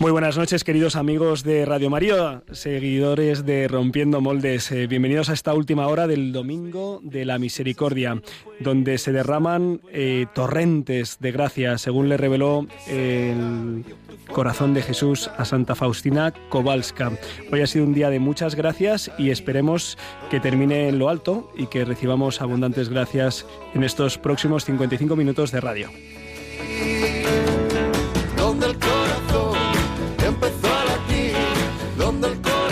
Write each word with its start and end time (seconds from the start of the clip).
Muy 0.00 0.10
buenas 0.10 0.36
noches, 0.36 0.64
queridos 0.64 0.96
amigos 0.96 1.44
de 1.44 1.64
Radio 1.64 1.88
María, 1.88 2.42
seguidores 2.50 3.46
de 3.46 3.68
Rompiendo 3.68 4.20
Moldes. 4.20 4.72
Eh, 4.72 4.88
bienvenidos 4.88 5.30
a 5.30 5.34
esta 5.34 5.54
última 5.54 5.86
hora 5.86 6.08
del 6.08 6.32
Domingo 6.32 7.00
de 7.04 7.24
la 7.24 7.38
Misericordia, 7.38 8.20
donde 8.58 8.98
se 8.98 9.12
derraman 9.12 9.80
eh, 9.92 10.26
torrentes 10.34 11.18
de 11.20 11.30
gracia, 11.30 11.78
según 11.78 12.08
le 12.08 12.16
reveló 12.16 12.66
el 12.88 13.84
corazón 14.32 14.74
de 14.74 14.82
Jesús 14.82 15.30
a 15.36 15.44
Santa 15.44 15.76
Faustina 15.76 16.34
Kowalska. 16.48 17.12
Hoy 17.52 17.60
ha 17.60 17.66
sido 17.68 17.84
un 17.84 17.94
día 17.94 18.10
de 18.10 18.18
muchas 18.18 18.56
gracias 18.56 19.12
y 19.16 19.30
esperemos 19.30 19.96
que 20.28 20.40
termine 20.40 20.88
en 20.88 20.98
lo 20.98 21.08
alto 21.08 21.52
y 21.56 21.66
que 21.66 21.84
recibamos 21.84 22.40
abundantes 22.40 22.88
gracias 22.88 23.46
en 23.74 23.84
estos 23.84 24.18
próximos 24.18 24.64
55 24.64 25.14
minutos 25.14 25.52
de 25.52 25.60
radio. 25.60 25.90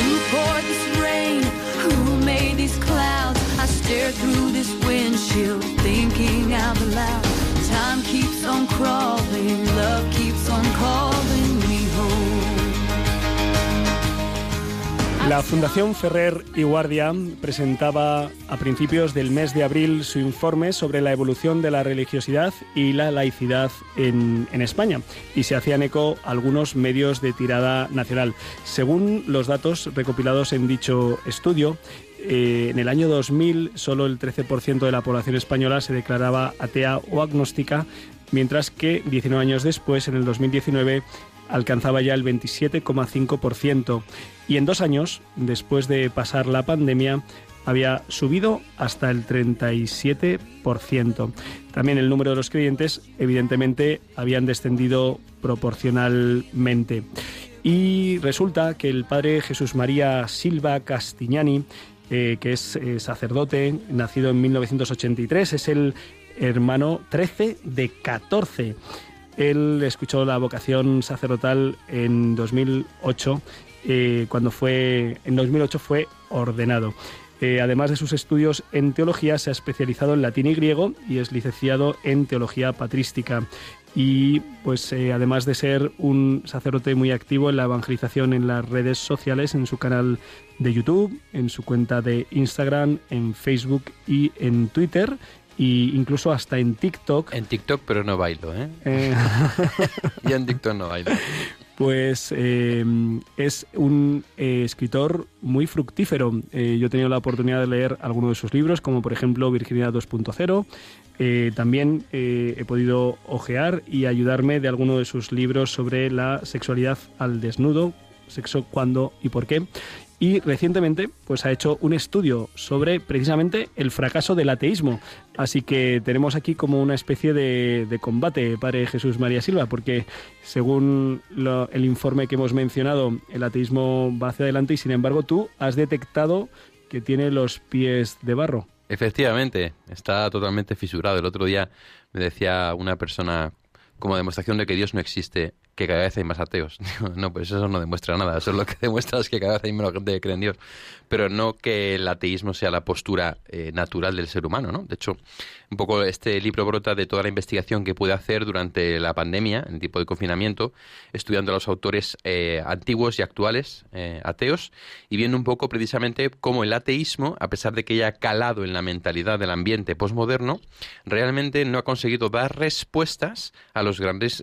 Who 0.00 0.18
poured 0.30 0.64
this 0.64 0.84
rain? 1.00 1.42
Who 1.84 2.16
made 2.24 2.56
these 2.56 2.76
clouds? 2.76 3.40
I 3.58 3.66
stare 3.66 4.10
through 4.12 4.52
this 4.52 4.70
windshield, 4.84 5.64
thinking 5.80 6.54
out 6.54 6.80
loud. 6.80 7.24
Time 7.68 8.02
keeps 8.02 8.44
on 8.44 8.66
crawling, 8.66 9.15
La 15.28 15.42
Fundación 15.42 15.96
Ferrer 15.96 16.44
y 16.54 16.62
Guardia 16.62 17.12
presentaba 17.40 18.30
a 18.48 18.56
principios 18.58 19.12
del 19.12 19.32
mes 19.32 19.54
de 19.54 19.64
abril 19.64 20.04
su 20.04 20.20
informe 20.20 20.72
sobre 20.72 21.00
la 21.00 21.10
evolución 21.10 21.62
de 21.62 21.72
la 21.72 21.82
religiosidad 21.82 22.54
y 22.76 22.92
la 22.92 23.10
laicidad 23.10 23.72
en, 23.96 24.46
España 24.52 25.00
y 25.34 25.42
se 25.42 25.56
hacían 25.56 25.82
eco 25.82 26.16
algunos 26.24 26.76
medios 26.76 27.20
de 27.20 27.32
tirada 27.32 27.88
nacional. 27.90 28.34
Según 28.62 29.24
los 29.26 29.48
datos 29.48 29.92
recopilados 29.96 30.52
en 30.52 30.68
dicho 30.68 31.18
estudio, 31.26 31.76
eh, 32.20 32.68
en 32.70 32.78
el 32.78 32.88
año 32.88 33.08
2000 33.08 33.72
solo 33.74 34.06
el 34.06 34.20
13% 34.20 34.78
de 34.78 34.92
la 34.92 35.00
población 35.00 35.34
española 35.34 35.80
se 35.80 35.92
declaraba 35.92 36.54
atea 36.60 36.98
o 37.10 37.20
agnóstica, 37.20 37.84
mientras 38.30 38.70
que 38.70 39.02
19 39.04 39.42
años 39.42 39.64
después, 39.64 40.06
en 40.06 40.14
el 40.14 40.24
2019, 40.24 41.02
alcanzaba 41.48 42.02
ya 42.02 42.14
el 42.14 42.24
27,5% 42.24 44.02
y 44.48 44.56
en 44.56 44.66
dos 44.66 44.80
años, 44.80 45.22
después 45.34 45.88
de 45.88 46.08
pasar 46.10 46.46
la 46.46 46.64
pandemia, 46.64 47.22
había 47.64 48.02
subido 48.08 48.60
hasta 48.78 49.10
el 49.10 49.26
37%. 49.26 51.32
También 51.72 51.98
el 51.98 52.08
número 52.08 52.30
de 52.30 52.36
los 52.36 52.48
creyentes, 52.48 53.02
evidentemente, 53.18 54.00
habían 54.14 54.46
descendido 54.46 55.18
proporcionalmente. 55.42 57.02
Y 57.64 58.18
resulta 58.18 58.74
que 58.74 58.88
el 58.88 59.04
padre 59.04 59.40
Jesús 59.40 59.74
María 59.74 60.28
Silva 60.28 60.78
Castiñani, 60.80 61.64
eh, 62.08 62.36
que 62.38 62.52
es 62.52 62.76
eh, 62.76 63.00
sacerdote, 63.00 63.74
nacido 63.90 64.30
en 64.30 64.40
1983, 64.40 65.52
es 65.52 65.66
el 65.66 65.94
hermano 66.38 67.00
13 67.08 67.58
de 67.64 67.88
14. 67.88 68.76
Él 69.36 69.82
escuchó 69.84 70.24
la 70.24 70.38
vocación 70.38 71.02
sacerdotal 71.02 71.76
en 71.88 72.34
2008, 72.36 73.42
eh, 73.84 74.26
cuando 74.28 74.50
fue, 74.50 75.18
en 75.24 75.36
2008 75.36 75.78
fue 75.78 76.08
ordenado. 76.28 76.94
Eh, 77.40 77.60
además 77.60 77.90
de 77.90 77.96
sus 77.96 78.12
estudios 78.12 78.64
en 78.72 78.94
teología, 78.94 79.38
se 79.38 79.50
ha 79.50 79.52
especializado 79.52 80.14
en 80.14 80.22
latín 80.22 80.46
y 80.46 80.54
griego 80.54 80.94
y 81.08 81.18
es 81.18 81.32
licenciado 81.32 81.96
en 82.02 82.26
teología 82.26 82.72
patrística. 82.72 83.46
Y 83.94 84.40
pues 84.62 84.92
eh, 84.92 85.12
además 85.12 85.44
de 85.46 85.54
ser 85.54 85.92
un 85.98 86.42
sacerdote 86.44 86.94
muy 86.94 87.10
activo 87.12 87.48
en 87.48 87.56
la 87.56 87.64
evangelización 87.64 88.32
en 88.32 88.46
las 88.46 88.68
redes 88.68 88.98
sociales, 88.98 89.54
en 89.54 89.66
su 89.66 89.78
canal 89.78 90.18
de 90.58 90.72
YouTube, 90.72 91.18
en 91.32 91.48
su 91.48 91.62
cuenta 91.62 92.02
de 92.02 92.26
Instagram, 92.30 92.98
en 93.10 93.34
Facebook 93.34 93.84
y 94.06 94.32
en 94.38 94.68
Twitter, 94.68 95.16
y 95.58 95.96
incluso 95.96 96.32
hasta 96.32 96.58
en 96.58 96.74
TikTok. 96.74 97.32
En 97.32 97.44
TikTok, 97.46 97.82
pero 97.86 98.04
no 98.04 98.16
bailo, 98.16 98.54
¿eh? 98.54 98.68
eh 98.84 99.14
Yo 100.22 100.36
en 100.36 100.46
TikTok 100.46 100.74
no 100.74 100.88
bailo. 100.88 101.12
Pues 101.76 102.32
eh, 102.34 102.84
es 103.36 103.66
un 103.74 104.24
eh, 104.36 104.62
escritor 104.64 105.26
muy 105.42 105.66
fructífero. 105.66 106.32
yo 106.32 106.86
he 106.86 106.88
tenido 106.88 107.08
la 107.08 107.18
oportunidad 107.18 107.60
de 107.60 107.66
leer 107.66 107.98
algunos 108.00 108.30
de 108.30 108.34
sus 108.34 108.54
libros, 108.54 108.80
como 108.80 109.02
por 109.02 109.12
ejemplo 109.12 109.50
Virginidad 109.50 109.92
2.0. 109.92 111.54
también 111.54 112.04
he 112.12 112.64
podido 112.66 113.18
ojear 113.26 113.82
y 113.86 114.06
ayudarme 114.06 114.60
de 114.60 114.68
alguno 114.68 114.98
de 114.98 115.04
sus 115.04 115.32
libros 115.32 115.70
sobre 115.70 116.10
la 116.10 116.40
sexualidad 116.44 116.98
al 117.18 117.42
desnudo, 117.42 117.92
sexo, 118.26 118.64
cuándo 118.64 119.12
y 119.22 119.28
por 119.28 119.46
qué 119.46 119.62
y 120.18 120.40
recientemente 120.40 121.10
pues 121.26 121.44
ha 121.44 121.50
hecho 121.50 121.78
un 121.80 121.92
estudio 121.92 122.48
sobre 122.54 123.00
precisamente 123.00 123.68
el 123.76 123.90
fracaso 123.90 124.34
del 124.34 124.48
ateísmo. 124.48 125.00
Así 125.36 125.62
que 125.62 126.00
tenemos 126.04 126.34
aquí 126.34 126.54
como 126.54 126.80
una 126.80 126.94
especie 126.94 127.34
de, 127.34 127.98
combate, 128.00 128.56
Padre 128.58 128.86
Jesús 128.86 129.18
María 129.18 129.42
Silva, 129.42 129.66
porque 129.66 130.06
según 130.42 131.22
el 131.72 131.84
informe 131.84 132.26
que 132.26 132.36
hemos 132.36 132.52
mencionado, 132.52 133.18
el 133.30 133.42
ateísmo 133.42 134.16
va 134.18 134.28
hacia 134.28 134.44
adelante 134.44 134.74
y 134.74 134.78
sin 134.78 134.92
embargo 134.92 135.22
tú 135.22 135.50
has 135.58 135.76
detectado 135.76 136.48
que 136.88 137.00
tiene 137.00 137.30
los 137.30 137.58
pies 137.58 138.18
de 138.22 138.34
barro. 138.34 138.66
Efectivamente, 138.88 139.74
está 139.90 140.30
totalmente 140.30 140.76
fisurado. 140.76 141.18
El 141.18 141.26
otro 141.26 141.44
día 141.44 141.68
me 142.12 142.20
decía 142.22 142.72
una 142.74 142.96
persona 142.96 143.52
como 143.98 144.16
demostración 144.16 144.56
de 144.58 144.66
que 144.66 144.76
Dios 144.76 144.94
no 144.94 145.00
existe, 145.00 145.54
que 145.76 145.86
cada 145.86 146.00
vez 146.00 146.16
hay 146.16 146.24
más 146.24 146.40
ateos. 146.40 146.78
no, 147.16 147.32
pues 147.32 147.50
eso 147.50 147.68
no 147.68 147.78
demuestra 147.78 148.16
nada. 148.16 148.38
Eso 148.38 148.50
es 148.50 148.56
lo 148.56 148.66
que 148.66 148.74
demuestra 148.80 149.20
es 149.20 149.28
que 149.28 149.38
cada 149.38 149.54
vez 149.54 149.64
hay 149.64 149.72
menos 149.72 149.92
gente 149.92 150.12
que 150.12 150.20
cree 150.20 150.34
en 150.34 150.40
Dios. 150.40 150.56
Pero 151.08 151.28
no 151.28 151.52
que 151.52 151.94
el 151.94 152.08
ateísmo 152.08 152.54
sea 152.54 152.70
la 152.70 152.84
postura 152.84 153.38
eh, 153.46 153.70
natural 153.72 154.16
del 154.16 154.26
ser 154.26 154.44
humano, 154.46 154.72
¿no? 154.72 154.84
De 154.84 154.94
hecho, 154.94 155.16
un 155.70 155.76
poco 155.76 156.02
este 156.02 156.40
libro 156.40 156.64
brota 156.64 156.94
de 156.94 157.06
toda 157.06 157.22
la 157.22 157.28
investigación 157.28 157.84
que 157.84 157.94
pude 157.94 158.12
hacer 158.12 158.44
durante 158.44 159.00
la 159.00 159.14
pandemia, 159.14 159.64
en 159.68 159.80
tipo 159.80 159.98
de 159.98 160.06
confinamiento, 160.06 160.72
estudiando 161.12 161.52
a 161.52 161.54
los 161.54 161.68
autores 161.68 162.16
eh, 162.24 162.62
antiguos 162.64 163.18
y 163.18 163.22
actuales 163.22 163.84
eh, 163.92 164.20
ateos 164.24 164.72
y 165.08 165.16
viendo 165.16 165.36
un 165.36 165.44
poco 165.44 165.68
precisamente 165.68 166.30
cómo 166.30 166.64
el 166.64 166.72
ateísmo, 166.72 167.36
a 167.40 167.48
pesar 167.48 167.74
de 167.74 167.84
que 167.84 167.94
haya 167.94 168.12
calado 168.12 168.64
en 168.64 168.72
la 168.72 168.82
mentalidad 168.82 169.38
del 169.38 169.50
ambiente 169.50 169.96
posmoderno, 169.96 170.60
realmente 171.04 171.64
no 171.64 171.78
ha 171.78 171.84
conseguido 171.84 172.28
dar 172.28 172.56
respuestas 172.56 173.52
a 173.74 173.82
los 173.82 174.00
grandes 174.00 174.42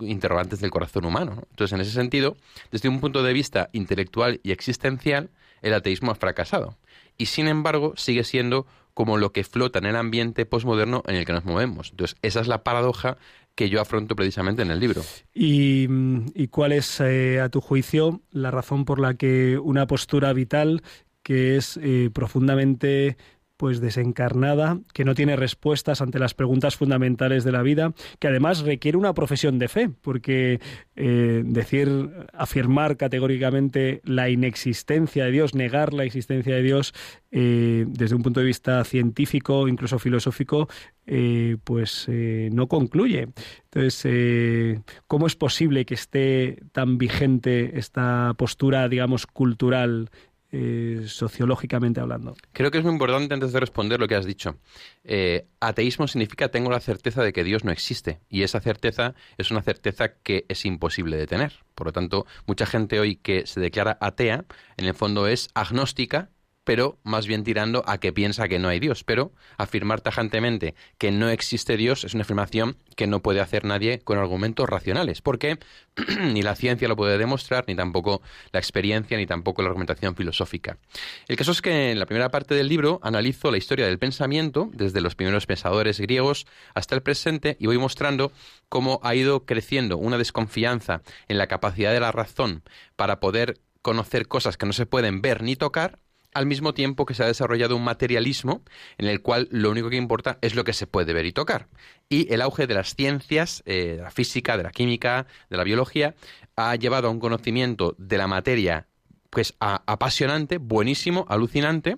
interrogantes 0.00 0.60
del 0.60 0.70
corazón 0.70 1.04
humano. 1.04 1.42
Entonces, 1.50 1.72
en 1.74 1.80
ese 1.80 1.92
sentido, 1.92 2.36
desde 2.70 2.88
un 2.88 3.00
punto 3.00 3.22
de 3.22 3.32
vista 3.32 3.68
intelectual 3.72 4.40
y 4.42 4.52
existencial, 4.52 5.30
el 5.62 5.74
ateísmo 5.74 6.10
ha 6.10 6.14
fracasado. 6.14 6.76
Y 7.18 7.26
sin 7.26 7.48
embargo, 7.48 7.94
sigue 7.96 8.24
siendo 8.24 8.66
como 8.96 9.18
lo 9.18 9.30
que 9.30 9.44
flota 9.44 9.78
en 9.78 9.84
el 9.84 9.94
ambiente 9.94 10.46
posmoderno 10.46 11.02
en 11.06 11.16
el 11.16 11.26
que 11.26 11.34
nos 11.34 11.44
movemos. 11.44 11.90
Entonces, 11.90 12.16
esa 12.22 12.40
es 12.40 12.48
la 12.48 12.64
paradoja 12.64 13.18
que 13.54 13.68
yo 13.68 13.82
afronto 13.82 14.16
precisamente 14.16 14.62
en 14.62 14.70
el 14.70 14.80
libro. 14.80 15.02
¿Y, 15.34 15.86
cuál 16.48 16.72
es, 16.72 16.98
eh, 17.00 17.42
a 17.42 17.50
tu 17.50 17.60
juicio, 17.60 18.22
la 18.30 18.50
razón 18.50 18.86
por 18.86 18.98
la 18.98 19.12
que 19.12 19.58
una 19.58 19.86
postura 19.86 20.32
vital 20.32 20.82
que 21.22 21.58
es 21.58 21.78
eh, 21.82 22.08
profundamente 22.10 23.18
pues 23.56 23.80
desencarnada, 23.80 24.80
que 24.92 25.04
no 25.04 25.14
tiene 25.14 25.36
respuestas 25.36 26.00
ante 26.00 26.18
las 26.18 26.34
preguntas 26.34 26.76
fundamentales 26.76 27.44
de 27.44 27.52
la 27.52 27.62
vida, 27.62 27.94
que 28.18 28.28
además 28.28 28.60
requiere 28.60 28.98
una 28.98 29.14
profesión 29.14 29.58
de 29.58 29.68
fe, 29.68 29.90
porque 30.02 30.60
eh, 30.94 31.42
decir, 31.44 31.88
afirmar 32.32 32.96
categóricamente 32.96 34.00
la 34.04 34.28
inexistencia 34.28 35.24
de 35.24 35.30
Dios, 35.30 35.54
negar 35.54 35.94
la 35.94 36.04
existencia 36.04 36.54
de 36.54 36.62
Dios 36.62 36.94
eh, 37.30 37.84
desde 37.88 38.14
un 38.14 38.22
punto 38.22 38.40
de 38.40 38.46
vista 38.46 38.84
científico, 38.84 39.68
incluso 39.68 39.98
filosófico, 39.98 40.68
eh, 41.06 41.56
pues 41.64 42.08
no 42.08 42.66
concluye. 42.66 43.28
Entonces, 43.64 44.80
¿cómo 45.06 45.26
es 45.26 45.36
posible 45.36 45.84
que 45.84 45.94
esté 45.94 46.58
tan 46.72 46.98
vigente 46.98 47.78
esta 47.78 48.34
postura, 48.36 48.88
digamos, 48.88 49.26
cultural 49.26 50.10
eh, 50.58 51.02
sociológicamente 51.06 52.00
hablando. 52.00 52.34
Creo 52.52 52.70
que 52.70 52.78
es 52.78 52.84
muy 52.84 52.94
importante 52.94 53.34
antes 53.34 53.52
de 53.52 53.60
responder 53.60 54.00
lo 54.00 54.08
que 54.08 54.14
has 54.14 54.24
dicho. 54.24 54.56
Eh, 55.04 55.46
ateísmo 55.60 56.08
significa 56.08 56.48
tengo 56.48 56.70
la 56.70 56.80
certeza 56.80 57.22
de 57.22 57.34
que 57.34 57.44
Dios 57.44 57.62
no 57.62 57.72
existe 57.72 58.20
y 58.30 58.42
esa 58.42 58.60
certeza 58.60 59.14
es 59.36 59.50
una 59.50 59.60
certeza 59.60 60.14
que 60.14 60.46
es 60.48 60.64
imposible 60.64 61.18
de 61.18 61.26
tener. 61.26 61.52
Por 61.74 61.88
lo 61.88 61.92
tanto, 61.92 62.24
mucha 62.46 62.64
gente 62.64 62.98
hoy 62.98 63.16
que 63.16 63.46
se 63.46 63.60
declara 63.60 63.98
atea, 64.00 64.46
en 64.78 64.86
el 64.86 64.94
fondo 64.94 65.26
es 65.26 65.50
agnóstica 65.54 66.30
pero 66.66 66.98
más 67.04 67.28
bien 67.28 67.44
tirando 67.44 67.84
a 67.86 67.98
que 67.98 68.12
piensa 68.12 68.48
que 68.48 68.58
no 68.58 68.66
hay 68.66 68.80
Dios. 68.80 69.04
Pero 69.04 69.32
afirmar 69.56 70.00
tajantemente 70.00 70.74
que 70.98 71.12
no 71.12 71.28
existe 71.28 71.76
Dios 71.76 72.02
es 72.02 72.12
una 72.14 72.22
afirmación 72.22 72.76
que 72.96 73.06
no 73.06 73.22
puede 73.22 73.40
hacer 73.40 73.64
nadie 73.64 74.00
con 74.00 74.18
argumentos 74.18 74.68
racionales, 74.68 75.22
porque 75.22 75.60
ni 76.20 76.42
la 76.42 76.56
ciencia 76.56 76.88
lo 76.88 76.96
puede 76.96 77.18
demostrar, 77.18 77.64
ni 77.68 77.76
tampoco 77.76 78.20
la 78.50 78.58
experiencia, 78.58 79.16
ni 79.16 79.26
tampoco 79.26 79.62
la 79.62 79.68
argumentación 79.68 80.16
filosófica. 80.16 80.76
El 81.28 81.36
caso 81.36 81.52
es 81.52 81.62
que 81.62 81.92
en 81.92 82.00
la 82.00 82.06
primera 82.06 82.30
parte 82.30 82.56
del 82.56 82.66
libro 82.66 82.98
analizo 83.04 83.52
la 83.52 83.58
historia 83.58 83.86
del 83.86 84.00
pensamiento, 84.00 84.68
desde 84.72 85.00
los 85.00 85.14
primeros 85.14 85.46
pensadores 85.46 86.00
griegos 86.00 86.48
hasta 86.74 86.96
el 86.96 87.02
presente, 87.02 87.56
y 87.60 87.66
voy 87.66 87.78
mostrando 87.78 88.32
cómo 88.68 88.98
ha 89.04 89.14
ido 89.14 89.46
creciendo 89.46 89.98
una 89.98 90.18
desconfianza 90.18 91.02
en 91.28 91.38
la 91.38 91.46
capacidad 91.46 91.92
de 91.92 92.00
la 92.00 92.10
razón 92.10 92.64
para 92.96 93.20
poder 93.20 93.60
conocer 93.82 94.26
cosas 94.26 94.56
que 94.56 94.66
no 94.66 94.72
se 94.72 94.84
pueden 94.84 95.22
ver 95.22 95.44
ni 95.44 95.54
tocar, 95.54 96.00
al 96.36 96.44
mismo 96.44 96.74
tiempo 96.74 97.06
que 97.06 97.14
se 97.14 97.22
ha 97.22 97.26
desarrollado 97.26 97.76
un 97.76 97.84
materialismo 97.84 98.62
en 98.98 99.06
el 99.06 99.22
cual 99.22 99.48
lo 99.50 99.70
único 99.70 99.88
que 99.88 99.96
importa 99.96 100.38
es 100.42 100.54
lo 100.54 100.64
que 100.64 100.74
se 100.74 100.86
puede 100.86 101.14
ver 101.14 101.24
y 101.24 101.32
tocar. 101.32 101.68
Y 102.10 102.30
el 102.32 102.42
auge 102.42 102.66
de 102.66 102.74
las 102.74 102.94
ciencias, 102.94 103.62
eh, 103.64 103.94
de 103.96 104.02
la 104.02 104.10
física, 104.10 104.58
de 104.58 104.62
la 104.62 104.70
química, 104.70 105.26
de 105.48 105.56
la 105.56 105.64
biología, 105.64 106.14
ha 106.54 106.76
llevado 106.76 107.08
a 107.08 107.10
un 107.10 107.20
conocimiento 107.20 107.94
de 107.98 108.18
la 108.18 108.26
materia 108.26 108.86
pues 109.30 109.54
apasionante, 109.60 110.58
buenísimo, 110.58 111.24
alucinante, 111.28 111.96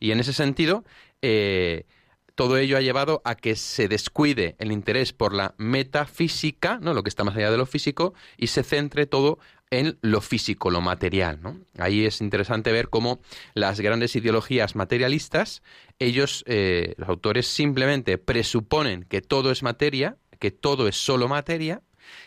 y 0.00 0.10
en 0.10 0.20
ese 0.20 0.32
sentido 0.32 0.84
eh, 1.22 1.86
todo 2.34 2.58
ello 2.58 2.76
ha 2.76 2.80
llevado 2.80 3.22
a 3.24 3.34
que 3.34 3.56
se 3.56 3.88
descuide 3.88 4.56
el 4.58 4.70
interés 4.70 5.12
por 5.12 5.32
la 5.32 5.54
metafísica, 5.58 6.78
¿no? 6.82 6.92
lo 6.92 7.02
que 7.02 7.08
está 7.08 7.24
más 7.24 7.36
allá 7.36 7.50
de 7.50 7.56
lo 7.56 7.66
físico, 7.66 8.14
y 8.36 8.48
se 8.48 8.62
centre 8.62 9.06
todo 9.06 9.38
en 9.70 9.98
lo 10.00 10.20
físico, 10.20 10.70
lo 10.70 10.80
material. 10.80 11.40
¿no? 11.42 11.58
Ahí 11.78 12.04
es 12.04 12.20
interesante 12.20 12.72
ver 12.72 12.88
cómo 12.88 13.20
las 13.54 13.80
grandes 13.80 14.14
ideologías 14.16 14.76
materialistas, 14.76 15.62
ellos, 15.98 16.44
eh, 16.46 16.94
los 16.96 17.08
autores, 17.08 17.46
simplemente 17.46 18.18
presuponen 18.18 19.04
que 19.04 19.22
todo 19.22 19.50
es 19.50 19.62
materia, 19.62 20.16
que 20.38 20.50
todo 20.50 20.88
es 20.88 20.96
solo 20.96 21.28
materia, 21.28 21.82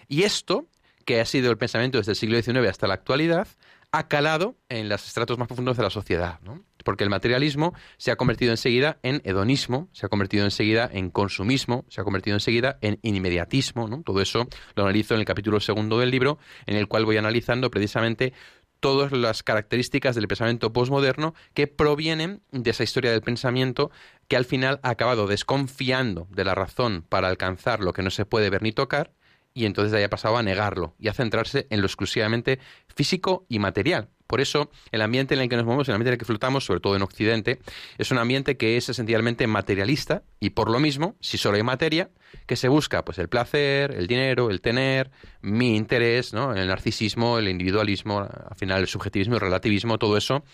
y 0.08 0.24
esto, 0.24 0.68
que 1.06 1.22
ha 1.22 1.26
sido 1.26 1.50
el 1.50 1.58
pensamiento 1.58 1.98
desde 1.98 2.12
el 2.12 2.18
siglo 2.18 2.42
XIX 2.42 2.68
hasta 2.70 2.88
la 2.88 2.96
actualidad, 2.96 3.48
ha 3.92 4.08
calado 4.08 4.56
en 4.70 4.90
los 4.90 5.06
estratos 5.08 5.38
más 5.38 5.48
profundos 5.48 5.78
de 5.78 5.84
la 5.84 5.90
sociedad. 5.90 6.40
¿no? 6.42 6.64
porque 6.84 7.04
el 7.04 7.10
materialismo 7.10 7.74
se 7.98 8.12
ha 8.12 8.16
convertido 8.16 8.52
enseguida 8.52 8.98
en 9.04 9.22
hedonismo, 9.24 9.90
se 9.94 10.06
ha 10.06 10.10
convertido 10.10 10.46
enseguida 10.46 10.90
en 10.92 11.10
consumismo, 11.10 11.86
se 11.90 12.02
ha 12.02 12.04
convertido 12.04 12.36
enseguida 12.36 12.78
en 12.82 13.00
inmediatismo, 13.04 13.88
¿no? 13.88 14.02
Todo 14.02 14.22
eso 14.22 14.48
lo 14.76 14.84
analizo 14.84 15.14
en 15.14 15.20
el 15.20 15.26
capítulo 15.26 15.60
segundo 15.60 16.00
del 16.00 16.12
libro, 16.12 16.40
en 16.66 16.78
el 16.78 16.88
cual 16.88 17.06
voy 17.06 17.18
analizando 17.18 17.70
precisamente 17.70 18.34
todas 18.80 19.12
las 19.12 19.44
características 19.44 20.16
del 20.16 20.28
pensamiento 20.28 20.72
posmoderno 20.72 21.36
que 21.54 21.68
provienen 21.68 22.42
de 22.52 22.72
esa 22.72 22.84
historia 22.84 23.12
del 23.12 23.22
pensamiento 23.22 23.92
que 24.28 24.38
al 24.38 24.46
final 24.46 24.80
ha 24.84 24.90
acabado 24.90 25.28
desconfiando 25.28 26.28
de 26.32 26.46
la 26.46 26.56
razón 26.56 27.06
para 27.08 27.28
alcanzar 27.28 27.82
lo 27.82 27.92
que 27.92 28.04
no 28.04 28.10
se 28.10 28.26
puede 28.26 28.50
ver 28.50 28.64
ni 28.64 28.72
tocar 28.72 29.12
y 29.60 29.66
entonces 29.66 29.94
haya 29.94 30.10
pasado 30.10 30.38
a 30.38 30.44
negarlo 30.44 30.96
y 31.00 31.10
a 31.10 31.14
centrarse 31.14 31.68
en 31.70 31.82
lo 31.82 31.88
exclusivamente 31.88 32.60
físico 32.96 33.46
y 33.50 33.60
material. 33.60 34.08
Por 34.26 34.40
eso, 34.40 34.72
el 34.94 35.02
ambiente 35.02 35.34
en 35.34 35.42
el 35.42 35.50
que 35.50 35.58
nos 35.58 35.66
movemos, 35.66 35.90
el 35.90 35.96
ambiente 35.96 36.12
en 36.12 36.14
el 36.14 36.18
que 36.20 36.24
flotamos, 36.24 36.64
sobre 36.64 36.80
todo 36.80 36.96
en 36.96 37.02
Occidente, 37.02 37.60
es 37.98 38.10
un 38.12 38.20
ambiente 38.20 38.56
que 38.56 38.78
es 38.78 38.88
esencialmente 38.88 39.48
materialista 39.48 40.24
y 40.40 40.52
por 40.52 40.72
lo 40.72 40.80
mismo, 40.80 41.18
si 41.20 41.38
solo 41.38 41.58
hay 41.58 41.64
materia, 41.64 42.10
que 42.46 42.56
se 42.56 42.70
busca 42.70 43.04
pues 43.04 43.18
el 43.18 43.28
placer, 43.28 43.92
el 43.92 44.08
dinero, 44.08 44.50
el 44.50 44.62
tener, 44.62 45.12
mi 45.42 45.76
interés, 45.76 46.32
¿no? 46.32 46.56
el 46.56 46.66
narcisismo, 46.70 47.38
el 47.38 47.50
individualismo, 47.50 48.20
al 48.22 48.56
final 48.56 48.80
el 48.80 48.88
subjetivismo, 48.88 49.36
el 49.36 49.42
relativismo, 49.42 49.98
todo 49.98 50.16
eso, 50.16 50.46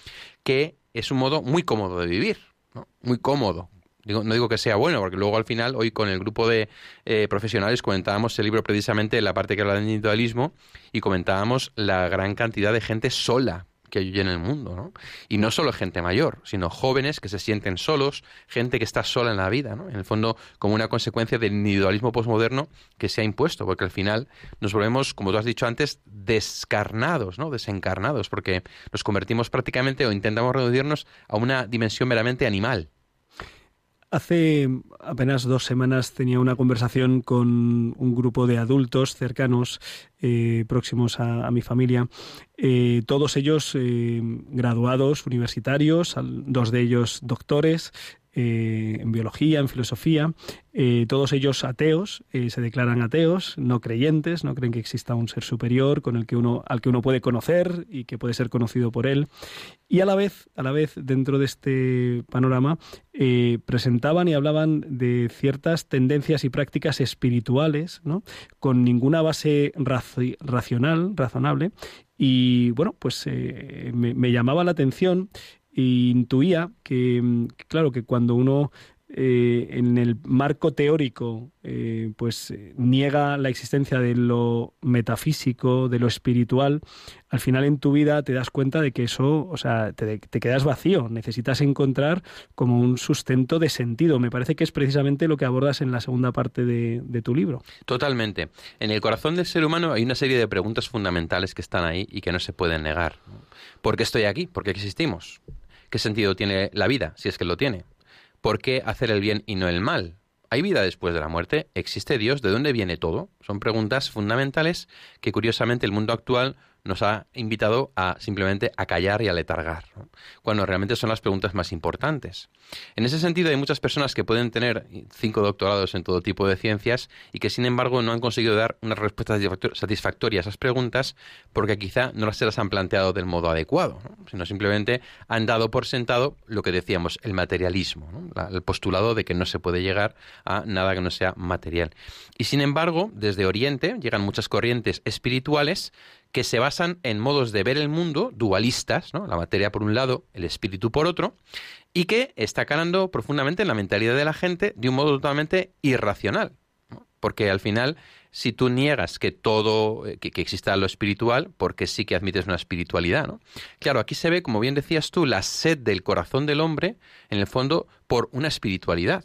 que 0.44 0.80
es 0.96 1.12
un 1.12 1.20
modo 1.20 1.44
muy 1.44 1.62
cómodo 1.62 2.00
de 2.00 2.08
vivir, 2.08 2.40
muy 3.02 3.20
cómodo, 3.20 3.70
no 4.06 4.34
digo 4.34 4.48
que 4.48 4.58
sea 4.58 4.76
bueno, 4.76 5.00
porque 5.00 5.18
luego 5.18 5.38
al 5.38 5.46
final, 5.46 5.76
hoy 5.76 5.92
con 5.92 6.10
el 6.10 6.20
grupo 6.20 6.48
de 6.48 6.70
eh, 7.06 7.28
profesionales 7.30 7.82
comentábamos 7.82 8.38
el 8.40 8.46
libro 8.46 8.64
precisamente 8.64 9.22
la 9.22 9.34
parte 9.34 9.56
que 9.56 9.62
habla 9.62 9.76
del 9.76 9.84
individualismo 9.84 10.54
y 10.92 11.00
comentábamos 11.00 11.72
la 11.76 12.08
gran 12.10 12.36
cantidad 12.36 12.72
de 12.72 12.82
gente 12.82 13.10
sola 13.10 13.66
que 13.90 14.00
hay 14.00 14.20
en 14.20 14.28
el 14.28 14.40
mundo, 14.40 14.76
¿no? 14.76 14.94
Y 15.30 15.38
no 15.38 15.52
solo 15.52 15.72
gente 15.72 16.02
mayor, 16.02 16.40
sino 16.44 16.70
jóvenes 16.70 17.20
que 17.20 17.30
se 17.30 17.40
sienten 17.40 17.78
solos, 17.78 18.24
gente 18.48 18.78
que 18.78 18.84
está 18.84 19.04
sola 19.04 19.32
en 19.32 19.38
la 19.38 19.50
vida, 19.50 19.76
¿no? 19.76 19.90
En 19.90 19.96
el 19.96 20.06
fondo, 20.06 20.38
como 20.60 20.76
una 20.76 20.88
consecuencia 20.88 21.38
del 21.38 21.54
individualismo 21.54 22.12
posmoderno 22.12 22.68
que 22.98 23.10
se 23.10 23.22
ha 23.22 23.24
impuesto, 23.24 23.66
porque 23.66 23.84
al 23.84 23.92
final 23.92 24.28
nos 24.60 24.74
volvemos, 24.74 25.14
como 25.14 25.32
tú 25.32 25.38
has 25.38 25.46
dicho 25.46 25.66
antes, 25.66 26.02
descarnados, 26.06 27.40
¿no? 27.40 27.50
Desencarnados, 27.50 28.30
porque 28.30 28.64
nos 28.92 29.04
convertimos 29.04 29.50
prácticamente 29.50 30.06
o 30.06 30.12
intentamos 30.12 30.54
reducirnos 30.54 31.08
a 31.28 31.38
una 31.38 31.66
dimensión 31.66 32.10
meramente 32.10 32.46
animal. 32.46 32.90
Hace 34.16 34.70
apenas 35.02 35.44
dos 35.44 35.66
semanas 35.66 36.14
tenía 36.14 36.40
una 36.40 36.56
conversación 36.56 37.22
con 37.22 37.94
un 37.98 38.16
grupo 38.16 38.48
de 38.48 38.58
adultos 38.58 39.14
cercanos, 39.14 39.82
eh, 40.22 40.64
próximos 40.70 41.20
a, 41.20 41.52
mi 41.52 41.62
familia, 41.62 42.08
eh, 42.56 43.02
todos 43.06 43.36
ellos 43.36 43.74
eh, 43.76 44.22
graduados 44.24 45.26
universitarios, 45.26 46.16
dos 46.18 46.72
de 46.72 46.80
ellos 46.80 47.20
doctores, 47.24 47.92
eh, 48.38 48.98
en 49.00 49.14
biología, 49.14 49.62
en 49.62 49.70
filosofía, 49.70 50.34
eh, 50.74 51.06
todos 51.08 51.32
ellos 51.32 51.64
ateos, 51.64 52.26
eh, 52.34 52.50
se 52.50 52.60
declaran 52.60 53.02
ateos, 53.02 53.58
no 53.58 53.80
creyentes, 53.80 54.44
no 54.44 54.56
creen 54.56 54.74
que 54.74 54.80
exista 54.80 55.16
un 55.16 55.30
ser 55.30 55.46
superior 55.46 56.02
con 56.02 56.18
el 56.18 56.26
que 56.26 56.36
uno, 56.36 56.62
al 56.68 56.82
que 56.82 56.90
uno 56.90 57.02
puede 57.02 57.22
conocer 57.22 57.88
y 57.90 58.04
que 58.04 58.18
puede 58.18 58.34
ser 58.34 58.50
conocido 58.50 58.92
por 58.92 59.08
él. 59.08 59.30
Y 59.88 60.02
a 60.02 60.06
la 60.06 60.16
vez, 60.16 60.50
a 60.58 60.64
la 60.64 60.74
vez, 60.74 60.96
dentro 60.98 61.40
de 61.40 61.46
este 61.46 62.24
panorama, 62.30 62.78
presentaban 63.66 64.28
y 64.28 64.34
hablaban 64.34 64.84
de 64.86 65.30
ciertas 65.32 65.88
tendencias 65.88 66.44
y 66.44 66.50
prácticas 66.50 67.00
espirituales, 67.00 68.02
¿no? 68.04 68.24
con 68.60 68.84
ninguna 68.84 69.22
base 69.22 69.72
racional, 69.78 71.14
razonable, 71.16 71.72
y 72.18 72.72
bueno, 72.72 72.94
pues 72.98 73.26
me, 73.28 74.14
me, 74.14 74.32
llamaba 74.32 74.66
la 74.66 74.72
atención 74.72 75.30
intuía 75.82 76.72
que, 76.84 77.48
claro, 77.68 77.92
que 77.92 78.04
cuando 78.04 78.36
uno 78.36 78.72
eh, 79.18 79.68
en 79.70 80.00
el 80.00 80.18
marco 80.24 80.74
teórico 80.74 81.52
eh, 81.62 82.12
pues 82.18 82.52
niega 82.76 83.38
la 83.38 83.50
existencia 83.50 84.00
de 84.00 84.16
lo 84.16 84.74
metafísico, 84.82 85.90
de 85.90 86.00
lo 86.00 86.08
espiritual, 86.08 86.82
al 87.30 87.40
final 87.40 87.66
en 87.66 87.78
tu 87.78 87.92
vida 87.92 88.24
te 88.24 88.34
das 88.34 88.50
cuenta 88.50 88.82
de 88.82 88.92
que 88.92 89.04
eso, 89.04 89.48
o 89.48 89.58
sea, 89.58 89.94
te, 89.94 90.20
quedas 90.20 90.64
vacío, 90.64 91.08
necesitas 91.08 91.62
encontrar 91.62 92.24
como 92.56 92.80
un 92.80 92.98
sustento 92.98 93.60
de 93.60 93.70
sentido. 93.70 94.20
Me 94.20 94.32
parece 94.32 94.56
que 94.56 94.64
es 94.64 94.72
precisamente 94.72 95.28
lo 95.28 95.38
que 95.38 95.46
abordas 95.46 95.82
en 95.82 95.92
la 95.92 96.02
segunda 96.02 96.32
parte 96.32 96.66
de, 96.66 97.02
de 97.04 97.22
tu 97.22 97.36
libro. 97.36 97.62
Totalmente. 97.86 98.50
En 98.80 98.90
el 98.90 99.02
corazón 99.02 99.36
del 99.36 99.46
ser 99.46 99.64
humano 99.64 99.94
hay 99.94 100.04
una 100.04 100.16
serie 100.16 100.38
de 100.38 100.48
preguntas 100.48 100.90
fundamentales 100.90 101.54
que 101.54 101.62
están 101.62 101.86
ahí 101.86 102.08
y 102.10 102.22
que 102.22 102.32
no 102.32 102.40
se 102.40 102.54
pueden 102.54 102.82
negar. 102.82 103.18
¿Por 103.82 103.98
qué 103.98 104.04
estoy 104.04 104.24
aquí? 104.24 104.48
¿Por 104.48 104.64
qué 104.64 104.72
existimos? 104.72 105.42
¿Qué 105.96 106.00
sentido 106.00 106.36
tiene 106.36 106.72
la 106.74 106.88
vida, 106.88 107.14
si 107.16 107.30
es 107.30 107.38
que 107.38 107.46
lo 107.46 107.56
tiene? 107.56 107.86
¿Por 108.42 108.60
qué 108.60 108.84
hacer 108.86 109.12
el 109.12 109.22
bien 109.22 109.44
y 109.46 109.56
no 109.56 109.70
el 109.70 109.80
mal? 109.80 110.18
¿Hay 110.50 110.62
vida 110.62 110.82
después 110.82 111.14
de 111.14 111.22
la 111.22 111.30
muerte? 111.30 111.70
¿Existe 111.74 112.18
Dios? 112.18 112.42
¿De 112.42 112.50
dónde 112.50 112.74
viene 112.74 112.98
todo? 112.98 113.30
Son 113.40 113.62
preguntas 113.62 114.12
fundamentales 114.12 114.90
que 115.22 115.32
curiosamente 115.32 115.86
el 115.86 115.94
mundo 115.94 116.12
actual 116.12 116.58
nos 116.86 117.02
ha 117.02 117.26
invitado 117.34 117.92
a 117.96 118.16
simplemente 118.20 118.72
a 118.78 118.86
callar 118.86 119.22
y 119.22 119.28
a 119.28 119.34
letargar, 119.34 119.86
cuando 120.44 120.66
realmente 120.66 120.96
son 120.96 121.10
las 121.10 121.20
preguntas 121.20 121.54
más 121.54 121.72
importantes. 121.72 122.50
En 122.96 123.06
ese 123.06 123.20
sentido, 123.20 123.50
hay 123.50 123.58
muchas 123.58 123.80
personas 123.80 124.14
que 124.14 124.24
pueden 124.24 124.52
tener 124.52 124.88
cinco 125.14 125.42
doctorados 125.42 125.96
en 125.96 126.04
todo 126.04 126.22
tipo 126.22 126.48
de 126.48 126.56
ciencias 126.56 127.10
y 127.34 127.40
que, 127.40 127.50
sin 127.50 127.66
embargo, 127.66 128.02
no 128.02 128.12
han 128.12 128.20
conseguido 128.20 128.56
dar 128.56 128.78
una 128.82 128.96
respuesta 128.96 129.38
satisfactoria 129.74 130.40
a 130.40 130.42
esas 130.42 130.58
preguntas 130.58 131.16
porque 131.54 131.78
quizá 131.78 132.12
no 132.14 132.32
se 132.32 132.46
las 132.46 132.60
han 132.60 132.70
planteado 132.70 133.14
del 133.14 133.26
modo 133.26 133.50
adecuado, 133.50 134.00
sino 134.30 134.46
simplemente 134.46 135.02
han 135.28 135.46
dado 135.46 135.72
por 135.72 135.86
sentado 135.86 136.38
lo 136.46 136.62
que 136.62 136.72
decíamos, 136.72 137.20
el 137.24 137.34
materialismo, 137.34 138.30
el 138.52 138.62
postulado 138.62 139.16
de 139.16 139.26
que 139.26 139.34
no 139.34 139.46
se 139.46 139.60
puede 139.60 139.82
llegar 139.82 140.16
a 140.46 140.64
nada 140.66 140.94
que 140.94 141.02
no 141.02 141.10
sea 141.10 141.34
material. 141.36 141.92
Y, 142.38 142.44
sin 142.44 142.62
embargo, 142.62 143.10
desde 143.14 143.48
Oriente 143.48 143.98
llegan 144.00 144.22
muchas 144.22 144.50
corrientes 144.50 145.02
espirituales 145.06 145.94
que 146.36 146.44
se 146.44 146.60
basan 146.60 147.00
en 147.04 147.18
modos 147.18 147.54
de 147.54 147.64
ver 147.64 147.78
el 147.78 147.88
mundo 147.88 148.30
dualistas, 148.36 149.14
¿no? 149.14 149.26
la 149.26 149.38
materia 149.38 149.72
por 149.72 149.84
un 149.84 149.96
lado, 149.96 150.26
el 150.34 150.44
espíritu 150.44 150.92
por 150.92 151.08
otro, 151.08 151.38
y 151.94 152.04
que 152.06 152.34
está 152.36 152.66
calando 152.66 153.10
profundamente 153.10 153.62
en 153.62 153.70
la 153.70 153.74
mentalidad 153.74 154.18
de 154.18 154.26
la 154.26 154.34
gente 154.34 154.74
de 154.76 154.90
un 154.90 154.96
modo 154.96 155.12
totalmente 155.12 155.72
irracional. 155.82 156.52
Porque 157.22 157.50
al 157.50 157.62
final, 157.62 157.96
si 158.32 158.52
tú 158.52 158.68
niegas 158.68 159.18
que 159.18 159.32
todo, 159.32 160.06
eh, 160.06 160.18
que, 160.18 160.30
que, 160.30 160.42
exista 160.42 160.76
lo 160.76 160.86
espiritual, 160.86 161.52
porque 161.56 161.88
sí 161.88 162.04
que 162.04 162.18
admites 162.18 162.48
una 162.48 162.56
espiritualidad, 162.56 163.28
¿no? 163.28 163.40
Claro, 163.80 164.02
aquí 164.02 164.14
se 164.14 164.30
ve, 164.30 164.44
como 164.44 164.60
bien 164.60 164.76
decías 164.76 165.12
tú, 165.12 165.26
la 165.26 165.42
sed 165.42 165.78
del 165.78 166.04
corazón 166.04 166.46
del 166.46 166.60
hombre, 166.60 166.98
en 167.30 167.40
el 167.40 167.48
fondo, 167.48 167.88
por 168.08 168.28
una 168.34 168.50
espiritualidad. 168.50 169.24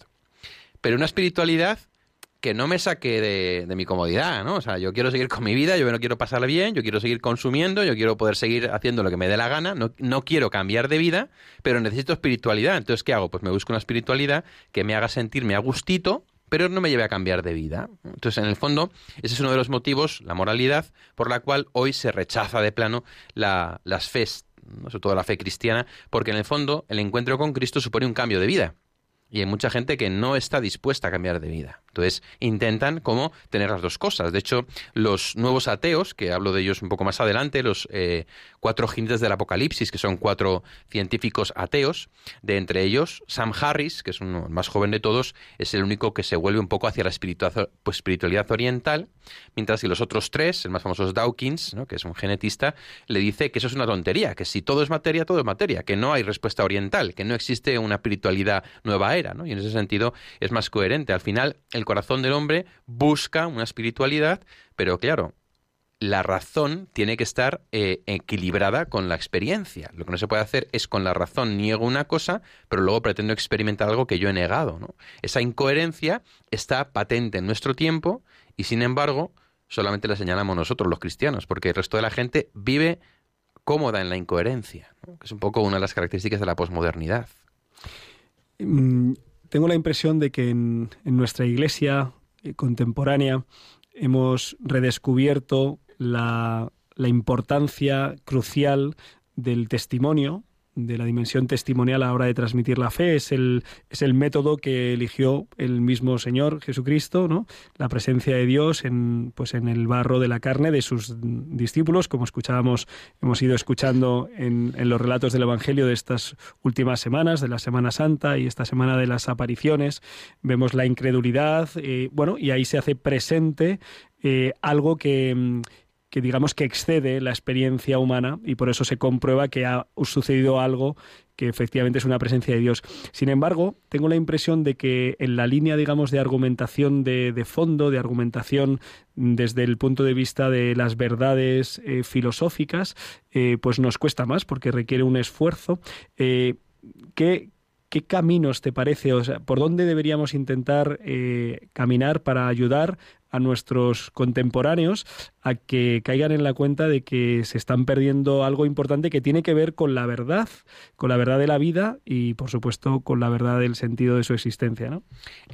Pero 0.81 0.95
una 0.95 1.07
espiritualidad 1.07 1.81
que 2.41 2.55
no 2.55 2.67
me 2.67 2.79
saque 2.79 3.21
de, 3.67 3.77
mi 3.77 3.85
comodidad, 3.85 4.45
¿no? 4.45 4.57
O 4.57 4.61
sea, 4.61 4.79
yo 4.79 4.93
quiero 4.93 5.11
seguir 5.11 5.29
con 5.29 5.45
mi 5.45 5.55
vida, 5.55 5.77
yo 5.77 5.91
no 5.93 6.01
quiero 6.01 6.17
pasarla 6.17 6.47
bien, 6.47 6.75
yo 6.75 6.83
quiero 6.83 6.99
seguir 6.99 7.21
consumiendo, 7.21 7.85
yo 7.85 7.95
quiero 7.95 8.17
poder 8.17 8.37
seguir 8.37 8.71
haciendo 8.71 9.03
lo 9.03 9.11
que 9.11 9.17
me 9.17 9.29
dé 9.29 9.37
la 9.37 9.49
gana, 9.49 9.75
no, 9.75 9.93
no 9.99 10.25
quiero 10.25 10.51
cambiar 10.51 10.89
de 10.89 10.99
vida, 10.99 11.29
pero 11.63 11.81
necesito 11.81 12.13
espiritualidad. 12.13 12.77
Entonces, 12.77 13.05
¿qué 13.05 13.13
hago? 13.13 13.31
Pues 13.31 13.43
me 13.43 13.51
busco 13.51 13.73
una 13.73 13.79
espiritualidad 13.79 14.45
que 14.73 14.85
me 14.85 14.95
haga 14.95 15.09
sentirme 15.09 15.55
a 15.55 15.59
gustito, 15.59 16.25
pero 16.49 16.69
no 16.69 16.81
me 16.81 16.91
lleve 16.91 17.03
a 17.03 17.09
cambiar 17.09 17.43
de 17.43 17.53
vida. 17.53 17.91
Entonces, 18.05 18.43
en 18.43 18.49
el 18.49 18.57
fondo, 18.57 18.91
ese 19.23 19.35
es 19.35 19.41
uno 19.41 19.51
de 19.51 19.57
los 19.59 19.69
motivos, 19.69 20.23
la 20.23 20.35
moralidad, 20.35 20.87
por 21.15 21.29
la 21.29 21.41
cual 21.41 21.69
hoy 21.73 21.93
se 21.93 22.11
rechaza 22.11 22.61
de 22.63 22.73
plano 22.73 23.05
la, 23.35 23.81
las 23.85 24.09
fes, 24.09 24.47
sobre 24.85 25.01
todo 25.01 25.15
la 25.15 25.25
fe 25.25 25.37
cristiana, 25.37 25.87
porque 26.09 26.31
en 26.31 26.39
el 26.39 26.45
fondo 26.45 26.87
el 26.89 26.99
encuentro 26.99 27.37
con 27.39 27.53
Cristo 27.53 27.81
supone 27.81 28.07
un 28.07 28.15
cambio 28.15 28.41
de 28.41 28.47
vida. 28.47 28.75
Y 29.31 29.41
hay 29.41 29.47
mucha 29.47 29.71
gente 29.71 29.97
que 29.97 30.11
no 30.11 30.37
está 30.37 30.61
dispuesta 30.61 31.09
a 31.09 31.11
cambiar 31.11 31.41
de 31.41 31.49
vida. 31.49 31.83
Entonces 31.89 32.23
intentan 32.39 33.01
como 33.01 33.33
tener 33.49 33.71
las 33.71 33.83
dos 33.83 33.99
cosas. 33.99 34.33
De 34.33 34.39
hecho, 34.39 34.67
los 34.95 35.37
nuevos 35.37 35.69
ateos, 35.69 36.15
que 36.15 36.33
hablo 36.33 36.53
de 36.53 36.63
ellos 36.63 36.83
un 36.83 36.89
poco 36.89 37.05
más 37.05 37.21
adelante, 37.21 37.63
los 37.63 37.89
eh, 37.91 38.27
cuatro 38.61 38.87
jinetes 38.87 39.21
del 39.21 39.33
Apocalipsis, 39.33 39.91
que 39.91 39.99
son 39.99 40.17
cuatro 40.17 40.63
científicos 40.89 41.53
ateos, 41.57 42.09
de 42.43 42.57
entre 42.57 42.83
ellos 42.83 43.23
Sam 43.27 43.53
Harris, 43.61 44.03
que 44.03 44.11
es 44.11 44.21
uno 44.21 44.47
más 44.49 44.69
joven 44.69 44.93
de 44.93 45.01
todos, 45.01 45.35
es 45.59 45.75
el 45.75 45.83
único 45.83 46.15
que 46.15 46.23
se 46.23 46.37
vuelve 46.37 46.61
un 46.61 46.69
poco 46.69 46.87
hacia 46.87 47.03
la 47.03 47.11
pues, 47.83 47.97
espiritualidad 47.97 48.51
oriental, 48.51 49.09
mientras 49.57 49.81
que 49.81 49.89
los 49.89 50.01
otros 50.01 50.31
tres, 50.31 50.65
el 50.65 50.71
más 50.71 50.83
famoso 50.83 51.07
es 51.07 51.15
Dawkins, 51.15 51.75
que 51.89 51.97
es 51.97 52.05
un 52.05 52.15
genetista, 52.15 52.75
le 53.07 53.19
dice 53.19 53.51
que 53.51 53.59
eso 53.59 53.69
es 53.69 53.75
una 53.75 53.87
tontería, 53.87 54.35
que 54.35 54.45
si 54.45 54.63
todo 54.63 54.83
es 54.83 54.91
materia, 54.91 55.25
todo 55.25 55.41
es 55.41 55.45
materia, 55.45 55.83
que 55.83 55.97
no 55.97 56.13
hay 56.13 56.23
respuesta 56.23 56.63
oriental, 56.63 57.15
que 57.15 57.25
no 57.25 57.35
existe 57.35 57.79
una 57.79 57.97
espiritualidad 57.97 58.65
nueva 58.85 59.17
y 59.47 59.53
en 59.53 59.59
ese 59.59 59.71
sentido 59.71 60.15
es 60.41 60.51
más 60.51 60.71
coherente. 60.71 61.13
Al 61.13 61.21
final, 61.21 61.57
el 61.73 61.85
corazón 61.85 62.23
del 62.23 62.33
hombre 62.33 62.67
busca 62.87 63.47
una 63.47 63.65
espiritualidad, 63.65 64.41
pero 64.77 64.99
claro, 64.99 65.35
la 66.01 66.23
razón 66.23 66.89
tiene 66.95 67.19
que 67.19 67.25
estar 67.25 67.61
eh, 67.73 68.03
equilibrada 68.07 68.87
con 68.87 69.09
la 69.11 69.15
experiencia. 69.15 69.91
Lo 69.95 70.07
que 70.07 70.13
no 70.13 70.19
se 70.19 70.27
puede 70.27 70.43
hacer 70.43 70.67
es 70.73 70.89
con 70.89 71.05
la 71.05 71.13
razón 71.13 71.59
niego 71.59 71.85
una 71.85 72.07
cosa, 72.07 72.41
pero 72.69 72.83
luego 72.83 73.03
pretendo 73.03 73.35
experimentar 73.35 73.91
algo 73.91 74.07
que 74.07 74.19
yo 74.19 74.31
he 74.31 74.33
negado. 74.33 74.79
Esa 75.21 75.43
incoherencia 75.43 76.23
está 76.51 76.93
patente 76.93 77.39
en 77.39 77.47
nuestro 77.47 77.75
tiempo 77.75 78.23
y 78.57 78.65
sin 78.65 78.81
embargo 78.81 79.33
solamente 79.69 80.09
la 80.09 80.17
señalamos 80.17 80.57
nosotros 80.57 80.89
los 80.89 80.99
cristianos, 80.99 81.47
porque 81.47 81.69
el 81.69 81.75
resto 81.75 81.99
de 81.99 82.03
la 82.03 82.11
gente 82.11 82.51
vive 82.55 82.99
cómoda 83.65 84.01
en 84.01 84.09
la 84.09 84.17
incoherencia, 84.17 84.95
que 85.05 85.27
es 85.27 85.33
un 85.33 85.39
poco 85.39 85.61
una 85.61 85.77
de 85.77 85.81
las 85.81 85.95
características 85.95 86.41
de 86.41 86.47
la 86.47 86.57
posmodernidad. 86.57 87.29
Mm, 88.61 89.15
tengo 89.49 89.69
la 89.69 89.75
impresión 89.75 90.19
de 90.19 90.31
que 90.31 90.51
en, 90.51 90.91
nuestra 91.05 91.47
iglesia 91.47 92.13
eh, 92.43 92.55
contemporánea 92.55 93.45
hemos 93.95 94.57
redescubierto 94.61 95.79
la, 95.99 96.73
la 96.95 97.09
importancia 97.09 98.15
crucial 98.25 98.97
del 99.37 99.69
testimonio, 99.69 100.45
de 100.87 100.99
la 100.99 101.05
dimensión 101.05 101.47
testimonial 101.47 102.03
a 102.03 102.07
la 102.07 102.15
hora 102.15 102.27
de 102.27 102.35
transmitir 102.35 102.79
la 102.79 102.91
fe. 102.91 103.17
Es 103.17 103.33
el, 103.33 103.65
es 103.89 104.03
el 104.03 104.15
método 104.15 104.57
que 104.57 104.93
eligió 104.93 105.47
el 105.57 105.81
mismo 105.81 106.19
Señor 106.19 106.61
Jesucristo, 106.61 107.29
¿no? 107.29 107.47
La 107.77 107.89
presencia 107.89 108.37
de 108.37 108.47
Dios 108.47 108.85
en, 108.85 109.33
pues 109.35 109.55
en 109.55 109.69
el 109.69 109.87
barro 109.87 110.19
de 110.19 110.29
la 110.29 110.41
carne 110.41 110.71
de 110.71 110.83
sus 110.83 111.17
discípulos, 111.21 112.09
como 112.09 112.25
escuchábamos, 112.25 112.89
hemos 113.23 113.41
ido 113.43 113.55
escuchando 113.55 114.29
en, 114.37 114.75
en 114.77 114.89
los 114.89 115.01
relatos 115.01 115.33
del 115.33 115.43
Evangelio 115.43 115.87
de 115.87 115.93
estas 115.93 116.37
últimas 116.63 117.01
semanas, 117.01 117.41
de 117.41 117.49
la 117.49 117.59
Semana 117.59 117.91
Santa 117.91 118.39
y 118.39 118.47
esta 118.47 118.65
semana 118.65 118.97
de 118.97 119.07
las 119.07 119.29
apariciones. 119.29 120.03
Vemos 120.43 120.75
la 120.75 120.87
incredulidad, 120.87 121.69
eh, 121.77 122.09
bueno, 122.13 122.37
y 122.39 122.51
ahí 122.51 122.65
se 122.65 122.79
hace 122.79 122.95
presente 122.95 123.81
eh, 124.23 124.53
algo 124.61 124.97
que, 124.97 125.63
que 126.11 126.21
digamos 126.21 126.55
que 126.55 126.65
excede 126.65 127.21
la 127.21 127.31
experiencia 127.31 127.99
humana 127.99 128.41
y 128.45 128.57
por 128.57 128.69
eso 128.69 128.85
se 128.85 128.99
comprueba 128.99 129.49
que 129.49 129.65
ha 129.65 129.87
sucedido 130.03 130.61
algo 130.61 130.97
que 131.37 131.49
efectivamente 131.49 131.99
es 131.99 132.05
una 132.05 132.19
presencia 132.19 132.55
de 132.55 132.61
Dios. 132.61 132.83
Sin 133.13 133.31
embargo, 133.31 133.75
tengo 133.89 134.11
la 134.11 134.17
impresión 134.17 134.63
de 134.63 134.75
que 134.75 135.17
en 135.21 135.37
la 135.37 135.47
línea, 135.47 135.79
digamos, 135.79 136.11
de 136.11 136.19
argumentación 136.19 137.03
de, 137.03 137.45
fondo, 137.47 137.91
de 137.91 137.99
argumentación 137.99 138.79
desde 139.15 139.65
el 139.65 139.79
punto 139.79 140.05
de 140.05 140.13
vista 140.13 140.51
de 140.51 140.77
las 140.77 140.99
verdades 140.99 141.81
eh, 141.87 142.03
filosóficas, 142.03 142.95
eh, 143.31 143.57
pues 143.59 143.79
nos 143.79 143.97
cuesta 143.97 144.27
más 144.27 144.45
porque 144.45 144.71
requiere 144.71 145.03
un 145.03 145.17
esfuerzo. 145.17 145.81
Eh, 146.19 146.57
¿qué, 147.15 147.49
¿Qué 147.89 148.03
caminos 148.03 148.61
te 148.61 148.73
parece? 148.73 149.15
O 149.15 149.25
sea, 149.25 149.41
¿por 149.41 149.61
dónde 149.61 149.87
deberíamos 149.87 150.35
intentar 150.35 151.01
caminar 151.73 152.23
para 152.23 152.49
ayudar 152.49 152.99
a 153.31 153.39
nuestros 153.39 154.11
contemporáneos 154.11 155.07
a 155.43 155.55
que 155.55 156.03
caigan 156.05 156.33
en 156.33 156.43
la 156.43 156.55
cuenta 156.55 156.89
de 156.89 157.03
que 157.03 157.43
se 157.45 157.59
están 157.59 157.85
perdiendo 157.85 158.45
algo 158.45 158.67
importante 158.67 159.11
que 159.11 159.21
tiene 159.21 159.43
que 159.43 159.55
ver 159.55 159.75
con 159.75 159.95
la 159.95 160.07
verdad, 160.07 160.49
con 160.97 161.09
la 161.09 161.17
verdad 161.17 161.39
de 161.39 161.47
la 161.47 161.59
vida 161.59 161.99
y, 162.05 162.35
por 162.35 162.51
supuesto, 162.51 163.01
con 163.01 163.21
la 163.21 163.29
verdad 163.29 163.61
del 163.61 163.77
sentido 163.77 164.17
de 164.17 164.25
su 164.25 164.35
existencia. 164.35 164.91
¿no? 164.91 165.03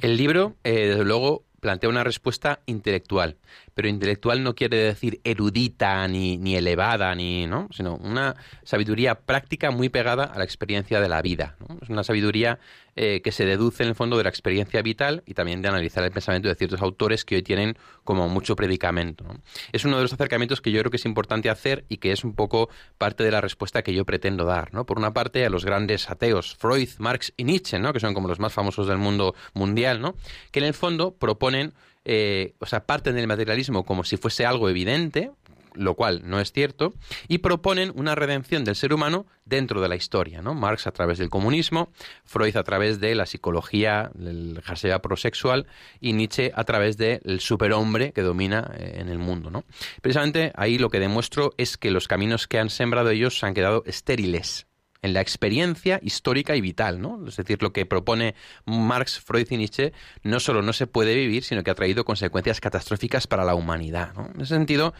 El 0.01 0.17
libro, 0.17 0.55
eh, 0.63 0.87
desde 0.89 1.05
luego, 1.05 1.45
plantea 1.59 1.89
una 1.89 2.03
respuesta 2.03 2.61
intelectual, 2.65 3.37
pero 3.73 3.87
intelectual 3.87 4.43
no 4.43 4.55
quiere 4.55 4.77
decir 4.77 5.19
erudita 5.23 6.07
ni, 6.07 6.37
ni 6.37 6.55
elevada, 6.55 7.13
ni, 7.15 7.47
¿no? 7.47 7.67
sino 7.71 7.95
una 7.95 8.35
sabiduría 8.63 9.15
práctica 9.15 9.71
muy 9.71 9.89
pegada 9.89 10.25
a 10.25 10.37
la 10.37 10.43
experiencia 10.43 11.01
de 11.01 11.09
la 11.09 11.21
vida. 11.21 11.57
Es 11.81 11.89
una 11.89 12.03
sabiduría 12.03 12.59
eh, 12.99 13.21
que 13.21 13.31
se 13.31 13.45
deduce 13.45 13.83
en 13.83 13.89
el 13.89 13.95
fondo 13.95 14.17
de 14.17 14.23
la 14.23 14.29
experiencia 14.29 14.81
vital 14.81 15.21
y 15.27 15.35
también 15.35 15.61
de 15.61 15.67
analizar 15.67 16.03
el 16.03 16.09
pensamiento 16.09 16.49
de 16.49 16.55
ciertos 16.55 16.81
autores 16.81 17.25
que 17.25 17.35
hoy 17.35 17.43
tienen 17.43 17.77
como 18.03 18.27
mucho 18.27 18.55
predicamento. 18.55 19.23
Es 19.71 19.85
uno 19.85 19.97
de 19.97 20.01
los 20.01 20.13
acercamientos 20.13 20.61
que 20.61 20.71
yo 20.71 20.79
creo 20.79 20.89
que 20.89 20.97
es 20.97 21.05
importante 21.05 21.51
hacer 21.51 21.85
y 21.89 21.97
que 21.97 22.11
es 22.11 22.23
un 22.23 22.33
poco 22.33 22.69
parte 22.97 23.23
de 23.23 23.29
la 23.29 23.39
respuesta 23.39 23.83
que 23.83 23.93
yo 23.93 24.03
pretendo 24.03 24.45
dar. 24.45 24.73
¿no? 24.73 24.87
Por 24.87 24.97
una 24.97 25.13
parte, 25.13 25.45
a 25.45 25.51
los 25.51 25.63
grandes 25.63 26.09
ateos, 26.09 26.55
Freud, 26.55 26.89
Marx 26.97 27.33
y 27.37 27.43
Nietzsche, 27.43 27.77
¿no? 27.77 27.93
que 27.93 27.99
son 27.99 28.15
como 28.15 28.27
los 28.27 28.39
más 28.39 28.51
famosos 28.51 28.87
del 28.87 28.97
mundo 28.97 29.35
mundial, 29.53 30.01
¿no? 30.01 30.15
que 30.49 30.57
en 30.57 30.65
el 30.65 30.73
fondo 30.73 31.11
proponen 31.11 31.73
eh, 32.03 32.55
o 32.59 32.65
sea, 32.65 32.85
parten 32.85 33.15
del 33.15 33.27
materialismo 33.27 33.83
como 33.83 34.05
si 34.05 34.17
fuese 34.17 34.45
algo 34.45 34.69
evidente, 34.69 35.29
lo 35.77 35.95
cual 35.95 36.21
no 36.25 36.39
es 36.39 36.51
cierto, 36.51 36.93
y 37.27 37.39
proponen 37.39 37.91
una 37.95 38.15
redención 38.15 38.63
del 38.63 38.75
ser 38.75 38.93
humano 38.93 39.25
dentro 39.45 39.81
de 39.81 39.87
la 39.87 39.95
historia, 39.95 40.41
¿no? 40.41 40.53
Marx 40.53 40.87
a 40.87 40.91
través 40.91 41.17
del 41.17 41.29
comunismo, 41.29 41.89
Freud 42.25 42.55
a 42.57 42.63
través 42.63 42.99
de 42.99 43.15
la 43.15 43.25
psicología, 43.25 44.11
el 44.19 44.61
jasea 44.63 45.01
prosexual 45.01 45.67
y 46.01 46.13
Nietzsche 46.13 46.51
a 46.53 46.63
través 46.63 46.97
del 46.97 47.39
superhombre 47.39 48.11
que 48.11 48.21
domina 48.21 48.71
eh, 48.77 48.97
en 48.99 49.09
el 49.09 49.19
mundo, 49.19 49.49
¿no? 49.49 49.63
Precisamente 50.01 50.51
ahí 50.55 50.77
lo 50.77 50.89
que 50.89 50.99
demuestro 50.99 51.53
es 51.57 51.77
que 51.77 51.91
los 51.91 52.07
caminos 52.07 52.47
que 52.47 52.59
han 52.59 52.69
sembrado 52.69 53.09
ellos 53.09 53.39
se 53.39 53.45
han 53.45 53.53
quedado 53.53 53.83
estériles, 53.85 54.66
en 55.01 55.13
la 55.13 55.21
experiencia 55.21 55.99
histórica 56.01 56.55
y 56.55 56.61
vital, 56.61 57.01
¿no? 57.01 57.27
Es 57.27 57.37
decir, 57.37 57.61
lo 57.61 57.73
que 57.73 57.85
propone 57.85 58.35
Marx, 58.65 59.19
Freud 59.19 59.47
y 59.49 59.57
Nietzsche 59.57 59.93
no 60.23 60.39
solo 60.39 60.61
no 60.61 60.73
se 60.73 60.87
puede 60.87 61.15
vivir, 61.15 61.43
sino 61.43 61.63
que 61.63 61.71
ha 61.71 61.75
traído 61.75 62.05
consecuencias 62.05 62.59
catastróficas 62.59 63.27
para 63.27 63.45
la 63.45 63.55
humanidad, 63.55 64.13
En 64.35 64.41
ese 64.41 64.55
sentido, 64.55 64.93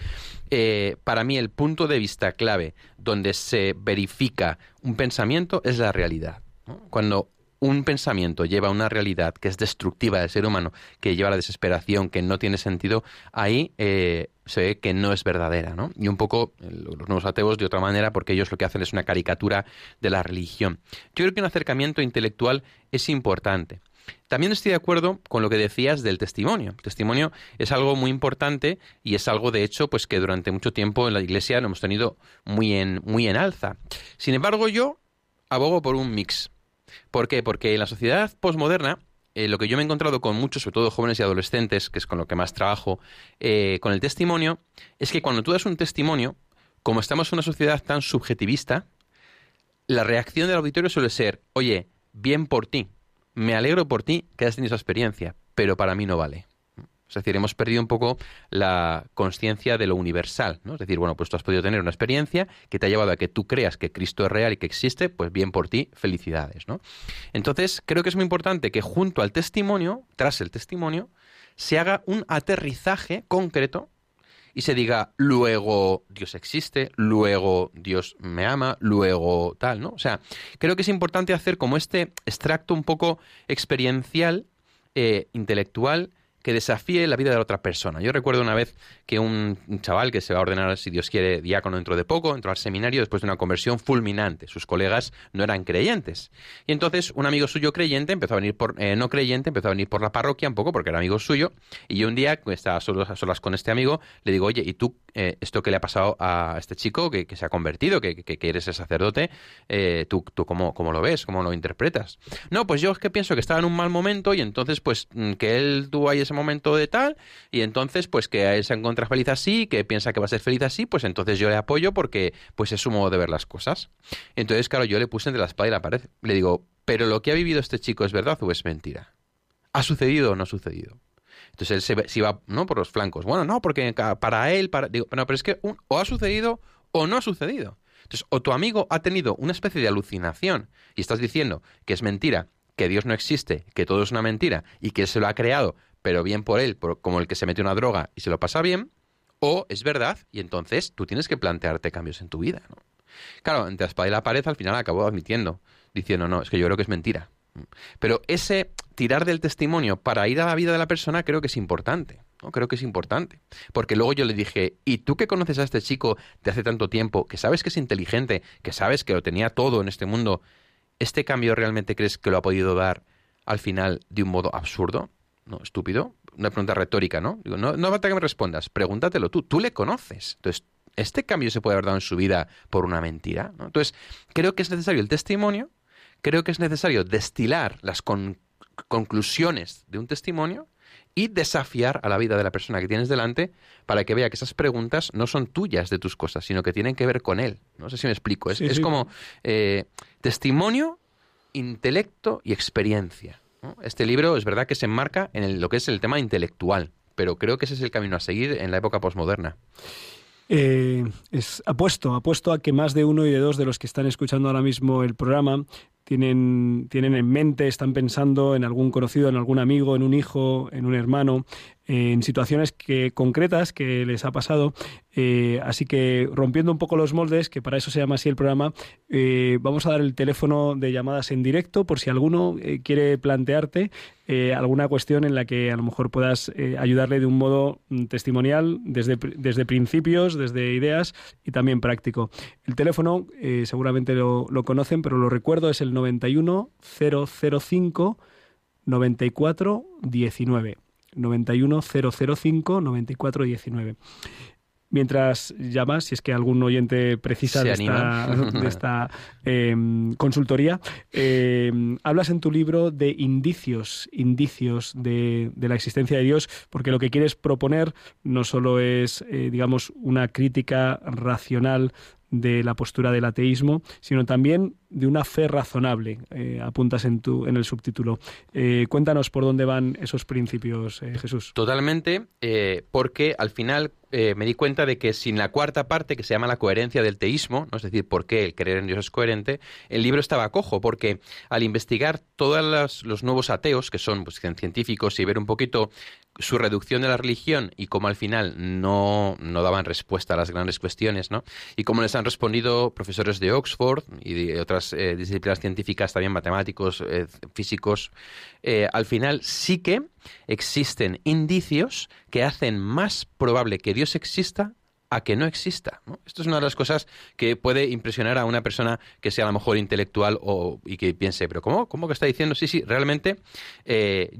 eh, 0.50 0.98
para 1.04 1.24
mí 1.24 1.38
el 1.38 1.50
punto 1.50 1.88
de 1.88 2.00
vista 2.00 2.34
clave 2.34 2.76
donde 2.98 3.34
se 3.34 3.76
verifica 3.78 4.60
un 4.82 4.96
pensamiento 4.96 5.62
es 5.64 5.78
la 5.78 5.92
realidad. 5.92 6.42
Cuando 6.90 7.30
un 7.60 7.84
pensamiento 7.84 8.46
lleva 8.46 8.68
a 8.68 8.72
una 8.72 8.90
realidad 8.90 9.34
que 9.34 9.48
es 9.48 9.58
destructiva 9.58 10.20
del 10.20 10.30
ser 10.30 10.46
humano, 10.46 10.74
que 11.00 11.16
lleva 11.16 11.30
a 11.30 11.32
la 11.32 11.38
desesperación, 11.38 12.10
que 12.10 12.22
no 12.22 12.40
tiene 12.40 12.58
sentido, 12.58 13.04
ahí 13.32 13.72
eh, 13.78 14.30
se 14.46 14.62
ve 14.62 14.80
que 14.80 14.94
no 14.94 15.14
es 15.14 15.24
verdadera, 15.24 15.76
¿no? 15.76 15.92
Y 15.96 16.08
un 16.08 16.18
poco 16.18 16.54
los 16.60 17.08
nuevos 17.08 17.26
ateos 17.26 17.58
de 17.58 17.66
otra 17.66 17.80
manera, 17.80 18.12
porque 18.12 18.34
ellos 18.34 18.52
lo 18.52 18.58
que 18.58 18.66
hacen 18.66 18.82
es 18.82 18.94
una 18.94 19.04
caricatura 19.04 19.66
de 20.02 20.10
la 20.10 20.24
religión. 20.24 20.80
Yo 21.16 21.26
creo 21.26 21.34
que 21.34 21.42
un 21.42 21.48
acercamiento 21.48 22.02
intelectual 22.02 22.64
es 22.92 23.10
importante. 23.10 23.80
También 24.28 24.52
estoy 24.52 24.70
de 24.70 24.78
acuerdo 24.78 25.20
con 25.28 25.42
lo 25.42 25.50
que 25.50 25.58
decías 25.58 26.02
del 26.02 26.18
testimonio. 26.18 26.72
El 26.72 26.82
testimonio 26.82 27.32
es 27.58 27.72
algo 27.72 27.96
muy 27.96 28.10
importante 28.10 28.80
y 29.04 29.16
es 29.16 29.28
algo, 29.28 29.52
de 29.52 29.64
hecho, 29.64 29.90
pues 29.90 30.08
que 30.08 30.20
durante 30.20 30.52
mucho 30.52 30.72
tiempo 30.72 31.08
en 31.08 31.14
la 31.14 31.22
Iglesia 31.22 31.60
lo 31.60 31.68
hemos 31.68 31.82
tenido 31.82 32.18
muy 32.46 32.74
en, 32.74 33.02
muy 33.04 33.28
en 33.28 33.36
alza. 33.36 33.78
Sin 34.18 34.34
embargo, 34.34 34.70
yo 34.70 35.00
abogo 35.50 35.82
por 35.82 35.96
un 35.96 36.14
mix. 36.14 36.50
¿Por 37.12 37.28
qué? 37.28 37.44
Porque 37.44 37.74
en 37.74 37.80
la 37.80 37.88
sociedad 37.88 38.32
posmoderna 38.40 39.00
eh, 39.38 39.48
lo 39.48 39.60
que 39.60 39.68
yo 39.68 39.78
me 39.78 39.84
he 39.84 39.86
encontrado 39.86 40.20
con 40.20 40.36
muchos, 40.36 40.64
sobre 40.64 40.74
todo 40.74 40.90
jóvenes 40.90 41.20
y 41.20 41.24
adolescentes, 41.24 41.92
que 41.92 42.00
es 42.00 42.08
con 42.08 42.18
lo 42.18 42.26
que 42.26 42.36
más 42.36 42.54
trabajo, 42.54 43.00
eh, 43.40 43.78
con 43.82 43.94
el 43.94 44.00
testimonio, 44.00 44.58
es 44.98 45.12
que 45.12 45.22
cuando 45.22 45.44
tú 45.44 45.52
das 45.52 45.68
un 45.68 45.78
testimonio, 45.78 46.36
como 46.82 47.02
estamos 47.02 47.32
en 47.32 47.36
una 47.36 47.44
sociedad 47.44 47.84
tan 47.84 48.02
subjetivista, 48.02 48.88
la 49.86 50.04
reacción 50.04 50.48
del 50.48 50.58
auditorio 50.58 50.90
suele 50.90 51.12
ser, 51.12 51.44
oye, 51.54 51.88
bien 52.14 52.48
por 52.48 52.66
ti, 52.66 52.88
me 53.36 53.54
alegro 53.56 53.88
por 53.88 54.02
ti 54.02 54.26
que 54.36 54.46
hayas 54.46 54.56
tenido 54.56 54.74
esa 54.74 54.82
experiencia, 54.82 55.36
pero 55.54 55.78
para 55.78 55.94
mí 55.94 56.08
no 56.08 56.18
vale. 56.18 56.48
Es 57.08 57.16
decir, 57.16 57.36
hemos 57.36 57.56
perdido 57.56 57.82
un 57.82 57.88
poco 57.88 58.18
la 58.50 59.06
conciencia 59.14 59.78
de 59.78 59.88
lo 59.88 59.96
universal, 59.96 60.60
¿no? 60.64 60.74
Es 60.74 60.80
decir, 60.80 61.00
bueno, 61.00 61.16
pues 61.16 61.30
tú 61.30 61.38
has 61.38 61.44
podido 61.44 61.62
tener 61.62 61.80
una 61.80 61.90
experiencia 61.90 62.48
que 62.70 62.80
te 62.80 62.86
ha 62.86 62.90
llevado 62.90 63.12
a 63.12 63.18
que 63.18 63.28
tú 63.28 63.48
creas 63.48 63.78
que 63.78 63.92
Cristo 63.92 64.26
es 64.26 64.32
real 64.32 64.54
y 64.54 64.58
que 64.58 64.66
existe, 64.66 65.10
pues 65.10 65.32
bien 65.32 65.52
por 65.52 65.70
ti, 65.70 65.90
felicidades, 65.94 66.68
¿no? 66.68 66.82
Entonces, 67.34 67.82
creo 67.86 68.04
que 68.04 68.10
es 68.10 68.16
muy 68.16 68.24
importante 68.24 68.72
que 68.72 68.82
junto 68.82 69.22
al 69.22 69.32
testimonio, 69.32 70.04
tras 70.16 70.42
el 70.42 70.52
testimonio, 70.52 71.10
se 71.56 71.80
haga 71.80 72.04
un 72.06 72.26
aterrizaje 72.28 73.24
concreto 73.28 73.90
y 74.54 74.62
se 74.62 74.74
diga 74.74 75.14
luego 75.18 76.04
Dios 76.10 76.34
existe, 76.34 76.92
luego 76.96 77.72
Dios 77.76 78.16
me 78.20 78.46
ama, 78.46 78.76
luego 78.80 79.56
tal, 79.60 79.80
¿no? 79.80 79.90
O 79.90 80.00
sea, 80.00 80.20
creo 80.58 80.76
que 80.76 80.82
es 80.82 80.88
importante 80.88 81.34
hacer 81.34 81.60
como 81.60 81.78
este 81.78 82.14
extracto 82.26 82.74
un 82.74 82.84
poco 82.84 83.20
experiencial, 83.48 84.48
eh, 84.96 85.28
intelectual, 85.34 86.10
que 86.48 86.54
desafíe 86.54 87.06
la 87.08 87.18
vida 87.18 87.32
de 87.32 87.36
la 87.36 87.42
otra 87.42 87.62
persona. 87.62 88.00
Yo 88.00 88.14
recuerdo 88.14 88.42
una 88.42 88.56
vez 88.56 88.74
que 89.06 89.20
un 89.20 89.58
chaval 89.82 90.12
que 90.12 90.22
se 90.22 90.32
va 90.34 90.40
a 90.40 90.44
ordenar, 90.44 90.78
si 90.78 90.90
Dios 90.90 91.10
quiere, 91.10 91.42
diácono 91.42 91.76
dentro 91.76 91.98
de 91.98 92.06
poco, 92.06 92.34
entró 92.36 92.52
al 92.52 92.56
seminario 92.56 93.02
después 93.02 93.22
de 93.22 93.26
una 93.26 93.36
conversión 93.36 93.80
fulminante. 93.80 94.48
Sus 94.48 94.66
colegas 94.66 95.12
no 95.34 95.44
eran 95.44 95.66
creyentes. 95.66 96.32
Y 96.66 96.72
entonces 96.72 97.12
un 97.16 97.26
amigo 97.26 97.50
suyo 97.50 97.74
creyente 97.74 98.14
empezó 98.14 98.36
a 98.36 98.38
venir 98.38 98.56
por, 98.56 98.82
eh, 98.82 98.96
no 98.96 99.10
creyente, 99.10 99.50
empezó 99.50 99.68
a 99.68 99.72
venir 99.72 99.90
por 99.90 100.02
la 100.02 100.14
parroquia 100.14 100.48
un 100.48 100.56
poco 100.56 100.72
porque 100.72 100.90
era 100.90 101.00
amigo 101.00 101.20
suyo. 101.20 101.52
Y 101.90 101.98
yo 101.98 102.08
un 102.08 102.16
día, 102.16 102.40
estaba 102.46 102.80
solo, 102.80 103.02
a 103.02 103.18
solas 103.18 103.42
con 103.42 103.54
este 103.54 103.72
amigo, 103.72 104.00
le 104.24 104.32
digo, 104.32 104.46
oye, 104.46 104.64
¿y 104.66 104.74
tú 104.74 104.96
eh, 105.20 105.38
esto 105.42 105.64
que 105.64 105.72
le 105.72 105.78
ha 105.78 105.82
pasado 105.82 106.16
a 106.20 106.56
este 106.60 106.76
chico 106.76 107.10
que, 107.10 107.26
se 107.36 107.44
ha 107.44 107.50
convertido, 107.50 108.00
que, 108.00 108.24
eres 108.40 108.68
el 108.68 108.76
sacerdote, 108.76 109.32
eh, 109.68 110.06
¿tú, 110.08 110.24
tú 110.34 110.46
cómo, 110.46 110.74
lo 110.94 111.02
ves? 111.02 111.26
¿Cómo 111.26 111.42
lo 111.42 111.54
interpretas? 111.54 112.20
No, 112.52 112.68
pues 112.68 112.82
yo 112.82 112.92
es 112.92 113.00
que 113.00 113.10
pienso 113.10 113.34
que 113.34 113.42
estaba 113.42 113.60
en 113.60 113.66
un 113.66 113.76
mal 113.76 113.90
momento 113.90 114.36
y 114.36 114.42
entonces 114.42 114.80
pues 114.80 115.08
mm, 115.14 115.34
que 115.34 115.58
él 115.58 115.88
tuvo 115.90 116.10
ahí 116.10 116.20
ese 116.20 116.36
momento 116.36 116.76
de 116.76 116.88
tal, 116.88 117.18
y 117.50 117.62
entonces, 117.62 118.08
pues 118.08 118.28
que 118.28 118.56
él 118.56 118.64
se 118.64 118.76
encuentra 118.76 119.08
feliz 119.08 119.28
así, 119.30 119.66
que 119.66 119.84
piensa 119.84 120.14
que 120.14 120.20
va 120.20 120.26
a 120.26 120.30
ser 120.30 120.40
feliz 120.40 120.62
así, 120.62 120.86
pues 120.86 121.04
entonces 121.04 121.40
yo 121.40 121.50
le 121.50 121.56
apoyo 121.56 121.94
porque 121.94 122.34
pues 122.56 122.72
es 122.72 122.82
su 122.82 122.92
modo 122.92 123.10
de 123.10 123.18
ver 123.18 123.30
las 123.30 123.48
cosas. 123.48 123.90
Entonces, 124.36 124.70
claro, 124.70 124.86
yo 124.86 125.00
le 125.00 125.08
puse 125.08 125.30
entre 125.30 125.40
la 125.40 125.48
espada 125.48 125.68
y 125.68 125.72
la 125.72 125.82
pared. 125.82 126.02
Le 126.22 126.36
digo, 126.36 126.64
pero 126.86 127.08
lo 127.08 127.22
que 127.22 127.32
ha 127.32 127.36
vivido 127.36 127.60
este 127.60 127.80
chico 127.80 128.06
es 128.06 128.14
verdad 128.14 128.38
o 128.42 128.52
es 128.52 128.64
mentira. 128.66 129.16
¿Ha 129.74 129.84
sucedido 129.84 130.32
o 130.32 130.36
no 130.36 130.44
ha 130.44 130.46
sucedido? 130.46 131.00
Entonces 131.58 131.72
él 131.72 131.82
se, 131.82 132.08
se 132.08 132.20
iba 132.20 132.42
¿no? 132.46 132.66
por 132.66 132.78
los 132.78 132.90
flancos. 132.90 133.26
Bueno, 133.26 133.44
no, 133.44 133.62
porque 133.62 133.94
para 134.20 134.54
él, 134.54 134.70
para... 134.70 134.88
digo, 134.88 135.08
no, 135.12 135.26
pero 135.26 135.36
es 135.36 135.44
que 135.44 135.60
o 135.62 136.00
ha 136.00 136.06
sucedido 136.06 136.62
o 136.92 137.08
no 137.08 137.18
ha 137.18 137.22
sucedido. 137.22 137.78
Entonces, 138.04 138.26
o 138.30 138.42
tu 138.42 138.52
amigo 138.52 138.88
ha 138.90 139.02
tenido 139.02 139.36
una 139.36 139.52
especie 139.52 139.82
de 139.82 139.88
alucinación 139.88 140.70
y 140.96 141.02
estás 141.02 141.20
diciendo 141.20 141.62
que 141.86 141.94
es 141.94 142.04
mentira, 142.04 142.48
que 142.76 142.88
Dios 142.88 143.06
no 143.06 143.14
existe, 143.14 143.66
que 143.74 143.86
todo 143.86 144.04
es 144.04 144.12
una 144.12 144.22
mentira 144.22 144.64
y 144.80 144.92
que 144.92 145.08
se 145.08 145.20
lo 145.20 145.28
ha 145.28 145.34
creado 145.34 145.76
pero 146.08 146.24
bien 146.24 146.44
por 146.44 146.62
él, 146.62 146.78
como 146.78 147.20
el 147.20 147.28
que 147.28 147.36
se 147.36 147.46
mete 147.46 147.62
una 147.62 147.76
droga 147.76 148.12
y 148.16 148.22
se 148.22 148.30
lo 148.30 148.40
pasa 148.40 148.62
bien, 148.62 148.92
o 149.40 149.66
es 149.68 149.84
verdad 149.84 150.18
y 150.32 150.40
entonces 150.40 150.94
tú 150.94 151.06
tienes 151.06 151.28
que 151.28 151.36
plantearte 151.36 151.92
cambios 151.92 152.22
en 152.22 152.30
tu 152.30 152.40
vida. 152.40 152.62
¿no? 152.70 152.78
Claro, 153.44 153.68
entre 153.68 153.84
la 153.84 153.90
espada 153.90 154.08
y 154.08 154.12
la 154.12 154.24
pared 154.24 154.48
al 154.48 154.56
final 154.56 154.76
acabó 154.76 155.06
admitiendo, 155.06 155.60
diciendo, 155.94 156.30
no, 156.30 156.42
es 156.42 156.50
que 156.50 156.60
yo 156.60 156.66
creo 156.66 156.78
que 156.78 156.84
es 156.84 156.88
mentira. 156.88 157.30
Pero 158.00 158.22
ese 158.28 158.72
tirar 158.98 159.26
del 159.26 159.40
testimonio 159.40 159.98
para 159.98 160.28
ir 160.28 160.42
a 160.42 160.48
la 160.48 160.56
vida 160.56 160.72
de 160.72 160.80
la 160.80 160.88
persona 160.88 161.22
creo 161.22 161.40
que 161.40 161.46
es 161.46 161.56
importante. 161.56 162.20
¿no? 162.42 162.52
Creo 162.52 162.68
que 162.68 162.78
es 162.78 162.82
importante. 162.82 163.40
Porque 163.72 163.96
luego 163.96 164.12
yo 164.14 164.26
le 164.26 164.34
dije, 164.34 164.80
¿y 164.86 164.98
tú 164.98 165.16
que 165.16 165.28
conoces 165.28 165.60
a 165.60 165.64
este 165.64 165.84
chico 165.84 166.18
de 166.44 166.50
hace 166.50 166.64
tanto 166.64 166.90
tiempo, 166.90 167.28
que 167.28 167.38
sabes 167.38 167.62
que 167.62 167.70
es 167.70 167.78
inteligente, 167.78 168.42
que 168.64 168.74
sabes 168.74 169.04
que 169.04 169.14
lo 169.14 169.22
tenía 169.22 169.52
todo 169.52 169.82
en 169.82 169.88
este 169.88 170.08
mundo, 170.08 170.42
¿este 170.98 171.26
cambio 171.26 171.54
realmente 171.54 171.96
crees 171.96 172.18
que 172.18 172.32
lo 172.32 172.38
ha 172.38 172.42
podido 172.42 172.74
dar 172.74 173.04
al 173.46 173.60
final 173.60 174.00
de 174.10 174.24
un 174.24 174.30
modo 174.30 174.54
absurdo? 174.56 175.12
No, 175.46 175.60
estúpido. 175.62 176.16
Una 176.36 176.50
pregunta 176.50 176.74
retórica, 176.74 177.22
¿no? 177.22 177.40
Digo, 177.44 177.56
no, 177.56 177.78
no 177.78 177.92
falta 177.92 178.08
que 178.08 178.16
me 178.16 178.20
respondas, 178.20 178.68
pregúntatelo 178.68 179.30
tú. 179.30 179.44
Tú 179.44 179.60
le 179.60 179.74
conoces. 179.74 180.38
Entonces, 180.38 180.66
¿este 180.96 181.24
cambio 181.24 181.52
se 181.52 181.62
puede 181.62 181.76
haber 181.76 181.86
dado 181.86 181.98
en 181.98 182.02
su 182.02 182.16
vida 182.16 182.48
por 182.72 182.84
una 182.84 183.00
mentira? 183.00 183.54
Entonces, 183.60 183.94
creo 184.34 184.56
que 184.56 184.64
es 184.64 184.72
necesario 184.72 185.02
el 185.02 185.08
testimonio, 185.08 185.70
creo 186.24 186.44
que 186.44 186.50
es 186.50 186.60
necesario 186.60 187.04
destilar 187.04 187.78
las 187.84 188.02
conclusiones 188.88 189.86
de 189.88 190.00
un 190.00 190.08
testimonio 190.08 190.68
y 191.16 191.30
desafiar 191.30 192.00
a 192.04 192.10
la 192.10 192.18
vida 192.18 192.38
de 192.38 192.44
la 192.44 192.52
persona 192.52 192.80
que 192.80 192.88
tienes 192.88 193.10
delante 193.10 193.52
para 193.86 194.04
que 194.04 194.14
vea 194.14 194.30
que 194.30 194.36
esas 194.36 194.54
preguntas 194.54 195.10
no 195.14 195.26
son 195.26 195.48
tuyas 195.48 195.90
de 195.90 195.98
tus 195.98 196.16
cosas, 196.16 196.46
sino 196.46 196.62
que 196.62 196.74
tienen 196.74 196.96
que 196.96 197.08
ver 197.08 197.22
con 197.22 197.40
él. 197.40 197.60
No 197.78 197.90
sé 197.90 197.98
si 197.98 198.06
me 198.06 198.14
explico. 198.14 198.52
Es, 198.52 198.80
como 198.80 199.08
eh, 199.44 199.86
testimonio, 200.22 201.00
intelecto 201.54 202.42
y 202.44 202.54
experiencia. 202.54 203.42
Este 203.82 204.06
libro 204.06 204.38
es 204.38 204.46
verdad 204.46 204.68
que 204.68 204.76
se 204.76 204.86
enmarca 204.86 205.32
en 205.34 205.60
lo 205.60 205.70
que 205.70 205.78
es 205.78 205.88
el 205.88 206.00
tema 206.00 206.20
intelectual, 206.20 206.92
pero 207.16 207.38
creo 207.38 207.58
que 207.58 207.66
ese 207.66 207.74
es 207.74 207.82
el 207.82 207.90
camino 207.90 208.16
a 208.16 208.20
seguir 208.20 208.52
en 208.62 208.70
la 208.70 208.78
época 208.78 209.00
posmoderna. 209.00 209.58
Eh, 210.50 211.06
es 211.32 211.62
apuesto, 211.66 212.16
apuesto 212.16 212.52
a 212.52 212.60
que 212.60 212.72
más 212.72 212.94
de 212.94 213.04
uno 213.04 213.26
y 213.26 213.32
de 213.32 213.40
dos 213.40 213.58
de 213.58 213.66
los 213.66 213.80
que 213.80 213.88
están 213.88 214.06
escuchando 214.06 214.48
ahora 214.48 214.62
mismo 214.62 215.04
el 215.04 215.14
programa 215.16 215.66
tienen, 216.06 216.88
tienen 216.90 217.16
en 217.16 217.28
mente, 217.28 217.68
están 217.68 217.92
pensando 217.92 218.56
en 218.56 218.64
algún 218.64 218.92
conocido, 218.92 219.28
en 219.28 219.36
algún 219.36 219.60
amigo, 219.60 219.94
en 219.96 220.04
un 220.04 220.14
hijo, 220.14 220.70
en 220.72 220.86
un 220.86 220.96
hermano, 220.96 221.46
en 221.88 222.22
situaciones 222.22 222.74
que, 222.74 223.12
concretas 223.12 223.74
que 223.74 224.06
les 224.06 224.26
ha 224.26 224.32
pasado. 224.32 224.74
Eh, 225.16 225.60
así 225.64 225.86
que 225.86 226.30
rompiendo 226.32 226.72
un 226.72 226.78
poco 226.78 226.98
los 226.98 227.14
moldes, 227.14 227.50
que 227.50 227.62
para 227.62 227.78
eso 227.78 227.90
se 227.90 228.00
llama 228.00 228.16
así 228.16 228.30
el 228.30 228.36
programa, 228.36 228.74
eh, 229.10 229.58
vamos 229.62 229.86
a 229.86 229.92
dar 229.92 230.02
el 230.02 230.14
teléfono 230.14 230.76
de 230.76 230.92
llamadas 230.92 231.32
en 231.32 231.42
directo 231.42 231.86
por 231.86 232.00
si 232.00 232.10
alguno 232.10 232.56
eh, 232.62 232.82
quiere 232.84 233.18
plantearte 233.18 233.92
alguna 234.58 234.90
cuestión 234.90 235.24
en 235.24 235.36
la 235.36 235.46
que 235.46 235.72
a 235.72 235.78
lo 235.78 235.84
mejor 235.84 236.12
puedas 236.12 236.52
ayudarle 236.78 237.22
de 237.22 237.26
un 237.26 237.38
modo 237.38 237.80
mm, 237.88 238.08
testimonial, 238.08 238.78
desde, 238.84 239.16
desde 239.38 239.66
principios, 239.66 240.38
desde 240.38 240.74
ideas 240.74 241.16
y 241.46 241.52
también 241.52 241.80
práctico. 241.80 242.30
El 242.66 242.76
teléfono 242.76 243.26
seguramente 243.64 244.16
lo, 244.16 244.46
lo 244.50 244.64
conocen, 244.64 245.02
pero 245.02 245.18
lo 245.18 245.30
recuerdo, 245.30 245.70
es 245.70 245.80
el 245.80 245.94
91 245.94 246.72
005 246.82 248.18
94 248.86 249.86
19. 250.02 250.78
91 251.18 251.82
005 251.82 252.82
94 252.82 253.44
19. 253.44 253.96
Mientras 254.90 255.54
llamas, 255.60 256.06
si 256.06 256.14
es 256.14 256.22
que 256.22 256.32
algún 256.32 256.64
oyente 256.64 257.18
precisa 257.18 257.62
de 257.62 257.74
esta, 257.74 259.10
em, 259.44 260.14
consultoría, 260.14 260.80
em, 261.12 261.98
hablas 262.04 262.30
en 262.30 262.40
tu 262.40 262.52
libro 262.52 262.90
de 262.90 263.14
indicios, 263.18 264.08
indicios 264.14 264.94
de, 264.96 265.52
la 265.58 265.76
existencia 265.76 266.18
de 266.18 266.24
Dios, 266.24 266.48
porque 266.70 266.92
lo 266.92 267.00
que 267.00 267.10
quieres 267.10 267.36
proponer 267.36 267.94
no 268.24 268.46
solo 268.46 268.80
es, 268.80 269.26
eh, 269.30 269.50
digamos, 269.52 269.92
una 269.96 270.30
crítica 270.30 271.02
racional 271.04 271.92
de 272.32 272.64
la 272.64 272.76
postura 272.76 273.12
del 273.12 273.26
ateísmo, 273.26 273.82
sino 274.00 274.26
también 274.26 274.76
de 274.90 275.08
una 275.08 275.24
fe 275.24 275.48
razonable, 275.48 276.20
eh, 276.32 276.60
apuntas 276.64 277.06
en, 277.06 277.20
tu, 277.20 277.46
en 277.46 277.58
el 277.58 277.66
subtítulo. 277.66 278.20
Eh, 278.54 278.86
cuéntanos 278.90 279.30
por 279.30 279.44
dónde 279.44 279.66
van 279.66 279.98
esos 280.02 280.26
principios, 280.26 281.02
eh, 281.02 281.18
Jesús. 281.18 281.52
Totalmente, 281.54 282.28
porque 282.92 283.36
al 283.38 283.50
final 283.50 283.92
me 284.10 284.46
di 284.46 284.54
cuenta 284.54 284.86
de 284.86 284.98
que 284.98 285.12
sin 285.12 285.38
la 285.38 285.52
cuarta 285.52 285.90
parte, 285.90 286.16
que 286.16 286.24
se 286.24 286.34
llama 286.34 286.48
la 286.48 286.58
coherencia 286.58 287.04
del 287.04 287.18
teísmo, 287.18 287.68
¿no? 287.72 287.78
es 287.78 287.84
decir, 287.84 288.08
por 288.08 288.26
qué 288.26 288.46
el 288.46 288.56
creer 288.56 288.78
en 288.78 288.88
Dios 288.88 289.00
es 289.00 289.12
coherente, 289.12 289.60
el 289.90 290.02
libro 290.02 290.22
estaba 290.22 290.50
cojo, 290.50 290.80
porque 290.80 291.20
al 291.50 291.64
investigar 291.64 292.20
todos 292.38 293.04
los 293.04 293.24
nuevos 293.24 293.50
ateos, 293.50 293.92
que 293.92 293.98
son 293.98 294.24
pues, 294.24 294.40
científicos, 294.40 295.20
y 295.20 295.26
ver 295.26 295.38
un 295.38 295.46
poquito 295.46 295.90
su 296.40 296.58
reducción 296.58 297.02
de 297.02 297.08
la 297.08 297.18
religión 297.18 297.72
y 297.78 297.88
cómo 297.88 298.08
al 298.08 298.16
final 298.16 298.54
no, 298.58 299.38
daban 299.40 299.86
respuesta 299.86 300.34
a 300.34 300.38
las 300.38 300.52
grandes 300.52 300.80
cuestiones, 300.80 301.32
¿no? 301.32 301.44
Y 301.76 301.84
cómo 301.84 302.02
les 302.02 302.16
han 302.16 302.26
respondido 302.26 302.94
profesores 302.94 303.40
de 303.40 303.52
Oxford 303.52 304.04
y 304.22 304.34
de 304.34 304.62
otras 304.62 304.77
eh, 304.94 305.16
disciplinas 305.16 305.60
científicas, 305.60 306.14
también 306.14 306.32
matemáticos, 306.32 307.04
eh, 307.08 307.28
físicos, 307.54 308.12
eh, 308.64 308.88
al 308.94 309.06
final 309.06 309.42
sí 309.44 309.80
que 309.80 310.02
existen 310.48 311.20
indicios 311.24 312.10
que 312.30 312.44
hacen 312.44 312.80
más 312.80 313.26
probable 313.26 313.80
que 313.80 313.94
Dios 313.94 314.16
exista 314.16 314.74
a 315.10 315.22
que 315.22 315.38
no 315.38 315.46
exista. 315.46 316.02
Esto 316.26 316.42
es 316.42 316.48
una 316.48 316.58
de 316.58 316.64
las 316.64 316.76
cosas 316.76 317.08
que 317.38 317.56
puede 317.56 317.86
impresionar 317.86 318.38
a 318.38 318.44
una 318.44 318.62
persona 318.62 319.00
que 319.22 319.32
sea 319.32 319.46
a 319.46 319.48
lo 319.48 319.54
mejor 319.54 319.78
intelectual 319.78 320.38
o, 320.42 320.82
y 320.86 320.98
que 320.98 321.14
piense, 321.14 321.48
pero 321.48 321.62
¿cómo? 321.62 321.88
¿Cómo 321.88 322.08
que 322.08 322.14
está 322.14 322.26
diciendo? 322.26 322.56
Sí, 322.56 322.68
sí, 322.68 322.84
realmente 322.86 323.38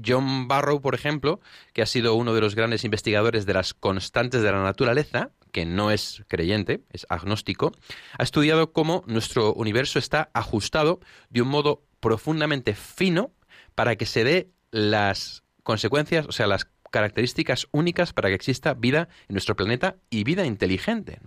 John 0.04 0.46
Barrow, 0.46 0.82
por 0.82 0.94
ejemplo, 0.94 1.40
que 1.72 1.80
ha 1.80 1.86
sido 1.86 2.14
uno 2.16 2.34
de 2.34 2.42
los 2.42 2.54
grandes 2.54 2.84
investigadores 2.84 3.46
de 3.46 3.54
las 3.54 3.72
constantes 3.72 4.42
de 4.42 4.52
la 4.52 4.62
naturaleza, 4.62 5.30
que 5.52 5.64
no 5.64 5.90
es 5.90 6.22
creyente, 6.28 6.82
es 6.90 7.06
agnóstico, 7.08 7.72
ha 8.18 8.22
estudiado 8.22 8.72
cómo 8.72 9.04
nuestro 9.06 9.54
universo 9.54 9.98
está 9.98 10.30
ajustado 10.34 11.00
de 11.30 11.42
un 11.42 11.48
modo 11.48 11.82
profundamente 12.00 12.74
fino 12.74 13.32
para 13.74 13.96
que 13.96 14.06
se 14.06 14.24
dé 14.24 14.50
las 14.70 15.42
consecuencias, 15.62 16.26
o 16.26 16.32
sea, 16.32 16.46
las 16.46 16.68
características 16.90 17.68
únicas 17.72 18.12
para 18.12 18.28
que 18.28 18.34
exista 18.34 18.74
vida 18.74 19.08
en 19.28 19.34
nuestro 19.34 19.56
planeta 19.56 19.96
y 20.10 20.24
vida 20.24 20.46
inteligente. 20.46 21.20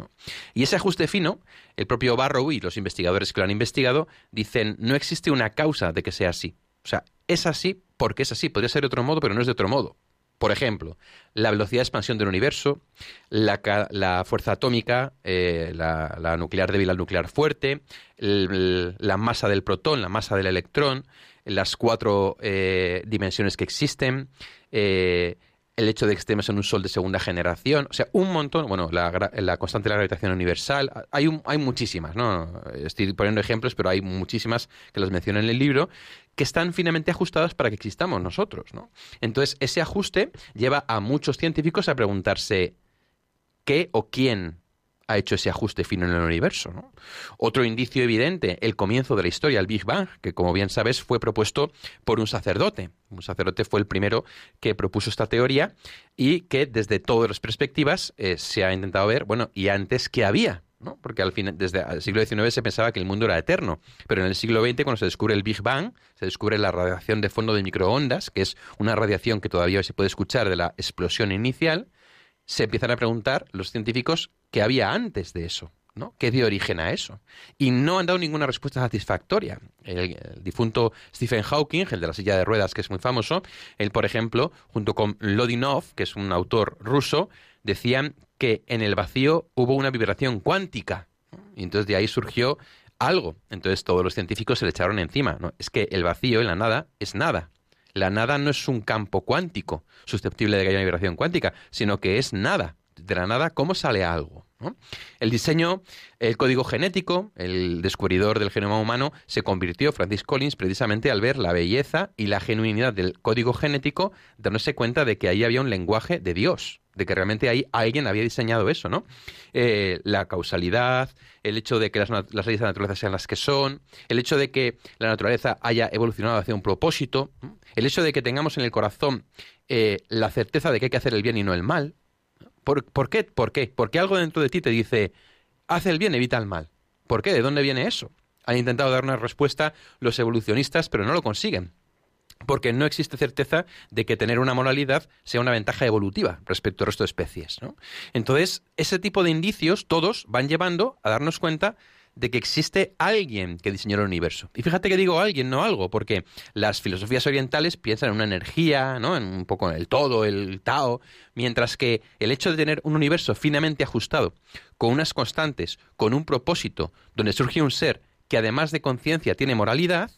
Y 0.54 0.64
ese 0.64 0.76
ajuste 0.76 1.08
fino, 1.08 1.40
el 1.76 1.88
propio 1.88 2.16
Barrow 2.16 2.52
y 2.52 2.60
los 2.60 2.78
investigadores 2.78 3.34
que 3.34 3.42
lo 3.42 3.46
han 3.46 3.52
investigado 3.52 4.08
dicen 4.32 4.76
no 4.80 4.96
existe 4.96 5.32
una 5.32 5.52
causa 5.52 5.92
de 5.92 6.04
que 6.04 6.12
sea 6.12 6.30
así. 6.30 6.56
O 6.84 6.88
sea, 6.88 7.04
es 7.28 7.46
así 7.46 7.84
porque 7.98 8.24
es 8.24 8.32
así. 8.32 8.50
Podría 8.50 8.70
ser 8.70 8.82
de 8.82 8.88
otro 8.88 9.04
modo, 9.04 9.20
pero 9.20 9.34
no 9.34 9.42
es 9.42 9.48
de 9.48 9.52
otro 9.54 9.68
modo. 9.68 9.98
Por 10.42 10.52
ejemplo, 10.52 10.98
la 11.36 11.52
velocidad 11.52 11.82
de 11.82 11.84
expansión 11.84 12.18
del 12.18 12.28
universo, 12.28 12.82
la, 13.30 14.24
fuerza 14.26 14.54
atómica, 14.54 15.14
eh, 15.24 15.72
la, 15.76 16.36
nuclear 16.36 16.72
débil 16.72 16.90
al 16.90 16.98
nuclear 16.98 17.28
fuerte, 17.28 17.82
la 18.18 19.18
masa 19.18 19.48
del 19.50 19.62
protón, 19.62 20.02
la 20.02 20.10
masa 20.10 20.36
del 20.36 20.48
electrón, 20.48 21.06
las 21.46 21.78
cuatro 21.78 22.38
eh, 22.42 23.04
dimensiones 23.06 23.56
que 23.56 23.64
existen, 23.64 24.30
eh, 24.72 25.38
el 25.76 25.88
hecho 25.88 26.06
de 26.06 26.14
que 26.14 26.20
estemos 26.20 26.48
en 26.50 26.58
un 26.58 26.64
sol 26.64 26.84
de 26.84 26.90
segunda 26.90 27.20
generación, 27.20 27.88
o 27.90 27.94
sea, 27.94 28.08
un 28.12 28.32
montón, 28.32 28.68
bueno, 28.68 28.90
la, 28.92 29.58
constante 29.58 29.88
de 29.88 29.90
la 29.90 29.96
gravitación 29.96 30.32
universal, 30.32 31.08
hay, 31.12 31.30
hay 31.46 31.58
muchísimas, 31.58 32.16
¿no? 32.16 32.62
Estoy 32.74 33.14
poniendo 33.14 33.42
ejemplos, 33.42 33.74
pero 33.74 33.90
hay 33.90 34.02
muchísimas 34.02 34.70
que 34.94 35.00
las 35.00 35.12
menciono 35.12 35.40
en 35.40 35.50
el 35.50 35.58
libro, 35.58 35.90
que 36.36 36.44
están 36.44 36.74
finamente 36.74 37.12
ajustadas 37.12 37.54
para 37.56 37.70
que 37.70 37.76
existamos 37.76 38.22
nosotros, 38.22 38.74
¿no? 38.74 38.92
Entonces, 39.22 39.58
ese 39.60 39.82
ajuste 39.82 40.32
lleva 40.54 40.86
a 40.88 41.00
muchos 41.00 41.38
científicos 41.38 41.90
a 41.90 41.96
preguntarse 41.96 42.76
qué 43.64 43.90
o 43.92 44.10
quién 44.10 44.61
ha 45.12 45.18
hecho 45.18 45.36
ese 45.36 45.50
ajuste 45.50 45.84
fino 45.84 46.06
en 46.06 46.14
el 46.14 46.22
universo. 46.22 46.72
¿no? 46.72 46.92
Otro 47.38 47.64
indicio 47.64 48.04
evidente, 48.04 48.58
el 48.62 48.76
comienzo 48.76 49.16
de 49.16 49.24
la 49.24 49.28
historia, 49.28 49.60
el 49.60 49.68
Big 49.68 49.86
Bang, 49.86 50.08
que 50.22 50.34
como 50.34 50.54
bien 50.54 50.70
sabes 50.70 51.02
fue 51.02 51.20
propuesto 51.20 51.72
por 52.04 52.20
un 52.20 52.28
sacerdote. 52.28 52.90
Un 53.10 53.22
sacerdote 53.22 53.66
fue 53.66 53.80
el 53.80 53.88
primero 53.88 54.26
que 54.60 54.76
propuso 54.76 55.10
esta 55.10 55.28
teoría 55.28 55.76
y 56.16 56.42
que 56.42 56.66
desde 56.66 57.00
todas 57.00 57.30
las 57.30 57.40
perspectivas 57.40 58.14
eh, 58.18 58.38
se 58.38 58.64
ha 58.64 58.74
intentado 58.74 59.08
ver, 59.08 59.26
bueno, 59.26 59.52
¿y 59.54 59.68
antes 59.68 60.10
qué 60.10 60.26
había? 60.26 60.64
¿no? 60.82 60.98
Porque 61.02 61.22
al 61.22 61.32
fin, 61.32 61.52
desde 61.58 61.84
el 61.90 62.02
siglo 62.02 62.26
XIX 62.26 62.54
se 62.54 62.64
pensaba 62.64 62.92
que 62.92 63.00
el 63.00 63.06
mundo 63.06 63.26
era 63.26 63.38
eterno, 63.38 63.80
pero 64.08 64.22
en 64.22 64.28
el 64.28 64.36
siglo 64.36 64.64
XX, 64.64 64.84
cuando 64.84 64.98
se 64.98 65.06
descubre 65.06 65.34
el 65.34 65.44
Big 65.44 65.62
Bang, 65.62 65.94
se 66.16 66.26
descubre 66.26 66.58
la 66.58 66.72
radiación 66.72 67.22
de 67.22 67.30
fondo 67.30 67.54
de 67.54 67.64
microondas, 67.64 68.32
que 68.32 68.42
es 68.42 68.58
una 68.78 68.96
radiación 68.96 69.42
que 69.42 69.50
todavía 69.50 69.84
se 69.84 69.94
puede 69.94 70.08
escuchar 70.08 70.50
de 70.50 70.56
la 70.56 70.74
explosión 70.78 71.32
inicial, 71.32 71.88
se 72.52 72.66
empiezan 72.66 72.92
a 72.92 72.98
preguntar 72.98 73.46
los 73.54 73.72
científicos 73.72 74.30
qué 74.50 74.62
había 74.62 74.92
antes 74.92 75.32
de 75.32 75.46
eso. 75.46 75.72
¿no? 75.96 76.16
¿Qué 76.18 76.32
dio 76.32 76.46
origen 76.46 76.82
a 76.82 76.92
eso? 76.92 77.22
Y 77.58 77.72
no 77.72 77.98
han 77.98 78.08
dado 78.08 78.20
ninguna 78.20 78.46
respuesta 78.46 78.82
satisfactoria. 78.82 79.60
El, 79.86 80.18
difunto 80.42 80.92
Stephen 81.16 81.44
Hawking, 81.44 81.86
el 81.92 82.02
de 82.02 82.08
la 82.08 82.14
silla 82.14 82.36
de 82.36 82.44
ruedas, 82.44 82.74
que 82.74 82.82
es 82.82 82.90
muy 82.90 83.00
famoso, 83.00 83.42
él, 83.78 83.92
por 83.92 84.04
ejemplo, 84.04 84.52
junto 84.68 84.96
con 84.96 85.16
Lodinov, 85.22 85.94
que 85.96 86.04
es 86.04 86.18
un 86.18 86.34
autor 86.34 86.78
ruso, 86.82 87.30
decían 87.64 88.16
que 88.38 88.64
en 88.68 88.82
el 88.82 88.96
vacío 88.96 89.48
hubo 89.56 89.74
una 89.76 89.90
vibración 89.90 90.42
cuántica. 90.42 91.08
Y 91.56 91.64
entonces 91.64 91.88
de 91.88 91.96
ahí 91.96 92.10
surgió 92.10 92.58
algo. 93.00 93.38
Entonces 93.50 93.86
todos 93.86 94.04
los 94.04 94.14
científicos 94.14 94.60
se 94.60 94.66
le 94.66 94.72
echaron 94.72 95.00
encima. 95.00 95.38
¿no? 95.40 95.54
Es 95.58 95.70
que 95.70 95.88
el 95.90 96.04
vacío 96.04 96.42
en 96.42 96.48
la 96.48 96.56
nada 96.56 96.88
es 97.00 97.16
nada. 97.16 97.50
La 97.94 98.10
nada 98.10 98.38
no 98.38 98.50
es 98.50 98.68
un 98.68 98.82
campo 98.82 99.22
cuántico 99.22 99.84
susceptible 100.06 100.58
de 100.58 100.64
que 100.64 100.70
haya 100.70 100.78
una 100.78 100.86
vibración 100.86 101.16
cuántica, 101.16 101.54
sino 101.70 102.00
que 102.00 102.18
es 102.18 102.34
nada. 102.34 102.78
De 102.96 103.16
la 103.16 103.28
nada, 103.28 103.50
¿cómo 103.50 103.74
sale 103.74 104.04
algo? 104.04 104.46
El 105.20 105.32
diseño, 105.32 105.82
el 106.20 106.38
código 106.38 106.64
genético, 106.64 107.32
el 107.36 107.82
descubridor 107.82 108.38
del 108.38 108.52
genoma 108.52 108.80
humano, 108.80 109.12
se 109.26 109.42
convirtió, 109.42 109.92
Francis 109.92 110.24
Collins, 110.24 110.56
precisamente 110.56 111.10
al 111.10 111.22
ver 111.22 111.38
la 111.38 111.54
belleza 111.54 112.12
y 112.16 112.28
la 112.28 112.40
genuinidad 112.40 112.94
del 112.94 113.20
código 113.20 113.54
genético, 113.54 114.12
dándose 114.38 114.76
cuenta 114.76 115.06
de 115.06 115.18
que 115.18 115.30
ahí 115.30 115.44
había 115.44 115.62
un 115.62 115.70
lenguaje 115.70 116.20
de 116.20 116.34
Dios 116.34 116.81
de 116.96 117.06
que 117.06 117.16
realmente 117.16 117.50
ahí 117.50 117.66
alguien 117.72 118.08
había 118.08 118.24
diseñado 118.24 118.70
eso, 118.70 118.90
¿no? 118.90 119.06
Eh, 119.54 120.00
la 120.04 120.28
causalidad, 120.28 121.10
el 121.44 121.58
hecho 121.58 121.80
de 121.80 121.92
que 121.92 122.00
las, 122.00 122.10
leyes 122.10 122.60
de 122.60 122.66
la 122.66 122.70
naturaleza 122.70 122.96
sean 122.96 123.12
las 123.12 123.28
que 123.28 123.36
son, 123.36 123.82
el 124.10 124.20
hecho 124.20 124.38
de 124.38 124.52
que 124.52 124.78
la 125.00 125.08
naturaleza 125.08 125.58
haya 125.62 125.90
evolucionado 125.92 126.38
hacia 126.38 126.54
un 126.54 126.62
propósito, 126.62 127.32
el 127.76 127.86
hecho 127.86 128.04
de 128.04 128.14
que 128.14 128.22
tengamos 128.22 128.58
en 128.58 128.64
el 128.64 128.72
corazón 128.72 129.26
eh, 129.68 130.00
la 130.10 130.30
certeza 130.30 130.72
de 130.72 130.80
que 130.80 130.88
hay 130.88 130.90
que 130.90 130.98
hacer 130.98 131.14
el 131.14 131.22
bien 131.22 131.38
y 131.38 131.44
no 131.44 131.54
el 131.54 131.64
mal. 131.64 131.96
¿Por, 132.64 132.84
¿Por 132.86 133.10
qué? 133.10 133.24
¿Por 133.24 133.52
qué? 133.52 133.72
Porque 133.74 134.00
algo 134.00 134.18
dentro 134.18 134.42
de 134.42 134.50
ti 134.50 134.62
te 134.62 134.70
dice, 134.70 135.14
haz 135.68 135.86
el 135.86 135.98
bien, 135.98 136.14
evita 136.14 136.38
el 136.38 136.46
mal. 136.46 136.70
¿Por 137.08 137.22
qué? 137.22 137.34
¿De 137.34 137.42
dónde 137.42 137.62
viene 137.62 137.88
eso? 137.88 138.12
Han 138.46 138.58
intentado 138.58 138.92
dar 138.92 139.04
una 139.04 139.16
respuesta 139.16 139.74
los 140.00 140.20
evolucionistas, 140.20 140.90
pero 140.90 141.06
no 141.06 141.14
lo 141.14 141.22
consiguen 141.22 141.74
porque 142.46 142.74
no 142.74 142.86
existe 142.86 143.18
certeza 143.18 143.66
de 143.90 144.06
que 144.06 144.18
tener 144.18 144.40
una 144.40 144.54
moralidad 144.54 145.08
sea 145.24 145.42
una 145.42 145.52
ventaja 145.52 145.86
evolutiva 145.86 146.40
respecto 146.46 146.84
al 146.84 146.88
resto 146.88 147.04
de 147.04 147.08
especies. 147.08 147.60
Entonces, 148.14 148.64
ese 148.78 149.00
tipo 149.00 149.24
de 149.24 149.32
indicios, 149.32 149.88
todos, 149.88 150.26
van 150.28 150.50
llevando 150.50 150.98
a 151.04 151.10
darnos 151.10 151.40
cuenta 151.40 151.76
de 152.16 152.30
que 152.30 152.38
existe 152.38 152.94
alguien 152.98 153.58
que 153.58 153.72
diseñó 153.72 153.98
el 153.98 154.04
universo. 154.04 154.50
Y 154.54 154.64
fíjate 154.64 154.90
que 154.90 154.98
digo 154.98 155.20
alguien, 155.20 155.50
no 155.50 155.64
algo, 155.64 155.90
porque 155.90 156.26
las 156.54 156.82
filosofías 156.82 157.26
orientales 157.26 157.78
piensan 157.78 158.10
en 158.10 158.16
una 158.16 158.26
energía, 158.26 159.00
¿no? 159.00 159.16
en 159.16 159.24
un 159.24 159.46
poco 159.46 159.70
en 159.70 159.78
el 159.78 159.88
todo, 159.88 160.26
el 160.26 160.62
Tao, 160.62 161.02
mientras 161.36 161.78
que 161.78 162.02
el 162.20 162.32
hecho 162.32 162.52
de 162.52 162.58
tener 162.58 162.82
un 162.84 162.96
universo 162.96 163.34
finamente 163.34 163.84
ajustado, 163.84 164.34
con 164.78 164.92
unas 164.92 165.14
constantes, 165.14 165.80
con 165.96 166.14
un 166.14 166.26
propósito, 166.26 166.92
donde 167.16 167.34
surge 167.34 167.62
un 167.62 167.72
ser 167.72 168.02
que 168.28 168.38
además 168.38 168.72
de 168.72 168.82
conciencia 168.82 169.36
tiene 169.36 169.56
moralidad, 169.56 170.12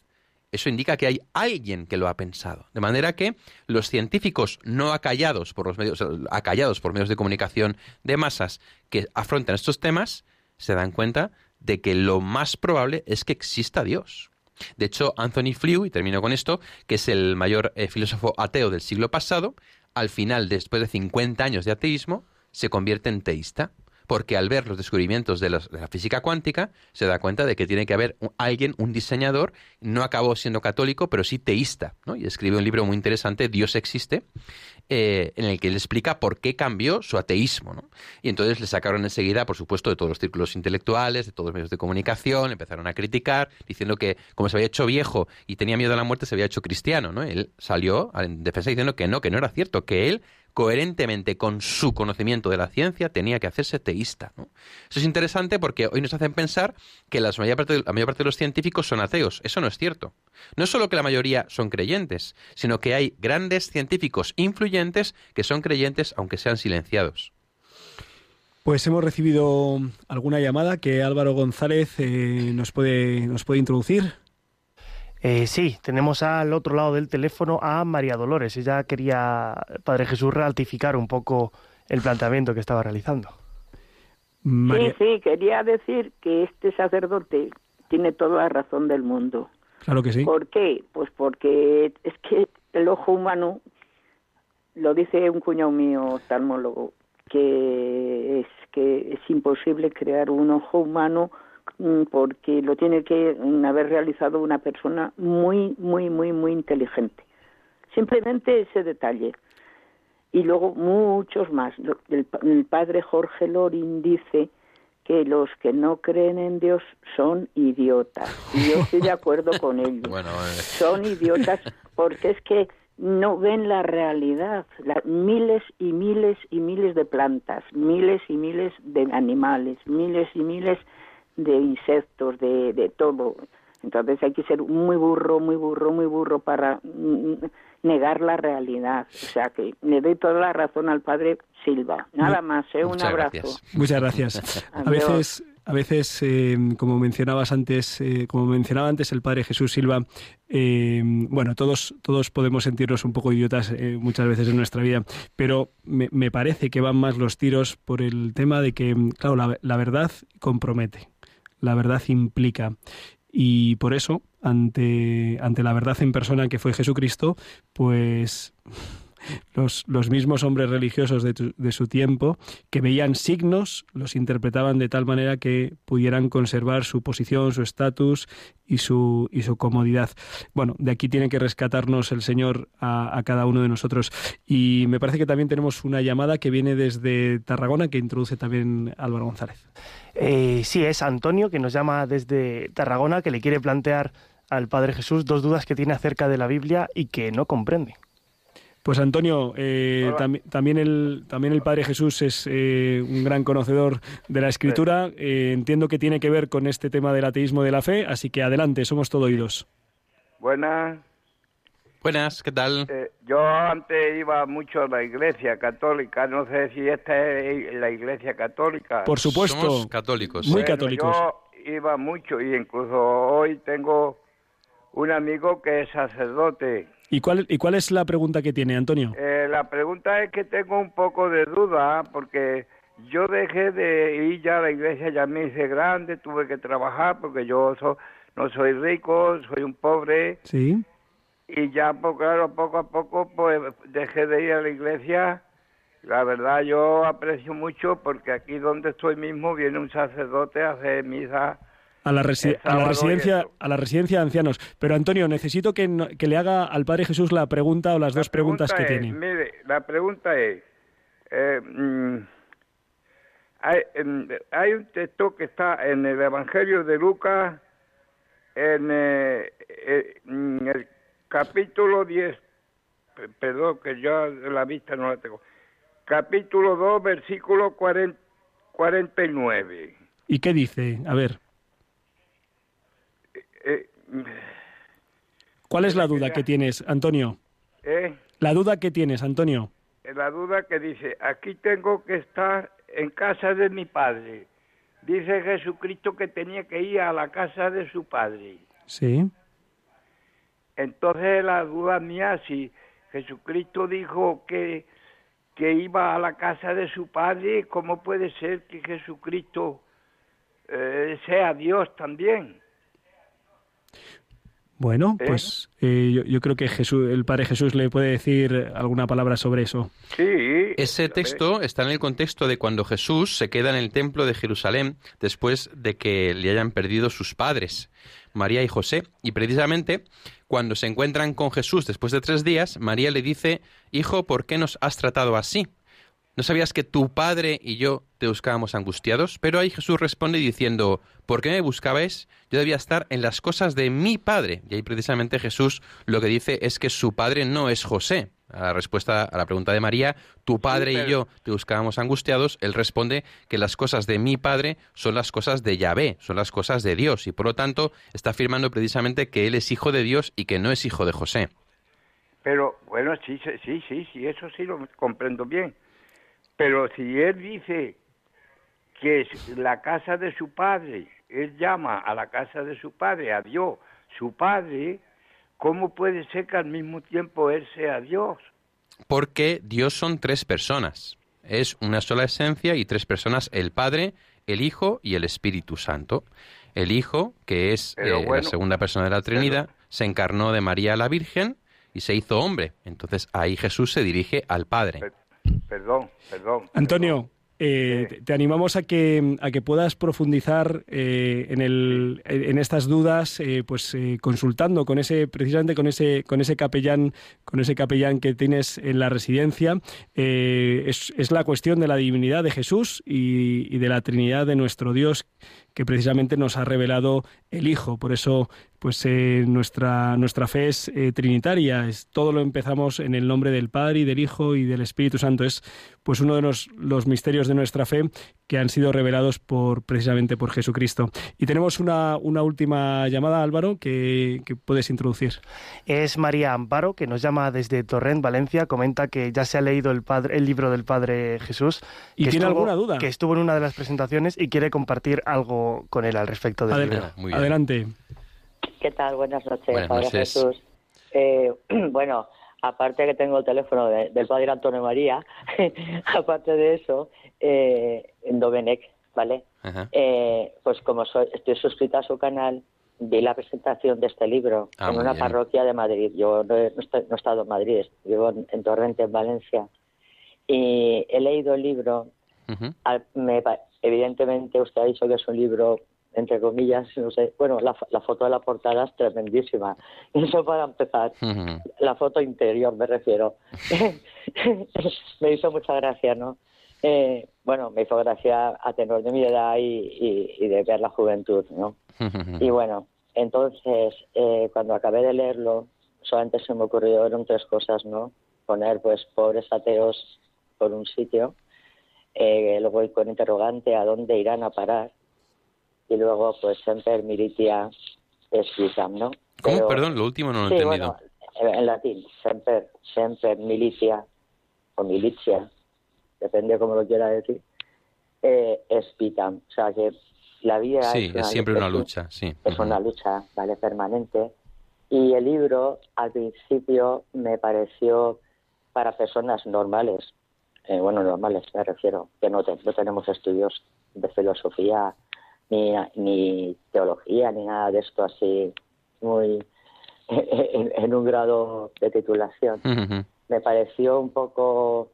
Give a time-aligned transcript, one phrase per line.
[0.53, 2.67] eso indica que hay alguien que lo ha pensado.
[2.73, 3.35] De manera que
[3.67, 9.07] los científicos no acallados por los medios, acallados por medios de comunicación de masas que
[9.15, 10.25] afrontan estos temas,
[10.57, 14.29] se dan cuenta de que lo más probable es que exista Dios.
[14.77, 18.69] De hecho, Anthony Flew, y termino con esto, que es el mayor eh, filósofo ateo
[18.69, 19.55] del siglo pasado,
[19.95, 23.71] al final, después de 50 años de ateísmo, se convierte en teísta
[24.13, 27.87] porque al ver los descubrimientos de, la física cuántica se da cuenta de que tiene
[27.87, 32.15] que haber alguien, un diseñador, no acabó siendo católico, pero sí teísta, ¿no?
[32.15, 34.21] y escribe un libro muy interesante, Dios existe,
[34.87, 37.73] eh, en el que él explica por qué cambió su ateísmo.
[38.21, 41.55] Y entonces le sacaron enseguida, por supuesto, de todos los círculos intelectuales, de todos los
[41.55, 45.75] medios de comunicación, empezaron a criticar, diciendo que como se había hecho viejo y tenía
[45.75, 47.11] miedo a la muerte, se había hecho cristiano.
[47.11, 47.23] ¿no?
[47.23, 50.21] Él salió en defensa diciendo que no, que no era cierto, que él
[50.53, 54.33] coherentemente con su conocimiento de la ciencia, tenía que hacerse teísta.
[54.89, 56.75] Eso es interesante porque hoy nos hacen pensar
[57.09, 59.41] que la mayor, parte de, la mayor parte de los científicos son ateos.
[59.43, 60.13] Eso no es cierto.
[60.55, 65.61] No solo que la mayoría son creyentes, sino que hay grandes científicos influyentes que son
[65.61, 67.33] creyentes aunque sean silenciados.
[68.63, 74.13] Pues hemos recibido alguna llamada que Álvaro González eh, nos, puede, nos puede introducir.
[75.25, 78.57] Eh, sí, tenemos al otro lado del teléfono a María Dolores.
[78.57, 79.55] Ella quería,
[79.85, 81.53] Padre Jesús, ratificar un poco
[81.87, 83.29] el planteamiento que estaba realizando.
[84.43, 87.51] Sí, sí, quería decir que este sacerdote
[87.87, 89.49] tiene toda la razón del mundo.
[89.85, 90.25] Claro que sí.
[90.25, 90.83] ¿Por qué?
[90.91, 93.61] Pues porque es que el ojo humano,
[94.75, 96.91] lo dice un cuñado mío oftalmólogo,
[97.29, 101.31] que es que es imposible crear un ojo humano
[102.11, 107.23] porque lo tiene que mm, haber realizado una persona muy, muy, muy, muy inteligente.
[107.95, 109.33] Simplemente ese detalle.
[110.31, 111.73] Y luego muchos más.
[112.09, 114.49] El, el padre Jorge Lorin dice
[115.03, 116.81] que los que no creen en Dios
[117.15, 118.29] son idiotas.
[118.53, 120.09] Y yo estoy de acuerdo con ellos.
[120.09, 121.59] Bueno, eh, Son idiotas
[121.95, 124.65] porque es que no ven la realidad.
[124.79, 130.39] La- miles y miles y miles de plantas, miles y miles de animales, miles y
[130.39, 130.79] miles
[131.35, 133.35] de insectos, de, de todo.
[133.83, 137.33] Entonces hay que ser muy burro, muy burro, muy burro para mm,
[137.83, 139.07] negar la realidad.
[139.09, 142.07] O sea que le doy toda la razón al padre Silva.
[142.13, 142.83] Nada más, ¿eh?
[142.83, 143.31] un Muchas abrazo.
[143.33, 143.75] gracias.
[143.75, 144.69] Muchas gracias.
[144.73, 149.71] A veces, a veces, eh, como mencionabas antes, eh, como mencionaba antes el padre Jesús
[149.71, 150.05] Silva,
[150.49, 155.03] eh, bueno, todos, todos podemos sentirnos un poco idiotas eh, muchas veces en nuestra vida,
[155.37, 159.37] pero me, me parece que van más los tiros por el tema de que, claro,
[159.37, 161.09] la, la verdad compromete,
[161.63, 162.75] la verdad implica.
[163.31, 167.37] Y por eso, ante, ante la verdad en persona que fue Jesucristo,
[167.71, 168.53] pues
[169.53, 172.37] los, los mismos hombres religiosos de, de su tiempo
[172.69, 178.27] que veían signos, los interpretaban de tal manera que pudieran conservar su posición, su estatus
[178.65, 180.09] y su, y su comodidad.
[180.53, 184.11] Bueno, de aquí tiene que rescatarnos el Señor a, a cada uno de nosotros.
[184.45, 188.93] Y me parece que también tenemos una llamada que viene desde Tarragona que introduce también
[188.97, 189.67] Álvaro González.
[190.15, 194.13] Eh, sí, es Antonio que nos llama desde Tarragona, que le quiere plantear
[194.49, 197.95] al Padre Jesús dos dudas que tiene acerca de la Biblia y que no comprende.
[198.83, 204.01] Pues Antonio, eh, tam- también, el, también el Padre Jesús es eh, un gran conocedor
[204.27, 205.09] de la Escritura.
[205.17, 208.29] Eh, entiendo que tiene que ver con este tema del ateísmo de la fe, así
[208.29, 209.67] que adelante, somos todo oídos.
[210.39, 210.97] Buenas.
[212.01, 212.85] Buenas, ¿qué tal?
[212.89, 216.27] Eh, yo antes iba mucho a la iglesia católica.
[216.27, 219.05] No sé si esta es la iglesia católica.
[219.05, 220.45] Por supuesto, Somos católicos.
[220.47, 221.15] muy Bueno, católicos.
[221.65, 224.19] Yo iba mucho y incluso hoy tengo
[224.91, 226.89] un amigo que es sacerdote.
[227.13, 229.13] ¿Y cuál, ¿Y cuál es la pregunta que tiene, Antonio?
[229.15, 232.65] Eh, la pregunta es que tengo un poco de duda porque
[233.11, 237.19] yo dejé de ir ya a la iglesia, ya me hice grande, tuve que trabajar
[237.21, 237.99] porque yo so-
[238.35, 240.39] no soy rico, soy un pobre.
[240.43, 240.83] Sí.
[241.47, 245.43] y ya pues claro poco a poco pues dejé de ir a la iglesia
[246.01, 251.03] la verdad yo aprecio mucho porque aquí donde estoy mismo viene un sacerdote a hacer
[251.03, 251.59] misa
[252.05, 254.59] A la, resi- El a la residencia a la residencia de ancianos.
[254.79, 258.13] Pero Antonio, necesito que, no- que le haga al Padre Jesús la pregunta o las
[258.13, 259.17] La dos preguntas que pregunta es, tiene.
[259.17, 260.61] mire la pregunta es
[261.31, 262.17] eh, mm,
[263.61, 267.59] hay, em, hay un texto que está en el Evangelio de Lucas
[268.55, 270.87] en eh, eh, mm, el
[271.29, 272.37] capítulo 10
[273.15, 275.41] pe- perdón que yo la vista no la tengo
[276.05, 278.19] capítulo 2 versículo 40
[278.73, 279.95] 49
[280.27, 280.99] ¿Y qué dice?
[281.07, 281.39] A ver,
[283.63, 283.87] eh,
[285.69, 287.37] ¿cuál es la duda que tienes, Antonio?
[287.83, 289.71] eh, La duda que tienes, Antonio.
[290.03, 294.47] la duda que dice, aquí tengo que estar en casa de mi padre.
[295.01, 298.57] Dice Jesucristo que tenía que ir a la casa de su padre.
[298.85, 299.29] Sí.
[300.75, 302.71] Entonces la duda mía, si
[303.11, 304.85] Jesucristo dijo que,
[305.55, 309.81] que iba a la casa de su padre, ¿cómo puede ser que Jesucristo
[310.67, 312.59] eh, sea Dios también?
[314.77, 315.25] Bueno, ¿Eh?
[315.27, 319.37] pues eh, yo, yo creo que Jesús, el Padre Jesús le puede decir alguna palabra
[319.37, 319.91] sobre eso.
[320.17, 320.25] Sí.
[320.77, 324.33] Ese texto está en el contexto de cuando Jesús se queda en el templo de
[324.33, 327.89] Jerusalén después de que le hayan perdido sus padres,
[328.33, 329.03] María y José.
[329.21, 330.03] Y precisamente
[330.47, 334.57] cuando se encuentran con Jesús después de tres días, María le dice, Hijo, ¿por qué
[334.57, 335.67] nos has tratado así?
[336.35, 339.37] ¿No sabías que tu padre y yo te buscábamos angustiados?
[339.37, 342.27] Pero ahí Jesús responde diciendo, ¿por qué me buscabais?
[342.49, 344.63] Yo debía estar en las cosas de mi padre.
[344.67, 348.31] Y ahí precisamente Jesús lo que dice es que su padre no es José.
[348.49, 351.99] A la respuesta a la pregunta de María, tu padre y pero- yo te buscábamos
[351.99, 356.35] angustiados, él responde que las cosas de mi padre son las cosas de Yahvé, son
[356.35, 357.27] las cosas de Dios.
[357.27, 360.57] Y por lo tanto está afirmando precisamente que él es hijo de Dios y que
[360.57, 361.49] no es hijo de José.
[362.41, 365.75] Pero bueno, sí, sí, sí, sí, eso sí lo comprendo bien.
[366.63, 367.97] Pero si él dice
[369.01, 373.33] que es la casa de su padre, él llama a la casa de su padre,
[373.33, 373.79] a Dios,
[374.17, 375.01] su padre,
[375.57, 378.37] ¿cómo puede ser que al mismo tiempo él sea Dios?
[379.07, 381.17] Porque Dios son tres personas.
[381.43, 384.13] Es una sola esencia y tres personas, el Padre,
[384.47, 386.23] el Hijo y el Espíritu Santo.
[386.75, 390.95] El Hijo, que es eh, la segunda persona de la Trinidad, se encarnó de María
[390.95, 391.57] la Virgen
[391.93, 392.71] y se hizo hombre.
[392.85, 395.01] Entonces ahí Jesús se dirige al Padre.
[395.73, 396.63] Perdón, perdón.
[396.75, 402.57] Antonio, eh, te- te animamos a que, a que puedas profundizar eh, en, el, en
[402.57, 407.13] estas dudas, eh, pues consultando con ese, precisamente con ese, con ese capellán,
[407.45, 409.79] con ese capellán que tienes en la residencia.
[410.13, 414.55] Es, es la cuestión de la divinidad de Jesús y, y de la Trinidad de
[414.55, 415.25] nuestro Dios
[415.73, 417.97] que precisamente nos ha revelado el Hijo.
[417.97, 418.49] Por eso,
[418.79, 421.87] pues eh, nuestra, nuestra fe es eh, trinitaria.
[421.87, 425.17] Es, todo lo empezamos en el nombre del Padre y del Hijo y del Espíritu
[425.17, 425.43] Santo.
[425.43, 425.63] Es
[426.03, 428.09] pues uno de los, los misterios de nuestra fe
[428.47, 431.09] que han sido revelados por precisamente por Jesucristo.
[431.37, 435.35] Y tenemos una, una última llamada, Álvaro, que, que puedes introducir.
[435.85, 438.65] Es María Amparo, que nos llama desde Torrent, Valencia.
[438.65, 441.81] Comenta que ya se ha leído el, padre, el libro del Padre Jesús.
[442.15, 442.97] ¿Y que tiene estuvo- alguna duda?
[442.97, 446.65] Que estuvo en una de las presentaciones y quiere compartir algo con él al respecto
[446.67, 447.05] del Adel- libro.
[447.17, 447.39] Muy bien.
[447.39, 447.87] Adelante.
[448.79, 449.15] ¿Qué tal?
[449.15, 450.19] Buenas noches, Buenas Padre noches.
[450.33, 450.63] Jesús.
[451.11, 451.51] Eh,
[451.91, 452.27] bueno,
[452.61, 455.25] aparte que tengo el teléfono de- del Padre Antonio María,
[456.15, 457.09] aparte de eso,
[457.39, 458.81] eh, en Domenech,
[459.15, 459.43] ¿vale?
[459.91, 462.63] Eh, pues como soy, estoy suscrita a su canal,
[462.99, 465.19] vi la presentación de este libro Ah, en una bien.
[465.19, 466.11] parroquia de Madrid.
[466.15, 469.11] Yo no he, no estoy- no he estado en Madrid, vivo en, en Torrente, en
[469.11, 469.67] Valencia.
[470.47, 472.07] Y he leído el libro
[472.83, 473.41] al- me
[473.83, 475.79] evidentemente usted ha dicho que es un libro
[476.15, 479.75] entre comillas no sé bueno la, la foto de la portada es tremendísima.
[480.13, 481.11] Eso para empezar
[481.79, 483.35] la foto interior me refiero.
[485.19, 486.37] Me hizo mucha gracia no
[486.81, 489.61] Eh, bueno me hizo gracia a tenor de mi edad y,
[490.07, 491.75] y- y de ver la juventud no
[492.41, 495.67] y bueno entonces eh, cuando acabé de leerlo
[496.01, 498.11] solamente se me ocurrieron tres cosas no
[498.45, 499.95] poner pues pobres ateos
[500.57, 501.35] por un sitio
[502.15, 504.91] eh, luego con interrogante a dónde irán a parar
[505.89, 507.69] y luego pues semper militia
[508.31, 509.11] escritam, ¿no?
[509.41, 509.55] ¿Cómo?
[509.57, 510.95] Pero- Perdón, lo último no lo he sí, entendido.
[511.41, 514.05] bueno, en latín, semper, semper militia
[514.75, 515.49] o militia,
[516.19, 517.41] depende cómo lo quiera decir,
[518.21, 519.91] eh, o sea que
[520.41, 522.33] la vida sí, es, es siempre una es- lucha, sí.
[522.43, 523.55] es una lucha, ¿vale?
[523.55, 524.31] Permanente.
[524.89, 528.19] Y el libro, al principio, me pareció
[528.73, 530.13] para personas normales,
[530.65, 534.95] eh, bueno, normales me refiero, que no, te- no tenemos estudios de filosofía
[535.49, 538.53] ni, ni teología ni nada de esto así
[539.01, 539.45] muy
[540.07, 542.61] en, en un grado de titulación.
[543.29, 544.89] Me pareció un poco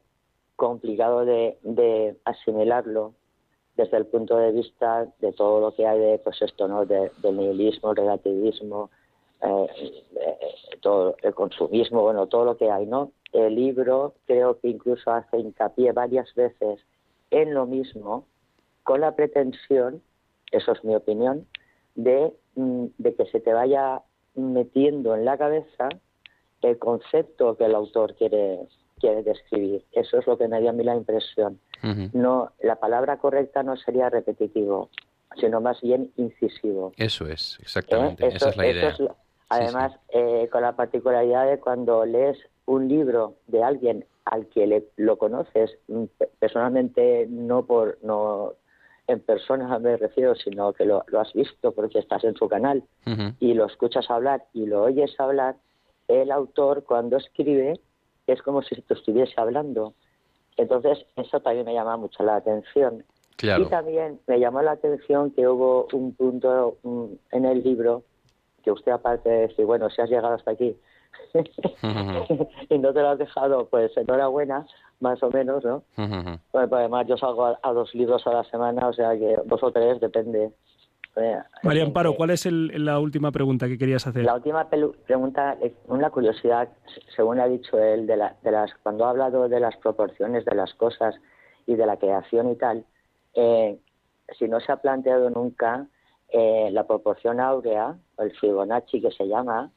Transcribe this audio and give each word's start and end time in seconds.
complicado 0.56 1.24
de, 1.24 1.58
de 1.62 2.16
asimilarlo 2.24 3.14
desde 3.76 3.96
el 3.96 4.06
punto 4.06 4.36
de 4.36 4.52
vista 4.52 5.06
de 5.20 5.32
todo 5.32 5.60
lo 5.60 5.74
que 5.74 5.86
hay 5.86 5.98
de 5.98 6.18
pues 6.18 6.40
esto 6.42 6.68
no 6.68 6.84
de, 6.84 7.10
del 7.22 7.36
nihilismo 7.36 7.94
relativismo 7.94 8.90
eh, 9.42 9.66
eh, 10.16 10.38
todo 10.82 11.16
el 11.22 11.34
consumismo 11.34 12.02
bueno 12.02 12.26
todo 12.26 12.44
lo 12.44 12.56
que 12.58 12.70
hay 12.70 12.84
no 12.84 13.12
el 13.32 13.54
libro 13.54 14.14
creo 14.26 14.58
que 14.60 14.68
incluso 14.68 15.10
hace 15.12 15.38
hincapié 15.38 15.92
varias 15.92 16.32
veces 16.34 16.80
en 17.30 17.54
lo 17.54 17.66
mismo 17.66 18.26
con 18.82 19.00
la 19.00 19.14
pretensión 19.14 20.02
eso 20.50 20.72
es 20.72 20.82
mi 20.84 20.94
opinión 20.96 21.46
de, 21.94 22.32
mm, 22.56 22.86
de 22.98 23.14
que 23.14 23.26
se 23.26 23.40
te 23.40 23.52
vaya 23.52 24.02
metiendo 24.34 25.14
en 25.14 25.24
la 25.24 25.38
cabeza 25.38 25.88
el 26.62 26.78
concepto 26.78 27.56
que 27.56 27.66
el 27.66 27.74
autor 27.74 28.14
quiere 28.16 28.60
quiere 28.98 29.22
describir. 29.22 29.82
Eso 29.92 30.18
es 30.18 30.26
lo 30.26 30.36
que 30.36 30.46
me 30.46 30.60
dio 30.60 30.68
a 30.68 30.72
mí 30.74 30.84
la 30.84 30.94
impresión. 30.94 31.58
No, 32.12 32.50
la 32.60 32.76
palabra 32.76 33.16
correcta 33.16 33.62
no 33.62 33.74
sería 33.78 34.10
repetitivo, 34.10 34.90
sino 35.36 35.62
más 35.62 35.80
bien 35.80 36.12
incisivo. 36.18 36.92
Eso 36.98 37.26
es, 37.26 37.54
¿eh? 37.58 37.62
exactamente. 37.62 38.26
Eso- 38.26 38.36
Esa 38.36 38.48
es 38.50 38.56
la 38.58 38.66
idea. 38.68 38.88
es 38.90 39.00
lo- 39.00 39.16
además, 39.48 39.92
eh, 40.10 40.48
con 40.52 40.60
la 40.60 40.76
particularidad 40.76 41.48
de 41.48 41.58
cuando 41.60 42.04
lees 42.04 42.36
un 42.70 42.88
libro 42.88 43.34
de 43.48 43.62
alguien 43.62 44.04
al 44.24 44.46
que 44.46 44.66
le, 44.66 44.84
lo 44.96 45.18
conoces 45.18 45.76
mm, 45.88 46.04
pe- 46.18 46.30
personalmente, 46.38 47.26
no 47.28 47.64
por 47.66 47.98
no 48.02 48.54
en 49.06 49.20
persona 49.20 49.78
me 49.80 49.96
refiero, 49.96 50.34
sino 50.36 50.72
que 50.72 50.84
lo, 50.84 51.02
lo 51.08 51.20
has 51.20 51.32
visto 51.32 51.72
porque 51.72 51.98
estás 51.98 52.22
en 52.24 52.36
su 52.36 52.48
canal 52.48 52.82
y 53.40 53.54
lo 53.54 53.66
escuchas 53.66 54.08
hablar 54.08 54.44
y 54.52 54.66
lo 54.66 54.84
oyes 54.84 55.18
hablar, 55.18 55.56
el 56.06 56.30
autor 56.30 56.84
cuando 56.84 57.16
escribe 57.16 57.80
es 58.28 58.40
como 58.42 58.62
si 58.62 58.80
te 58.82 58.94
estuviese 58.94 59.34
hablando. 59.36 59.94
Entonces, 60.56 61.04
eso 61.16 61.40
también 61.40 61.66
me 61.66 61.74
llama 61.74 61.96
mucho 61.96 62.22
la 62.22 62.36
atención. 62.36 63.04
Claro. 63.36 63.64
Y 63.64 63.66
también 63.66 64.20
me 64.28 64.38
llamó 64.38 64.62
la 64.62 64.72
atención 64.72 65.30
que 65.32 65.48
hubo 65.48 65.88
un 65.92 66.14
punto 66.14 66.76
mm, 66.84 67.04
en 67.32 67.44
el 67.46 67.62
libro 67.64 68.04
que 68.62 68.70
usted, 68.70 68.92
aparte 68.92 69.28
de 69.28 69.48
decir, 69.48 69.64
bueno, 69.64 69.88
si 69.90 70.02
has 70.02 70.10
llegado 70.10 70.34
hasta 70.34 70.52
aquí. 70.52 70.76
y 72.68 72.78
no 72.78 72.92
te 72.92 73.00
lo 73.00 73.08
has 73.10 73.18
dejado, 73.18 73.68
pues 73.68 73.96
enhorabuena, 73.96 74.66
más 75.00 75.22
o 75.22 75.30
menos, 75.30 75.64
¿no? 75.64 75.82
Pues, 75.96 76.40
pues, 76.50 76.72
además, 76.72 77.06
yo 77.06 77.16
salgo 77.16 77.46
a, 77.46 77.58
a 77.62 77.72
dos 77.72 77.94
libros 77.94 78.26
a 78.26 78.32
la 78.32 78.44
semana, 78.44 78.88
o 78.88 78.92
sea 78.92 79.12
que 79.16 79.36
dos 79.46 79.62
o 79.62 79.70
tres, 79.72 80.00
depende. 80.00 80.50
Eh, 81.16 81.38
María 81.64 81.82
Amparo, 81.84 82.14
¿cuál 82.14 82.30
es 82.30 82.46
el- 82.46 82.84
la 82.84 82.98
última 83.00 83.32
pregunta 83.32 83.66
que 83.66 83.76
querías 83.78 84.06
hacer? 84.06 84.24
La 84.24 84.34
última 84.36 84.68
pregunta, 84.68 85.56
es 85.60 85.72
una 85.88 86.10
curiosidad, 86.10 86.68
según 87.16 87.40
ha 87.40 87.46
dicho 87.46 87.78
él, 87.78 88.06
de, 88.06 88.16
la- 88.16 88.36
de 88.42 88.50
las, 88.52 88.72
cuando 88.82 89.04
ha 89.04 89.10
hablado 89.10 89.48
de 89.48 89.58
las 89.60 89.76
proporciones 89.78 90.44
de 90.44 90.54
las 90.54 90.72
cosas 90.74 91.16
y 91.66 91.74
de 91.74 91.84
la 91.86 91.96
creación 91.96 92.50
y 92.50 92.56
tal, 92.56 92.84
eh, 93.34 93.78
si 94.38 94.46
no 94.48 94.60
se 94.60 94.70
ha 94.72 94.76
planteado 94.76 95.30
nunca 95.30 95.86
eh, 96.32 96.68
la 96.70 96.86
proporción 96.86 97.40
áurea, 97.40 97.96
o 98.16 98.22
el 98.22 98.30
Fibonacci 98.38 99.00
que 99.00 99.10
se 99.10 99.26
llama, 99.26 99.72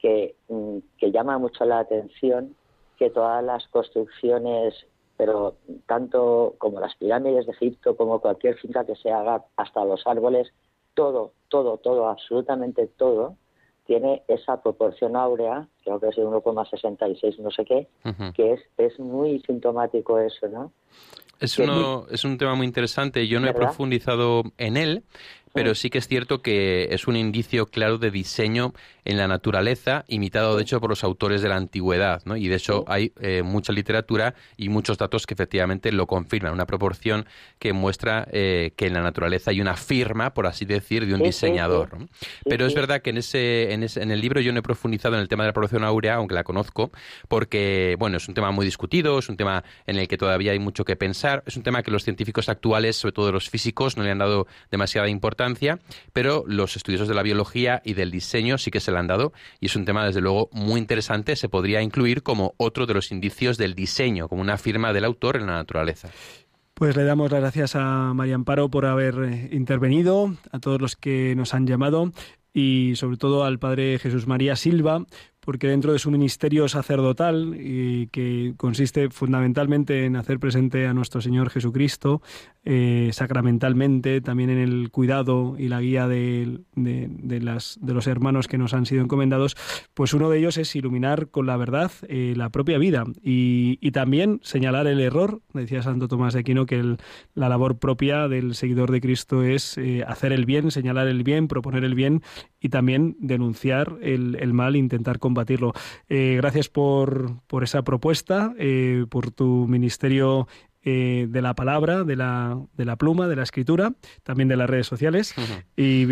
que, 0.00 0.34
mm, 0.48 0.78
que 0.98 1.12
llama 1.12 1.38
mucho 1.38 1.64
la 1.64 1.80
atención 1.80 2.54
que 2.98 3.10
todas 3.10 3.42
las 3.42 3.66
construcciones, 3.68 4.74
pero 5.16 5.56
tanto 5.86 6.54
como 6.58 6.80
las 6.80 6.94
pirámides 6.96 7.46
de 7.46 7.52
Egipto, 7.52 7.96
como 7.96 8.20
cualquier 8.20 8.56
finca 8.58 8.84
que 8.84 8.96
se 8.96 9.10
haga, 9.10 9.44
hasta 9.56 9.84
los 9.84 10.06
árboles, 10.06 10.52
todo, 10.94 11.32
todo, 11.48 11.78
todo, 11.78 12.08
absolutamente 12.08 12.86
todo, 12.86 13.36
tiene 13.86 14.22
esa 14.28 14.62
proporción 14.62 15.16
áurea, 15.16 15.66
creo 15.82 15.98
que 15.98 16.08
es 16.08 16.16
de 16.16 16.24
1,66, 16.24 17.38
no 17.38 17.50
sé 17.50 17.64
qué, 17.64 17.88
que 18.34 18.52
es, 18.52 18.60
es 18.76 19.00
muy 19.00 19.40
sintomático 19.40 20.18
eso, 20.18 20.46
¿no? 20.48 20.72
Es, 21.40 21.58
uno, 21.58 22.06
es 22.10 22.24
un 22.24 22.36
tema 22.36 22.54
muy 22.54 22.66
interesante. 22.66 23.26
Yo 23.26 23.40
no 23.40 23.48
he 23.48 23.54
profundizado 23.54 24.42
en 24.58 24.76
él, 24.76 25.04
pero 25.52 25.74
sí 25.74 25.90
que 25.90 25.98
es 25.98 26.08
cierto 26.08 26.42
que 26.42 26.88
es 26.90 27.06
un 27.06 27.16
indicio 27.16 27.66
claro 27.66 27.98
de 27.98 28.10
diseño 28.10 28.72
en 29.04 29.16
la 29.16 29.26
naturaleza, 29.26 30.04
imitado 30.08 30.56
de 30.56 30.62
hecho 30.62 30.80
por 30.80 30.90
los 30.90 31.02
autores 31.04 31.42
de 31.42 31.48
la 31.48 31.56
antigüedad, 31.56 32.22
¿no? 32.24 32.36
Y 32.36 32.48
de 32.48 32.56
hecho 32.56 32.84
hay 32.86 33.12
eh, 33.20 33.42
mucha 33.42 33.72
literatura 33.72 34.34
y 34.56 34.68
muchos 34.68 34.98
datos 34.98 35.26
que 35.26 35.34
efectivamente 35.34 35.90
lo 35.90 36.06
confirman, 36.06 36.52
una 36.52 36.66
proporción 36.66 37.26
que 37.58 37.72
muestra 37.72 38.28
eh, 38.30 38.72
que 38.76 38.86
en 38.86 38.94
la 38.94 39.02
naturaleza 39.02 39.50
hay 39.50 39.60
una 39.60 39.76
firma, 39.76 40.34
por 40.34 40.46
así 40.46 40.64
decir, 40.64 41.06
de 41.06 41.14
un 41.14 41.22
diseñador. 41.22 42.08
Pero 42.44 42.66
es 42.66 42.74
verdad 42.74 43.02
que 43.02 43.10
en 43.10 43.18
ese, 43.18 43.72
en 43.72 43.82
ese, 43.82 44.02
en 44.02 44.10
el 44.10 44.20
libro 44.20 44.40
yo 44.40 44.52
no 44.52 44.60
he 44.60 44.62
profundizado 44.62 45.14
en 45.14 45.22
el 45.22 45.28
tema 45.28 45.44
de 45.44 45.48
la 45.48 45.52
proporción 45.52 45.82
áurea, 45.82 46.14
aunque 46.14 46.34
la 46.34 46.44
conozco, 46.44 46.92
porque 47.28 47.96
bueno, 47.98 48.18
es 48.18 48.28
un 48.28 48.34
tema 48.34 48.50
muy 48.50 48.64
discutido, 48.64 49.18
es 49.18 49.28
un 49.28 49.36
tema 49.36 49.64
en 49.86 49.96
el 49.96 50.08
que 50.08 50.18
todavía 50.18 50.52
hay 50.52 50.58
mucho 50.58 50.84
que 50.84 50.96
pensar, 50.96 51.42
es 51.46 51.56
un 51.56 51.62
tema 51.62 51.82
que 51.82 51.90
los 51.90 52.04
científicos 52.04 52.48
actuales, 52.48 52.96
sobre 52.96 53.12
todo 53.12 53.32
los 53.32 53.50
físicos, 53.50 53.96
no 53.96 54.04
le 54.04 54.10
han 54.10 54.18
dado 54.18 54.46
demasiada 54.70 55.08
importancia, 55.08 55.39
pero 56.12 56.44
los 56.46 56.76
estudiosos 56.76 57.08
de 57.08 57.14
la 57.14 57.22
biología 57.22 57.80
y 57.84 57.94
del 57.94 58.10
diseño 58.10 58.58
sí 58.58 58.70
que 58.70 58.80
se 58.80 58.92
le 58.92 58.98
han 58.98 59.06
dado 59.06 59.32
y 59.60 59.66
es 59.66 59.76
un 59.76 59.84
tema 59.84 60.04
desde 60.04 60.20
luego 60.20 60.48
muy 60.52 60.80
interesante, 60.80 61.36
se 61.36 61.48
podría 61.48 61.82
incluir 61.82 62.22
como 62.22 62.54
otro 62.56 62.86
de 62.86 62.94
los 62.94 63.10
indicios 63.10 63.56
del 63.56 63.74
diseño, 63.74 64.28
como 64.28 64.42
una 64.42 64.58
firma 64.58 64.92
del 64.92 65.04
autor 65.04 65.36
en 65.36 65.46
la 65.46 65.54
naturaleza. 65.54 66.08
Pues 66.74 66.96
le 66.96 67.04
damos 67.04 67.30
las 67.30 67.40
gracias 67.40 67.76
a 67.76 68.14
María 68.14 68.36
Amparo 68.36 68.70
por 68.70 68.86
haber 68.86 69.14
eh, 69.24 69.48
intervenido, 69.52 70.34
a 70.50 70.60
todos 70.60 70.80
los 70.80 70.96
que 70.96 71.34
nos 71.36 71.52
han 71.52 71.66
llamado 71.66 72.12
y 72.52 72.96
sobre 72.96 73.16
todo 73.16 73.44
al 73.44 73.58
Padre 73.58 73.98
Jesús 73.98 74.26
María 74.26 74.56
Silva 74.56 75.04
porque 75.50 75.66
dentro 75.66 75.92
de 75.92 75.98
su 75.98 76.12
ministerio 76.12 76.68
sacerdotal, 76.68 77.56
que 77.58 78.54
consiste 78.56 79.10
fundamentalmente 79.10 80.04
en 80.04 80.14
hacer 80.14 80.38
presente 80.38 80.86
a 80.86 80.94
nuestro 80.94 81.20
Señor 81.20 81.50
Jesucristo, 81.50 82.22
eh, 82.62 83.08
sacramentalmente, 83.12 84.20
también 84.20 84.50
en 84.50 84.58
el 84.58 84.90
cuidado 84.90 85.56
y 85.58 85.66
la 85.68 85.80
guía 85.80 86.06
de 86.06 86.60
los 86.76 88.06
hermanos 88.06 88.46
que 88.46 88.58
nos 88.58 88.74
han 88.74 88.84
sido 88.86 89.02
encomendados, 89.02 89.56
pues 89.92 90.14
uno 90.14 90.28
de 90.30 90.38
ellos 90.38 90.56
es 90.56 90.76
iluminar 90.76 91.30
con 91.30 91.46
la 91.46 91.56
verdad 91.56 91.90
eh, 92.06 92.34
la 92.36 92.50
propia 92.50 92.78
vida 92.78 93.04
y, 93.20 93.78
también 93.90 94.38
señalar 94.44 94.86
el 94.86 95.00
error. 95.00 95.40
Decía 95.52 95.82
Santo 95.82 96.06
Tomás 96.06 96.34
de 96.34 96.40
Aquino 96.40 96.64
que 96.64 96.96
la 97.34 97.48
labor 97.48 97.78
propia 97.78 98.28
del 98.28 98.54
seguidor 98.54 98.92
de 98.92 99.00
Cristo 99.00 99.42
es 99.42 99.76
eh, 99.78 100.04
hacer 100.06 100.32
el 100.32 100.44
bien, 100.44 100.70
señalar 100.70 101.08
el 101.08 101.24
bien, 101.24 101.48
proponer 101.48 101.82
el 101.82 101.96
bien 101.96 102.22
y 102.60 102.68
también 102.68 103.16
denunciar 103.18 103.96
el, 104.02 104.36
el 104.40 104.52
mal, 104.52 104.76
intentar 104.76 105.18
combatirlo. 105.18 105.72
gracias 106.08 106.68
por, 106.68 107.40
por 107.46 107.64
esa 107.64 107.82
propuesta, 107.82 108.54
por 109.08 109.30
tu 109.30 109.66
ministerio 109.66 110.46
eh, 110.82 111.26
de 111.28 111.42
la 111.42 111.54
palabra, 111.54 112.04
de 112.04 112.16
la, 112.16 112.58
de 112.74 112.86
la 112.86 112.96
pluma, 112.96 113.28
de 113.28 113.36
la 113.36 113.42
escritura, 113.42 113.92
también 114.22 114.48
de 114.48 114.56
las 114.56 114.70
redes 114.70 114.86
sociales. 114.86 115.34
y, 115.76 116.06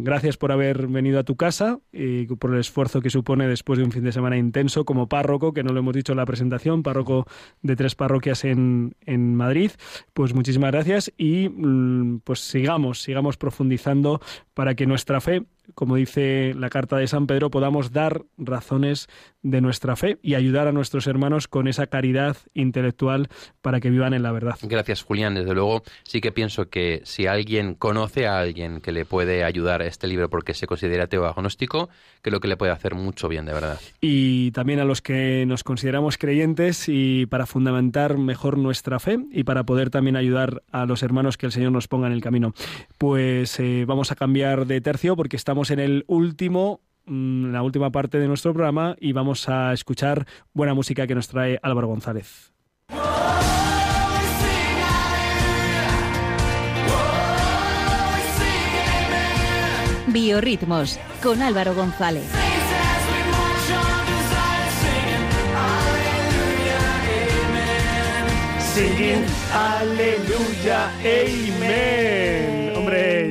gracias 0.00 0.38
por 0.38 0.52
haber 0.52 0.86
venido 0.86 1.18
a 1.20 1.24
tu 1.24 1.36
casa 1.36 1.80
y 1.92 2.24
por 2.24 2.54
el 2.54 2.60
esfuerzo 2.60 3.02
que 3.02 3.10
supone 3.10 3.46
después 3.46 3.78
de 3.78 3.84
un 3.84 3.92
fin 3.92 4.04
de 4.04 4.12
semana 4.12 4.38
intenso 4.38 4.86
como 4.86 5.06
párroco, 5.06 5.52
que 5.52 5.62
no 5.62 5.74
lo 5.74 5.80
hemos 5.80 5.94
dicho 5.94 6.12
en 6.12 6.16
la 6.16 6.24
presentación, 6.24 6.82
párroco 6.82 7.26
de 7.60 7.76
tres 7.76 7.94
parroquias 7.94 8.44
en, 8.44 8.94
en 9.04 9.34
Madrid. 9.34 9.72
Pues 10.14 10.32
muchísimas 10.32 10.72
gracias 10.72 11.12
y 11.18 11.50
mm, 11.50 12.20
pues 12.20 12.40
sigamos, 12.40 13.02
sigamos 13.02 13.36
profundizando 13.36 14.22
para 14.54 14.74
que 14.74 14.86
nuestra 14.86 15.20
fe 15.20 15.44
como 15.74 15.96
dice 15.96 16.54
la 16.54 16.70
carta 16.70 16.96
de 16.96 17.06
San 17.06 17.26
Pedro, 17.26 17.50
podamos 17.50 17.92
dar 17.92 18.22
razones 18.38 19.08
de 19.42 19.60
nuestra 19.60 19.94
fe 19.96 20.18
y 20.22 20.34
ayudar 20.34 20.66
a 20.66 20.72
nuestros 20.72 21.06
hermanos 21.06 21.46
con 21.46 21.68
esa 21.68 21.86
caridad 21.86 22.36
intelectual 22.54 23.28
para 23.62 23.80
que 23.80 23.90
vivan 23.90 24.12
en 24.12 24.22
la 24.22 24.32
verdad. 24.32 24.56
Gracias, 24.62 25.02
Julián. 25.02 25.34
Desde 25.34 25.54
luego, 25.54 25.82
sí 26.02 26.20
que 26.20 26.32
pienso 26.32 26.68
que 26.68 27.00
si 27.04 27.26
alguien 27.26 27.74
conoce 27.74 28.26
a 28.26 28.38
alguien 28.38 28.80
que 28.80 28.92
le 28.92 29.04
puede 29.04 29.44
ayudar 29.44 29.82
a 29.82 29.86
este 29.86 30.08
libro 30.08 30.28
porque 30.28 30.54
se 30.54 30.66
considera 30.66 31.04
ateo 31.04 31.26
agnóstico, 31.26 31.88
creo 32.22 32.40
que 32.40 32.48
le 32.48 32.56
puede 32.56 32.72
hacer 32.72 32.94
mucho 32.94 33.28
bien, 33.28 33.46
de 33.46 33.52
verdad. 33.52 33.80
Y 34.00 34.50
también 34.50 34.80
a 34.80 34.84
los 34.84 35.00
que 35.00 35.44
nos 35.46 35.62
consideramos 35.62 36.18
creyentes 36.18 36.88
y 36.88 37.26
para 37.26 37.46
fundamentar 37.46 38.18
mejor 38.18 38.58
nuestra 38.58 38.98
fe 38.98 39.18
y 39.30 39.44
para 39.44 39.64
poder 39.64 39.90
también 39.90 40.16
ayudar 40.16 40.62
a 40.72 40.86
los 40.86 41.02
hermanos 41.02 41.36
que 41.36 41.46
el 41.46 41.52
Señor 41.52 41.72
nos 41.72 41.86
ponga 41.86 42.08
en 42.08 42.12
el 42.12 42.20
camino. 42.20 42.52
Pues 42.98 43.60
eh, 43.60 43.84
vamos 43.86 44.10
a 44.10 44.16
cambiar 44.16 44.66
de 44.66 44.80
tercio 44.80 45.14
porque 45.14 45.36
estamos 45.36 45.55
en 45.64 45.80
el 45.80 46.04
último 46.06 46.80
mm, 47.06 47.50
la 47.50 47.62
última 47.62 47.90
parte 47.90 48.18
de 48.18 48.28
nuestro 48.28 48.52
programa 48.52 48.94
y 49.00 49.12
vamos 49.12 49.48
a 49.48 49.72
escuchar 49.72 50.26
buena 50.52 50.74
música 50.74 51.06
que 51.06 51.14
nos 51.14 51.28
trae 51.28 51.58
Álvaro 51.62 51.88
González. 51.88 52.52
Biorritmos 60.08 61.00
con 61.22 61.40
Álvaro 61.42 61.74
González. 61.74 62.24
Singing, 68.74 69.24
aleluya, 69.54 70.90
amen 71.00 72.55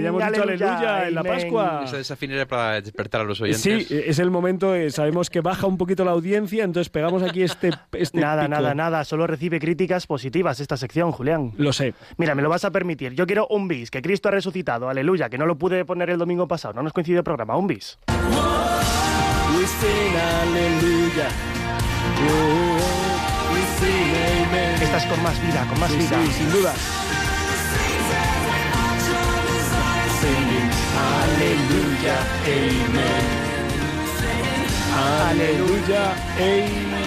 ya 0.06 0.10
hemos 0.10 0.32
dicho 0.32 0.44
aleluya 0.44 1.08
en 1.08 1.16
la 1.16 1.24
Pascua. 1.24 1.82
Esa 1.86 1.98
desafinera 1.98 2.46
para 2.48 2.82
despertar 2.82 3.22
a 3.22 3.24
los 3.24 3.42
oyentes. 3.42 3.62
Sí, 3.62 3.88
es 3.90 4.20
el 4.20 4.32
momento, 4.32 4.76
eh, 4.76 4.92
sabemos 4.92 5.30
que 5.30 5.42
baja 5.42 5.68
un 5.68 5.78
poquito 5.78 6.06
la 6.06 6.12
audiencia, 6.12 6.64
entonces 6.64 6.90
pegamos 6.90 7.24
aquí 7.24 7.44
este, 7.44 7.72
este 7.94 8.20
Nada, 8.20 8.48
nada, 8.48 8.74
nada, 8.74 9.04
solo 9.04 9.28
recibe 9.28 9.60
críticas 9.60 10.08
positivas 10.08 10.60
esta 10.60 10.78
sección, 10.78 11.12
Julián. 11.12 11.52
Lo 11.58 11.74
sé. 11.74 11.94
Mira, 12.18 12.36
me 12.36 12.42
lo 12.42 12.50
vas 12.50 12.66
a 12.66 12.72
permitir. 12.72 13.14
Yo 13.14 13.26
quiero 13.26 13.48
un 13.50 13.68
bis, 13.68 13.92
que 13.92 14.02
Cristo 14.02 14.30
ha 14.30 14.32
resucitado, 14.32 14.90
aleluya, 14.90 15.30
que 15.30 15.38
no 15.38 15.46
lo 15.46 15.58
pude 15.58 15.86
poner 15.86 16.10
el 16.10 16.18
domingo 16.18 16.48
pasado, 16.48 16.74
no 16.74 16.84
nos 16.84 16.94
coincide 16.94 17.18
el 17.18 17.24
programa, 17.24 17.56
un 17.58 17.68
bis. 17.68 17.98
aleluya. 20.42 21.30
Estás 24.82 25.06
con 25.06 25.22
más 25.24 25.42
vida, 25.42 25.66
con 25.70 25.80
más 25.80 25.98
vida. 25.98 26.20
Sí, 26.26 26.32
sin 26.32 26.52
duda. 26.52 26.74
Aleluya, 31.26 32.18
amen. 32.46 33.26
Aleluya, 34.96 36.04
amen. 36.38 37.06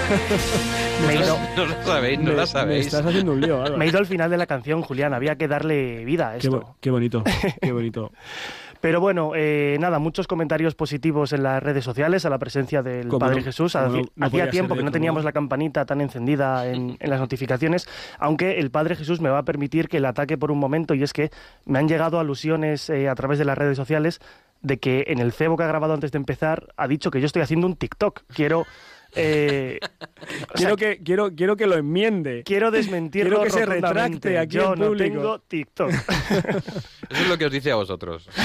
Me 1.06 1.14
ido, 1.14 1.38
no 1.56 1.66
lo 1.66 1.82
sabéis, 1.84 2.20
no 2.20 2.32
lo 2.32 2.46
sabéis. 2.46 2.84
Me 2.84 2.86
estás 2.86 3.06
haciendo 3.06 3.32
un 3.32 3.40
lío. 3.40 3.64
Me 3.76 3.84
he 3.86 3.88
ido 3.88 3.98
al 3.98 4.06
final 4.06 4.30
de 4.30 4.36
la 4.36 4.46
canción, 4.46 4.82
Julián. 4.82 5.14
Había 5.14 5.36
que 5.36 5.48
darle 5.48 6.04
vida 6.04 6.30
a 6.30 6.36
esto. 6.36 6.76
qué 6.80 6.90
bonito, 6.90 7.24
qué 7.60 7.72
bonito. 7.72 8.12
Pero 8.80 9.00
bueno, 9.00 9.32
eh, 9.34 9.76
nada, 9.78 9.98
muchos 9.98 10.26
comentarios 10.26 10.74
positivos 10.74 11.32
en 11.32 11.42
las 11.42 11.62
redes 11.62 11.84
sociales 11.84 12.24
a 12.24 12.30
la 12.30 12.38
presencia 12.38 12.82
del 12.82 13.08
Padre 13.08 13.42
Jesús. 13.42 13.76
Hacía 13.76 14.50
tiempo 14.50 14.74
que 14.74 14.82
no 14.82 14.90
teníamos 14.90 15.22
la 15.24 15.32
campanita 15.32 15.84
tan 15.84 16.00
encendida 16.00 16.66
en, 16.70 16.96
las 17.00 17.20
notificaciones, 17.20 17.86
aunque 18.18 18.58
el 18.58 18.70
Padre 18.70 18.96
Jesús 18.96 19.20
me 19.20 19.28
va 19.28 19.38
a 19.38 19.44
permitir 19.44 19.88
que 19.88 20.00
le 20.00 20.08
ataque 20.08 20.38
por 20.38 20.50
un 20.50 20.58
momento 20.58 20.94
y 20.94 21.02
es 21.02 21.12
que 21.12 21.30
me 21.66 21.78
han 21.78 21.88
llegado 21.88 22.18
alusiones 22.18 22.88
eh, 22.88 23.08
a 23.08 23.14
través 23.14 23.38
de 23.38 23.44
las 23.44 23.58
redes 23.58 23.76
sociales 23.76 24.20
de 24.62 24.78
que 24.78 25.04
en 25.08 25.18
el 25.18 25.32
cebo 25.32 25.56
que 25.56 25.64
ha 25.64 25.68
grabado 25.68 25.94
antes 25.94 26.12
de 26.12 26.18
empezar 26.18 26.68
ha 26.76 26.86
dicho 26.86 27.10
que 27.10 27.20
yo 27.20 27.26
estoy 27.26 27.42
haciendo 27.42 27.66
un 27.66 27.76
TikTok. 27.76 28.22
Quiero 28.34 28.66
eh, 29.14 29.78
quiero, 30.54 30.76
que, 30.76 30.98
quiero, 31.02 31.34
quiero 31.34 31.56
que 31.56 31.66
lo 31.66 31.76
enmiende. 31.76 32.42
Quiero 32.44 32.70
desmentirlo. 32.70 33.40
Quiero 33.40 33.44
que 33.44 33.50
se 33.50 33.66
retracte 33.66 34.38
aquí 34.38 34.56
Yo 34.56 34.76
no 34.76 34.94
tengo 34.96 35.40
TikTok. 35.40 35.90
Eso 37.10 37.22
es 37.22 37.28
lo 37.28 37.38
que 37.38 37.46
os 37.46 37.52
dice 37.52 37.72
a 37.72 37.76
vosotros. 37.76 38.28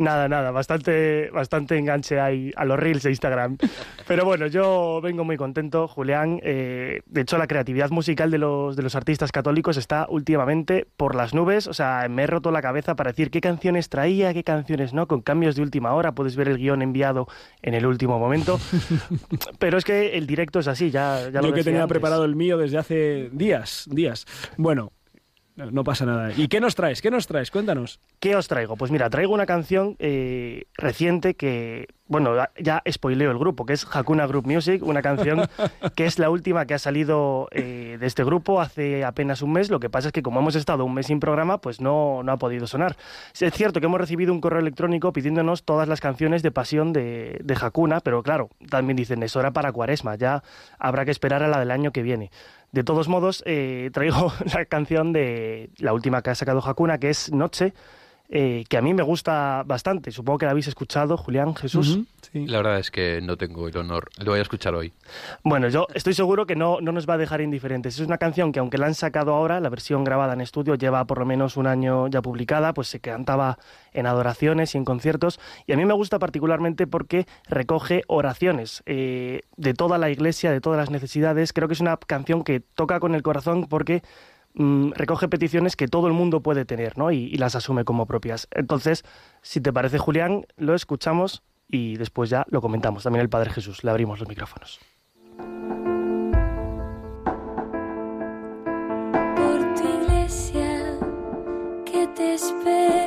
nada, 0.00 0.28
nada, 0.28 0.50
bastante, 0.50 1.30
bastante 1.30 1.78
enganche 1.78 2.18
hay 2.18 2.52
a 2.56 2.64
los 2.64 2.78
reels 2.78 3.02
de 3.02 3.10
Instagram. 3.10 3.58
Pero 4.08 4.24
bueno, 4.24 4.46
yo 4.46 5.00
vengo 5.02 5.24
muy 5.24 5.36
contento, 5.36 5.86
Julián. 5.86 6.40
Eh, 6.42 7.02
de 7.06 7.20
hecho, 7.20 7.38
la 7.38 7.46
creatividad 7.46 7.90
musical 7.90 8.30
de 8.30 8.38
los, 8.38 8.76
de 8.76 8.82
los 8.82 8.96
artistas 8.96 9.30
católicos 9.30 9.76
está 9.76 10.06
últimamente 10.08 10.86
por 10.96 11.14
las 11.14 11.34
nubes. 11.34 11.66
O 11.66 11.74
sea, 11.74 12.06
me 12.08 12.24
he 12.24 12.26
roto 12.26 12.50
la 12.50 12.62
cabeza 12.62 12.96
para 12.96 13.12
decir 13.12 13.30
qué 13.30 13.40
canciones 13.40 13.88
traía, 13.88 14.34
qué 14.34 14.42
canciones 14.42 14.92
no, 14.94 15.06
con 15.06 15.20
cambios 15.20 15.54
de 15.54 15.62
última 15.62 15.94
hora. 15.94 16.12
Puedes 16.12 16.34
ver 16.36 16.48
el 16.48 16.56
guion 16.56 16.82
enviado 16.82 17.28
en 17.62 17.74
el 17.74 17.86
último 17.86 18.18
momento. 18.18 18.58
Pero 19.58 19.78
es 19.78 19.84
que 19.84 20.16
el 20.16 20.26
directo 20.26 20.60
es 20.60 20.68
así, 20.68 20.90
ya, 20.90 21.30
ya 21.30 21.40
Yo 21.40 21.52
que 21.52 21.62
tenía 21.62 21.86
preparado 21.86 22.24
el 22.24 22.36
mío 22.36 22.56
desde 22.58 22.78
hace 22.78 23.30
días, 23.32 23.86
días. 23.90 24.26
Bueno, 24.56 24.92
no 25.56 25.84
pasa 25.84 26.06
nada. 26.06 26.32
¿Y 26.36 26.48
qué 26.48 26.60
nos 26.60 26.74
traes? 26.74 27.02
¿Qué 27.02 27.10
nos 27.10 27.26
traes? 27.26 27.50
Cuéntanos. 27.50 28.00
¿Qué 28.18 28.36
os 28.36 28.48
traigo? 28.48 28.76
Pues 28.76 28.90
mira, 28.90 29.10
traigo 29.10 29.34
una 29.34 29.46
canción 29.46 29.96
eh, 29.98 30.64
reciente 30.74 31.34
que, 31.34 31.88
bueno, 32.06 32.32
ya 32.58 32.82
spoileo 32.90 33.30
el 33.30 33.38
grupo, 33.38 33.66
que 33.66 33.74
es 33.74 33.86
Hakuna 33.90 34.26
Group 34.26 34.46
Music, 34.46 34.82
una 34.82 35.02
canción 35.02 35.48
que 35.96 36.06
es 36.06 36.18
la 36.18 36.30
última 36.30 36.66
que 36.66 36.74
ha 36.74 36.78
salido 36.78 37.48
eh, 37.50 37.98
de 38.00 38.06
este 38.06 38.24
grupo 38.24 38.60
hace 38.60 39.04
apenas 39.04 39.42
un 39.42 39.52
mes. 39.52 39.70
Lo 39.70 39.80
que 39.80 39.90
pasa 39.90 40.08
es 40.08 40.12
que 40.12 40.22
como 40.22 40.40
hemos 40.40 40.54
estado 40.54 40.84
un 40.84 40.94
mes 40.94 41.06
sin 41.06 41.20
programa, 41.20 41.60
pues 41.60 41.80
no, 41.80 42.22
no 42.22 42.32
ha 42.32 42.36
podido 42.38 42.66
sonar. 42.66 42.96
Es 43.38 43.52
cierto 43.52 43.80
que 43.80 43.86
hemos 43.86 44.00
recibido 44.00 44.32
un 44.32 44.40
correo 44.40 44.60
electrónico 44.60 45.12
pidiéndonos 45.12 45.64
todas 45.64 45.88
las 45.88 46.00
canciones 46.00 46.42
de 46.42 46.50
pasión 46.50 46.92
de, 46.92 47.38
de 47.42 47.56
Hakuna, 47.60 48.00
pero 48.00 48.22
claro, 48.22 48.50
también 48.68 48.96
dicen, 48.96 49.22
es 49.22 49.36
hora 49.36 49.50
para 49.50 49.72
cuaresma, 49.72 50.16
ya 50.16 50.42
habrá 50.78 51.04
que 51.04 51.10
esperar 51.10 51.42
a 51.42 51.48
la 51.48 51.58
del 51.58 51.70
año 51.70 51.92
que 51.92 52.02
viene. 52.02 52.30
De 52.72 52.84
todos 52.84 53.08
modos, 53.08 53.42
eh, 53.46 53.90
traigo 53.92 54.32
la 54.54 54.64
canción 54.64 55.12
de 55.12 55.70
la 55.78 55.92
última 55.92 56.22
que 56.22 56.30
ha 56.30 56.34
sacado 56.34 56.60
Hakuna, 56.64 56.98
que 56.98 57.10
es 57.10 57.32
Noche, 57.32 57.74
eh, 58.32 58.64
que 58.68 58.76
a 58.76 58.80
mí 58.82 58.94
me 58.94 59.02
gusta 59.02 59.64
bastante. 59.66 60.12
Supongo 60.12 60.38
que 60.38 60.44
la 60.44 60.52
habéis 60.52 60.68
escuchado, 60.68 61.16
Julián, 61.16 61.56
Jesús. 61.56 61.98
La 62.32 62.58
verdad 62.58 62.78
es 62.78 62.92
que 62.92 63.20
no 63.20 63.36
tengo 63.36 63.66
el 63.66 63.76
honor. 63.76 64.08
Lo 64.18 64.30
voy 64.30 64.38
a 64.38 64.42
escuchar 64.42 64.72
hoy. 64.76 64.92
Bueno, 65.42 65.68
yo 65.68 65.88
estoy 65.94 66.14
seguro 66.14 66.46
que 66.46 66.54
no, 66.54 66.80
no 66.80 66.92
nos 66.92 67.08
va 67.08 67.14
a 67.14 67.18
dejar 67.18 67.40
indiferentes. 67.40 67.98
Es 67.98 68.06
una 68.06 68.18
canción 68.18 68.52
que 68.52 68.60
aunque 68.60 68.78
la 68.78 68.86
han 68.86 68.94
sacado 68.94 69.34
ahora, 69.34 69.58
la 69.58 69.68
versión 69.68 70.04
grabada 70.04 70.34
en 70.34 70.42
estudio 70.42 70.76
lleva 70.76 71.04
por 71.06 71.18
lo 71.18 71.26
menos 71.26 71.56
un 71.56 71.66
año 71.66 72.06
ya 72.06 72.22
publicada, 72.22 72.72
pues 72.72 72.86
se 72.86 73.00
cantaba 73.00 73.58
en 73.92 74.06
adoraciones 74.06 74.76
y 74.76 74.78
en 74.78 74.84
conciertos. 74.84 75.40
Y 75.66 75.72
a 75.72 75.76
mí 75.76 75.84
me 75.84 75.94
gusta 75.94 76.20
particularmente 76.20 76.86
porque 76.86 77.26
recoge 77.48 78.02
oraciones 78.06 78.84
eh, 78.86 79.40
de 79.56 79.74
toda 79.74 79.98
la 79.98 80.08
iglesia, 80.08 80.52
de 80.52 80.60
todas 80.60 80.78
las 80.78 80.90
necesidades. 80.90 81.52
Creo 81.52 81.66
que 81.66 81.74
es 81.74 81.80
una 81.80 81.96
canción 81.96 82.44
que 82.44 82.60
toca 82.60 83.00
con 83.00 83.16
el 83.16 83.24
corazón 83.24 83.66
porque 83.68 84.02
mm, 84.54 84.92
recoge 84.92 85.28
peticiones 85.28 85.76
que 85.76 85.88
todo 85.88 86.06
el 86.06 86.12
mundo 86.12 86.40
puede 86.40 86.64
tener 86.64 86.98
¿no? 86.98 87.10
y, 87.10 87.24
y 87.24 87.36
las 87.36 87.54
asume 87.54 87.84
como 87.84 88.06
propias. 88.06 88.48
Entonces, 88.50 89.04
si 89.42 89.60
te 89.60 89.72
parece, 89.72 89.98
Julián, 89.98 90.46
lo 90.56 90.74
escuchamos 90.74 91.42
y 91.68 91.96
después 91.96 92.30
ya 92.30 92.44
lo 92.48 92.60
comentamos. 92.60 93.04
También 93.04 93.22
el 93.22 93.28
Padre 93.28 93.50
Jesús, 93.50 93.84
le 93.84 93.90
abrimos 93.90 94.18
los 94.18 94.28
micrófonos. 94.28 94.80
por 99.36 99.74
tu 99.74 99.84
iglesia 99.88 100.98
que 101.84 102.06
te 102.08 102.34
espera 102.34 102.99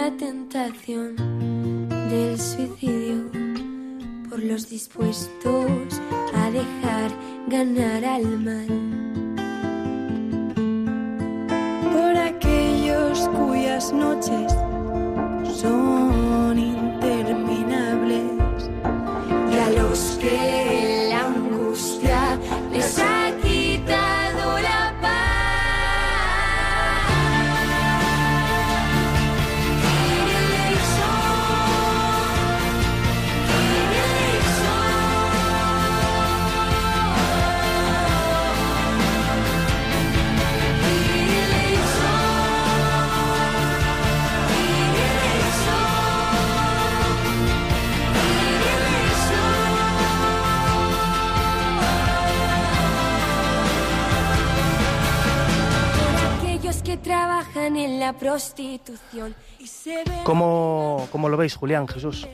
la 0.00 0.10
tentación 0.16 1.14
del 2.08 2.40
suicidio, 2.40 3.30
por 4.30 4.42
los 4.42 4.70
dispuestos 4.70 6.00
a 6.34 6.50
dejar 6.50 7.10
ganar 7.48 8.02
al 8.06 8.38
mal, 8.38 8.79
la 58.12 58.18
prostitución 58.18 59.34
y 59.58 59.66
se 59.66 60.02
ven 60.04 60.24
¿Cómo, 60.24 61.08
cómo 61.12 61.28
lo 61.28 61.36
veis, 61.36 61.54
Julián, 61.54 61.86
Jesús? 61.86 62.26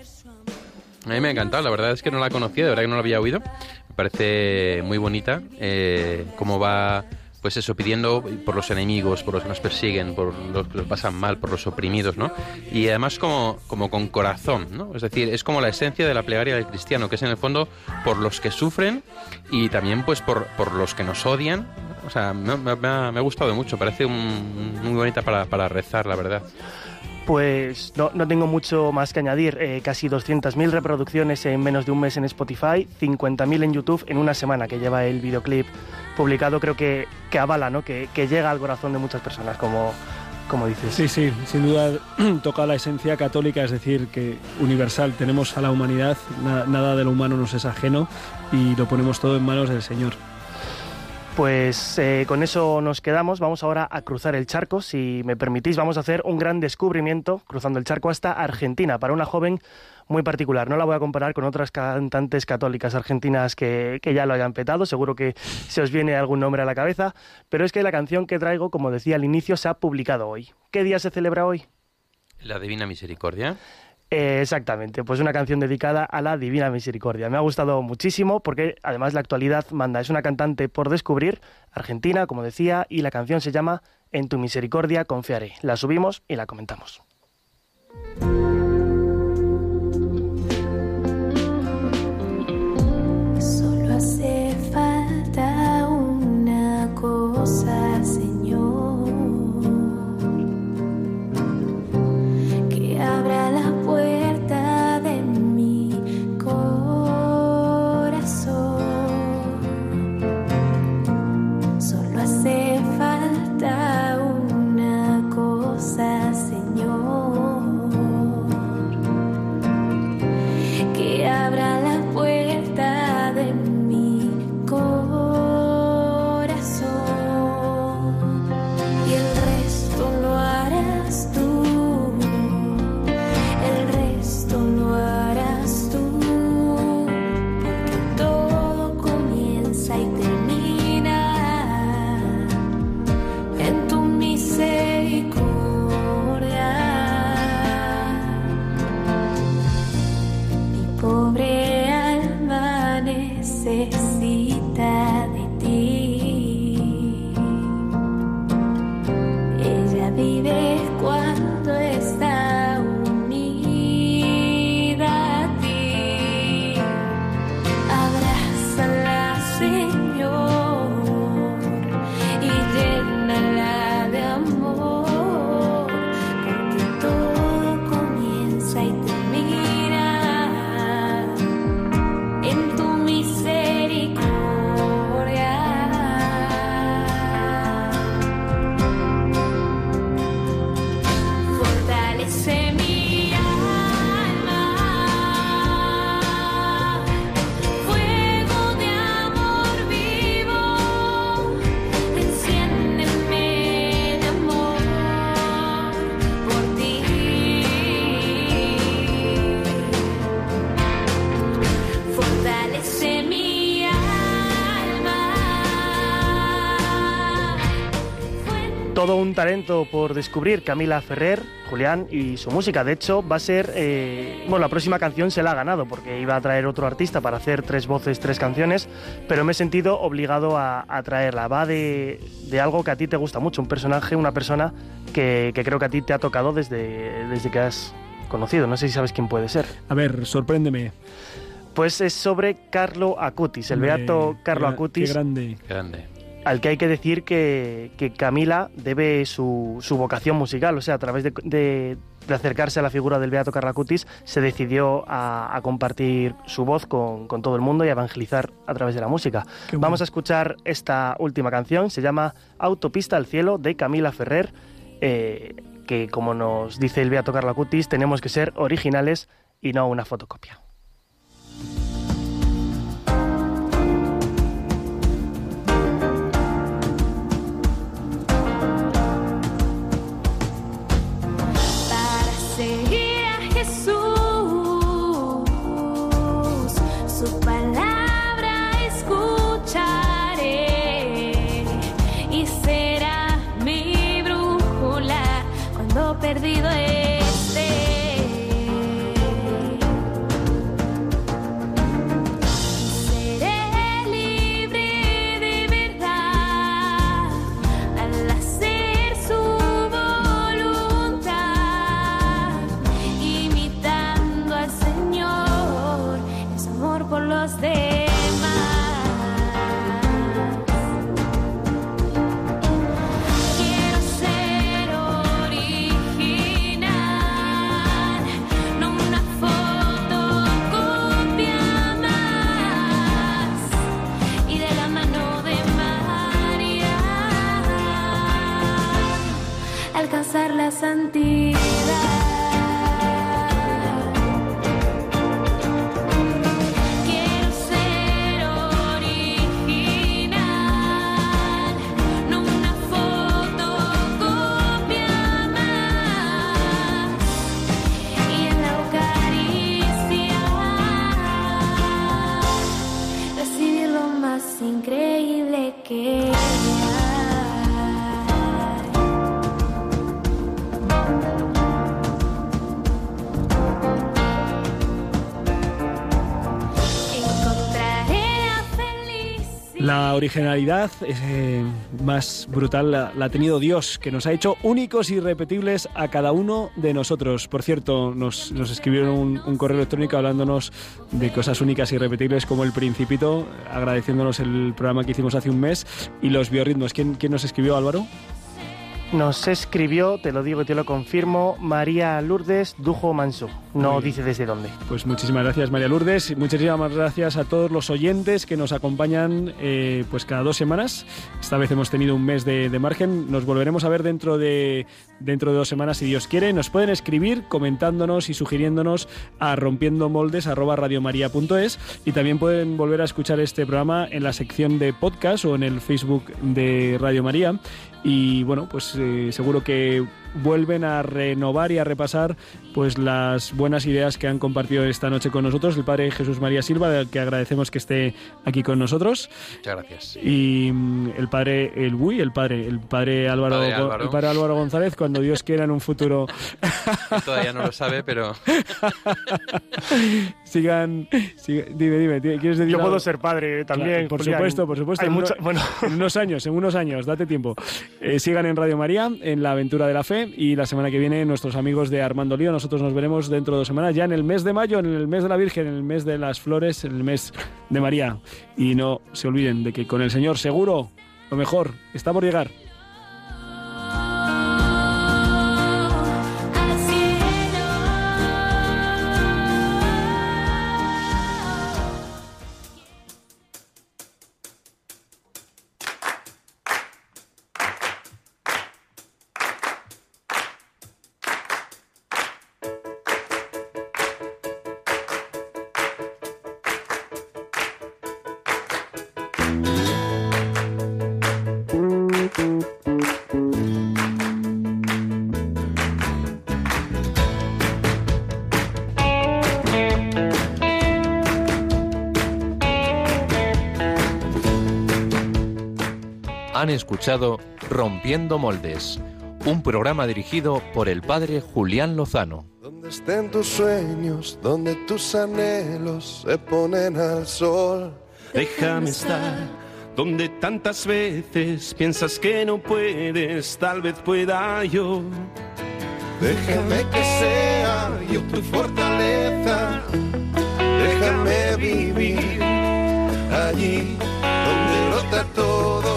A 1.05 1.11
mí 1.11 1.21
me 1.21 1.29
ha 1.29 1.31
encantado, 1.31 1.63
la 1.63 1.71
verdad 1.71 1.93
es 1.93 2.03
que 2.03 2.11
no 2.11 2.19
la 2.19 2.31
conocía, 2.31 2.65
de 2.65 2.71
verdad 2.71 2.83
que 2.85 2.89
no 2.89 2.95
la 2.95 3.01
había 3.01 3.21
oído. 3.21 3.41
Me 3.41 3.95
parece 3.95 4.83
muy 4.85 4.99
bonita 4.99 5.43
eh, 5.59 6.27
cómo 6.37 6.59
va, 6.59 7.05
pues 7.47 7.57
eso, 7.59 7.77
pidiendo 7.77 8.25
por 8.45 8.57
los 8.57 8.73
enemigos, 8.73 9.23
por 9.23 9.35
los 9.35 9.45
que 9.45 9.49
nos 9.49 9.61
persiguen, 9.61 10.17
por 10.17 10.35
los 10.35 10.67
que 10.67 10.79
los 10.79 10.87
pasan 10.89 11.15
mal, 11.15 11.39
por 11.39 11.49
los 11.49 11.65
oprimidos, 11.69 12.17
¿no? 12.17 12.33
Y 12.73 12.89
además 12.89 13.21
como, 13.21 13.59
como 13.69 13.89
con 13.89 14.09
corazón, 14.09 14.67
¿no? 14.73 14.91
Es 14.97 15.03
decir, 15.03 15.29
es 15.29 15.45
como 15.45 15.61
la 15.61 15.69
esencia 15.69 16.09
de 16.09 16.13
la 16.13 16.25
plegaria 16.25 16.57
del 16.57 16.67
cristiano, 16.67 17.09
que 17.09 17.15
es 17.15 17.23
en 17.23 17.29
el 17.29 17.37
fondo 17.37 17.69
por 18.05 18.17
los 18.17 18.41
que 18.41 18.51
sufren 18.51 19.05
y 19.53 19.69
también 19.69 20.03
pues 20.05 20.23
por, 20.23 20.47
por 20.57 20.73
los 20.73 20.97
que 20.97 21.05
nos 21.05 21.25
odian. 21.25 21.69
O 22.05 22.11
sea, 22.11 22.35
me, 22.35 22.57
me- 22.57 22.75
me 22.75 22.89
ha, 22.89 23.13
me 23.13 23.21
ha 23.21 23.23
gustado 23.23 23.55
mucho, 23.55 23.79
parece 23.79 24.05
un- 24.05 24.81
muy 24.83 24.95
bonita 24.95 25.23
para, 25.23 25.45
para 25.45 25.69
rezar, 25.69 26.07
la 26.07 26.17
verdad. 26.17 26.43
Pues 27.27 27.93
no, 27.97 28.11
no 28.15 28.27
tengo 28.27 28.47
mucho 28.49 28.91
más 28.93 29.13
que 29.13 29.21
añadir. 29.21 29.57
Eh, 29.61 29.81
casi 29.85 30.09
200.000 30.09 30.71
reproducciones 30.71 31.47
en 31.47 31.61
menos 31.61 31.87
de 31.87 31.93
un 31.93 32.01
mes 32.01 32.17
en 32.17 32.25
Spotify, 32.25 32.89
50.000 33.01 33.63
en 33.65 33.73
YouTube 33.73 34.05
en 34.09 34.17
una 34.19 34.35
semana 34.35 34.67
que 34.67 34.79
lleva 34.81 35.05
el 35.07 35.21
videoclip 35.21 35.67
publicado. 36.17 36.59
Creo 36.61 36.75
que, 36.77 37.07
que 37.31 37.39
avala, 37.39 37.71
¿no? 37.71 37.83
Que, 37.83 38.09
que 38.15 38.27
llega 38.27 38.51
al 38.51 38.59
corazón 38.59 38.93
de 38.93 38.99
muchas 38.99 39.21
personas, 39.21 39.57
como, 39.57 39.93
como 40.49 40.67
dices. 40.67 40.95
Sí, 40.95 41.09
sí, 41.09 41.33
sin 41.47 41.67
duda 41.67 41.93
toca 42.43 42.67
la 42.67 42.75
esencia 42.75 43.17
católica, 43.17 43.63
es 43.63 43.71
decir, 43.71 44.09
que 44.09 44.37
universal. 44.61 45.13
Tenemos 45.13 45.57
a 45.57 45.61
la 45.61 45.71
humanidad, 45.71 46.17
na- 46.43 46.65
nada 46.67 46.97
de 46.97 47.05
lo 47.05 47.11
humano 47.11 47.37
nos 47.37 47.55
es 47.55 47.65
ajeno 47.65 48.09
y 48.53 48.75
lo 48.77 48.87
ponemos 48.87 49.21
todo 49.21 49.37
en 49.37 49.45
manos 49.45 49.69
del 49.69 49.83
Señor. 49.83 50.15
Pues 51.37 51.99
eh, 51.99 52.25
con 52.27 52.43
eso 52.43 52.81
nos 52.81 53.03
quedamos. 53.03 53.41
Vamos 53.41 53.63
ahora 53.63 53.87
a 53.91 54.01
cruzar 54.01 54.35
el 54.35 54.47
charco. 54.47 54.81
Si 54.81 55.21
me 55.27 55.37
permitís, 55.37 55.77
vamos 55.77 55.99
a 55.99 56.01
hacer 56.01 56.23
un 56.25 56.39
gran 56.39 56.61
descubrimiento 56.61 57.43
cruzando 57.47 57.79
el 57.79 57.85
charco 57.85 58.09
hasta 58.09 58.33
Argentina 58.33 58.99
para 58.99 59.13
una 59.13 59.27
joven 59.27 59.61
muy 60.09 60.23
particular. 60.23 60.69
No 60.69 60.77
la 60.77 60.85
voy 60.85 60.97
a 60.97 60.99
comparar 60.99 61.35
con 61.35 61.45
otras 61.45 61.71
cantantes 61.71 62.47
católicas 62.47 62.95
argentinas 62.95 63.57
que, 63.57 63.99
que 64.03 64.15
ya 64.15 64.27
lo 64.27 64.35
hayan 64.35 64.53
petado, 64.53 64.87
seguro 64.87 65.15
que 65.15 65.35
se 65.37 65.83
os 65.83 65.91
viene 65.91 66.17
algún 66.17 66.41
nombre 66.41 66.63
a 66.63 66.65
la 66.65 66.75
cabeza, 66.75 67.15
pero 67.49 67.65
es 67.65 67.73
que 67.73 67.83
la 67.83 67.93
canción 67.93 68.27
que 68.27 68.39
traigo, 68.39 68.71
como 68.71 68.91
decía 68.91 69.17
al 69.17 69.25
inicio, 69.25 69.57
se 69.57 69.69
ha 69.69 69.75
publicado 69.75 70.29
hoy. 70.29 70.51
¿Qué 70.71 70.85
día 70.85 70.99
se 70.99 71.11
celebra 71.11 71.47
hoy? 71.47 71.65
La 72.41 72.59
Divina 72.59 72.87
Misericordia. 72.87 73.57
Eh, 74.11 74.39
exactamente, 74.41 75.03
pues 75.03 75.19
una 75.19 75.33
canción 75.33 75.59
dedicada 75.59 76.05
a 76.05 76.23
la 76.23 76.37
Divina 76.37 76.71
Misericordia. 76.71 77.29
Me 77.29 77.37
ha 77.37 77.41
gustado 77.41 77.83
muchísimo 77.83 78.41
porque 78.41 78.77
además 78.83 79.15
la 79.15 79.21
actualidad 79.21 79.69
manda. 79.71 80.01
Es 80.01 80.11
una 80.11 80.23
cantante 80.23 80.69
por 80.69 80.91
descubrir, 80.91 81.41
argentina, 81.73 82.27
como 82.27 82.45
decía, 82.45 82.87
y 82.89 83.03
la 83.03 83.11
canción 83.11 83.41
se 83.41 83.51
llama 83.51 83.83
En 84.13 84.29
tu 84.29 84.39
misericordia 84.39 85.05
confiaré. 85.05 85.55
La 85.63 85.77
subimos 85.77 86.23
y 86.29 86.37
la 86.37 86.47
comentamos. 86.47 87.03
Solo 93.97 94.05
hace 94.05 94.86
Todo 219.07 219.19
un 219.19 219.35
talento 219.35 219.87
por 219.89 220.15
descubrir 220.15 220.65
Camila 220.65 221.01
Ferrer, 221.01 221.41
Julián 221.71 222.09
y 222.11 222.37
su 222.39 222.51
música. 222.51 222.83
De 222.83 222.91
hecho, 222.91 223.23
va 223.25 223.37
a 223.37 223.39
ser. 223.39 223.71
eh, 223.77 224.45
bueno, 224.49 224.59
la 224.65 224.69
próxima 224.69 224.99
canción 224.99 225.31
se 225.31 225.45
la 225.45 225.53
ha 225.53 225.55
ganado 225.55 225.87
porque 225.87 226.21
iba 226.21 226.35
a 226.35 226.41
traer 226.41 226.67
otro 226.67 226.89
artista 226.89 227.21
para 227.21 227.37
hacer 227.37 227.63
tres 227.63 227.87
voces, 227.87 228.19
tres 228.19 228.41
canciones, 228.41 228.89
pero 229.29 229.45
me 229.45 229.53
he 229.53 229.55
sentido 229.55 230.01
obligado 230.01 230.57
a, 230.59 230.85
a 230.89 231.05
traerla. 231.05 231.47
Va 231.47 231.67
de, 231.67 232.19
de 232.51 232.61
algo 232.61 232.83
que 232.83 232.91
a 232.91 232.97
ti 232.97 233.07
te 233.07 233.17
gusta 233.17 233.39
mucho, 233.39 233.63
un 233.63 233.69
personaje, 233.69 234.17
una 234.17 234.33
persona 234.33 234.75
que, 235.15 235.53
que 235.55 235.63
creo 235.63 235.79
que 235.79 235.85
a 235.85 235.89
ti 235.89 236.03
te 236.03 236.13
ha 236.13 236.19
tocado 236.19 236.53
desde, 236.53 237.29
desde 237.29 237.49
que 237.53 237.61
has 237.61 237.95
conocido. 238.29 238.67
No 238.67 238.77
sé 238.77 238.89
si 238.89 238.95
sabes 238.95 239.13
quién 239.13 239.29
puede 239.29 239.49
ser. 239.49 239.67
A 239.89 239.95
ver, 239.95 240.27
sorpréndeme. 240.27 240.91
Pues 241.75 242.01
es 242.01 242.13
sobre 242.13 242.57
Carlo 242.71 243.21
Acutis, 243.21 243.71
el 243.71 243.79
beato 243.79 244.37
Carlo 244.43 244.67
qué 244.67 244.75
Acutis. 244.75 245.09
Qué 245.11 245.15
grande. 245.15 245.57
Grande. 245.69 246.16
Al 246.47 246.61
que 246.61 246.69
hay 246.71 246.77
que 246.77 246.87
decir 246.89 247.25
que, 247.25 247.91
que 247.99 248.13
Camila 248.13 248.71
debe 248.77 249.27
su, 249.27 249.79
su 249.81 249.99
vocación 249.99 250.37
musical, 250.37 250.79
o 250.79 250.81
sea, 250.81 250.95
a 250.95 250.99
través 250.99 251.25
de, 251.25 251.33
de- 251.43 251.99
de 252.27 252.35
acercarse 252.35 252.81
a 252.81 252.83
la 252.83 252.91
figura 252.91 253.21
del 253.21 253.31
Beato 253.31 253.53
Carlacutis, 253.53 254.07
se 254.25 254.41
decidió 254.41 255.05
a, 255.09 255.55
a 255.57 255.61
compartir 255.63 256.35
su 256.47 256.65
voz 256.65 256.85
con, 256.87 257.29
con 257.29 257.41
todo 257.41 257.55
el 257.55 257.61
mundo 257.63 257.85
y 257.85 257.89
a 257.89 257.93
evangelizar 257.93 258.51
a 258.67 258.75
través 258.75 258.97
de 258.97 259.01
la 259.01 259.07
música. 259.07 259.47
Vamos 259.73 260.01
a 260.01 260.05
escuchar 260.05 260.57
esta 260.65 261.15
última 261.21 261.53
canción, 261.53 261.89
se 261.91 262.03
llama 262.03 262.35
Autopista 262.59 263.17
al 263.17 263.27
Cielo, 263.27 263.59
de 263.59 263.77
Camila 263.77 264.11
Ferrer, 264.11 264.53
eh, 265.01 265.55
que 265.87 266.09
como 266.09 266.35
nos 266.35 266.81
dice 266.81 267.01
el 267.03 267.11
Beato 267.11 267.33
Carlacutis, 267.33 267.89
tenemos 267.89 268.21
que 268.21 268.29
ser 268.29 268.53
originales 268.57 269.29
y 269.61 269.73
no 269.73 269.87
una 269.89 270.05
fotocopia. 270.05 270.61
Alcanzar 340.83 341.17
la 341.17 341.56
originalidad 380.17 380.91
eh, 381.03 381.63
más 382.05 382.49
brutal 382.51 382.91
la, 382.91 383.13
la 383.17 383.27
ha 383.27 383.29
tenido 383.29 383.59
Dios, 383.59 383.99
que 383.99 384.11
nos 384.11 384.27
ha 384.27 384.33
hecho 384.33 384.57
únicos 384.63 385.11
y 385.11 385.21
repetibles 385.21 385.89
a 385.95 386.09
cada 386.09 386.33
uno 386.33 386.71
de 386.77 386.93
nosotros. 386.93 387.49
Por 387.49 387.63
cierto, 387.63 388.15
nos, 388.15 388.53
nos 388.53 388.71
escribieron 388.71 389.11
un, 389.11 389.39
un 389.39 389.57
correo 389.57 389.77
electrónico 389.77 390.17
hablándonos 390.17 390.73
de 391.13 391.33
cosas 391.33 391.61
únicas 391.61 391.93
y 391.93 391.99
repetibles 391.99 392.47
como 392.47 392.65
el 392.65 392.73
Principito, 392.73 393.47
agradeciéndonos 393.71 394.41
el 394.41 394.75
programa 394.77 395.05
que 395.05 395.13
hicimos 395.13 395.35
hace 395.35 395.51
un 395.51 395.61
mes 395.61 395.87
y 396.23 396.31
los 396.31 396.51
biorritmos. 396.51 396.93
¿Quién, 396.93 397.15
quién 397.15 397.33
nos 397.33 397.45
escribió, 397.45 397.77
Álvaro? 397.77 398.07
Nos 399.17 399.49
escribió, 399.49 400.19
te 400.19 400.31
lo 400.31 400.43
digo 400.43 400.61
y 400.61 400.67
te 400.67 400.75
lo 400.75 400.85
confirmo, 400.85 401.57
María 401.59 402.21
Lourdes 402.21 402.75
Dujo 402.77 403.15
Manso. 403.15 403.49
No 403.73 404.03
dice 404.03 404.23
desde 404.23 404.45
dónde. 404.45 404.69
Pues 404.91 405.07
muchísimas 405.07 405.45
gracias 405.45 405.71
María 405.71 405.89
Lourdes 405.89 406.31
y 406.31 406.37
muchísimas 406.37 406.95
gracias 406.95 407.39
a 407.39 407.45
todos 407.45 407.71
los 407.71 407.89
oyentes 407.89 408.45
que 408.45 408.59
nos 408.59 408.73
acompañan 408.73 409.55
eh, 409.59 410.05
pues 410.11 410.27
cada 410.27 410.43
dos 410.43 410.59
semanas. 410.59 411.07
Esta 411.41 411.57
vez 411.57 411.71
hemos 411.71 411.89
tenido 411.89 412.15
un 412.15 412.27
mes 412.27 412.45
de, 412.45 412.69
de 412.69 412.79
margen. 412.79 413.31
Nos 413.31 413.47
volveremos 413.47 413.85
a 413.85 413.89
ver 413.89 414.03
dentro 414.03 414.37
de, 414.37 414.85
dentro 415.21 415.51
de 415.51 415.57
dos 415.59 415.69
semanas 415.69 415.97
si 415.97 416.05
Dios 416.05 416.27
quiere. 416.27 416.53
Nos 416.53 416.69
pueden 416.69 416.91
escribir 416.91 417.45
comentándonos 417.49 418.29
y 418.29 418.35
sugiriéndonos 418.35 419.09
a 419.39 419.57
rompiendomoldes@radiomaria.es 419.57 421.79
y 422.05 422.13
también 422.13 422.39
pueden 422.39 422.77
volver 422.77 423.01
a 423.01 423.05
escuchar 423.05 423.41
este 423.41 423.65
programa 423.65 424.07
en 424.11 424.25
la 424.25 424.35
sección 424.35 424.79
de 424.79 424.93
podcast 424.93 425.47
o 425.47 425.55
en 425.55 425.63
el 425.63 425.81
Facebook 425.81 426.25
de 426.43 426.99
Radio 427.01 427.23
María. 427.23 427.59
Y 428.09 428.45
bueno, 428.45 428.69
pues 428.71 428.95
eh, 428.97 429.31
seguro 429.33 429.65
que 429.65 430.07
vuelven 430.43 430.85
a 430.85 431.03
renovar 431.03 431.73
y 431.73 431.79
a 431.79 431.85
repasar 431.85 432.37
pues 432.75 432.99
las 432.99 433.55
buenas 433.57 433.87
ideas 433.87 434.19
que 434.19 434.29
han 434.29 434.39
compartido 434.39 434.85
esta 434.85 435.09
noche 435.11 435.31
con 435.31 435.45
nosotros 435.45 435.77
el 435.77 435.85
padre 435.85 436.11
Jesús 436.11 436.41
María 436.41 436.63
Silva, 436.63 436.99
al 436.99 437.09
que 437.09 437.21
agradecemos 437.21 437.71
que 437.71 437.79
esté 437.79 438.15
aquí 438.45 438.63
con 438.63 438.79
nosotros, 438.79 439.31
Muchas 439.57 439.77
gracias. 439.77 440.19
y 440.23 440.71
mm, 440.73 441.11
el 441.17 441.29
padre 441.29 441.73
el 441.77 441.95
Bui, 441.95 442.21
el 442.21 442.33
padre 442.33 442.67
el 442.67 442.81
padre 442.81 443.29
Álvaro, 443.29 443.57
Padre 443.57 443.75
Álvaro. 443.75 444.05
el 444.05 444.11
padre 444.11 444.27
Álvaro 444.29 444.55
González, 444.55 444.95
cuando 444.97 445.21
Dios 445.21 445.43
quiera 445.43 445.65
en 445.65 445.71
un 445.71 445.81
futuro 445.81 446.27
todavía 447.25 447.53
no 447.53 447.63
lo 447.63 447.73
sabe, 447.73 448.03
pero 448.03 448.35
sigan, 450.45 451.09
siga- 451.37 451.67
dime, 451.75 451.99
dime, 451.99 452.21
¿quieres 452.21 452.59
decir 452.59 452.71
Yo 452.73 452.79
algo? 452.79 452.89
puedo 452.89 453.01
ser 453.01 453.19
padre 453.19 453.65
también. 453.65 453.93
Claro, 453.93 454.09
por 454.09 454.25
supuesto, 454.25 454.67
por 454.67 454.77
supuesto. 454.79 455.03
Hay 455.05 455.09
En 455.09 455.15
mucha- 455.15 455.35
uno- 455.35 455.43
bueno, 455.45 455.61
En 455.83 455.95
unos 455.95 456.17
años, 456.17 456.47
en 456.47 456.53
unos 456.55 456.75
años, 456.75 457.07
date 457.07 457.27
tiempo. 457.27 457.55
Eh, 458.01 458.19
sigan 458.19 458.47
en 458.47 458.57
Radio 458.57 458.77
María, 458.77 459.11
en 459.21 459.43
la 459.43 459.53
aventura 459.53 459.87
de 459.87 459.95
la 459.95 460.05
fe, 460.05 460.26
y 460.37 460.57
la 460.57 460.67
semana 460.67 460.91
que 460.91 460.99
viene 460.99 461.25
nuestros 461.25 461.57
amigos 461.57 461.91
de 461.91 462.03
Armando 462.03 462.37
Lío, 462.37 462.53
nosotros 462.53 462.83
nos 462.83 462.95
veremos 462.95 463.29
dentro 463.29 463.55
de 463.55 463.59
dos 463.59 463.69
semanas, 463.69 463.95
ya 463.95 464.05
en 464.05 464.13
el 464.13 464.25
mes 464.25 464.45
de 464.45 464.53
mayo, 464.53 464.79
en 464.79 464.87
el 464.87 465.07
mes 465.09 465.23
de 465.23 465.29
la 465.29 465.37
Virgen, 465.37 465.67
en 465.67 465.75
el 465.75 465.83
mes 465.83 466.05
de 466.05 466.19
las 466.19 466.41
flores, 466.41 466.85
en 466.85 466.97
el 466.97 467.05
mes 467.05 467.33
de 467.71 467.81
María. 467.81 468.19
Y 468.57 468.75
no 468.75 469.01
se 469.13 469.29
olviden 469.29 469.63
de 469.63 469.73
que 469.73 469.87
con 469.87 470.03
el 470.03 470.11
Señor 470.11 470.39
seguro, 470.39 470.91
lo 471.31 471.37
mejor, 471.37 471.73
está 471.95 472.13
por 472.13 472.25
llegar. 472.25 472.51
Escuchado 517.07 517.39
Rompiendo 517.71 518.37
Moldes, 518.37 518.99
un 519.45 519.63
programa 519.63 520.09
dirigido 520.09 520.61
por 520.75 520.89
el 520.89 521.03
padre 521.03 521.41
Julián 521.41 521.95
Lozano. 521.95 522.47
Donde 522.61 522.89
estén 522.89 523.31
tus 523.31 523.47
sueños, 523.47 524.41
donde 524.43 524.75
tus 524.89 525.15
anhelos 525.15 526.25
se 526.27 526.37
ponen 526.37 526.97
al 526.97 527.25
sol. 527.25 527.97
Déjame 528.35 528.91
estar 528.91 529.39
donde 529.95 530.29
tantas 530.41 530.85
veces 530.85 531.75
piensas 531.75 532.19
que 532.19 532.45
no 532.45 532.59
puedes, 532.59 533.57
tal 533.57 533.83
vez 533.83 533.95
pueda 534.05 534.65
yo. 534.65 535.01
Déjame 536.21 536.91
que 536.91 537.05
sea 537.21 538.01
yo 538.11 538.21
tu 538.23 538.43
fortaleza. 538.43 539.81
Déjame 540.59 541.57
vivir 541.57 542.43
allí 543.33 543.97
donde 544.47 544.89
brota 544.91 545.25
todo, 545.37 545.96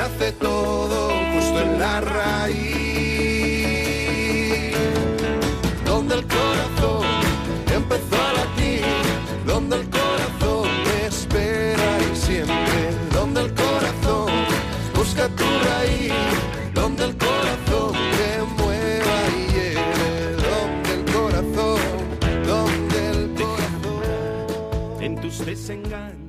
nace 0.00 0.32
todo, 0.32 1.10
justo 1.34 1.60
en 1.60 1.78
la 1.78 2.00
raíz. 2.00 2.56
Donde 5.84 6.14
el 6.14 6.26
corazón 6.26 7.06
empezó 7.78 8.16
a 8.28 8.32
latir, 8.38 8.84
donde 9.46 9.76
el 9.80 9.86
corazón 9.98 10.68
me 10.86 11.06
espera 11.06 11.88
y 12.10 12.16
siempre, 12.16 12.80
donde 13.12 13.40
el 13.42 13.52
corazón 13.64 14.32
busca 14.94 15.28
tu 15.40 15.48
raíz, 15.68 16.14
donde 16.72 17.02
el 17.04 17.14
corazón 17.26 17.92
te 18.16 18.30
mueva 18.62 19.16
y 19.38 19.42
lleve, 19.54 20.12
donde 20.48 20.90
el 20.98 21.04
corazón, 21.16 21.80
donde 22.52 22.98
el 23.14 23.22
corazón. 23.42 25.02
En 25.06 25.12
tus 25.20 25.44
desengaños 25.44 26.19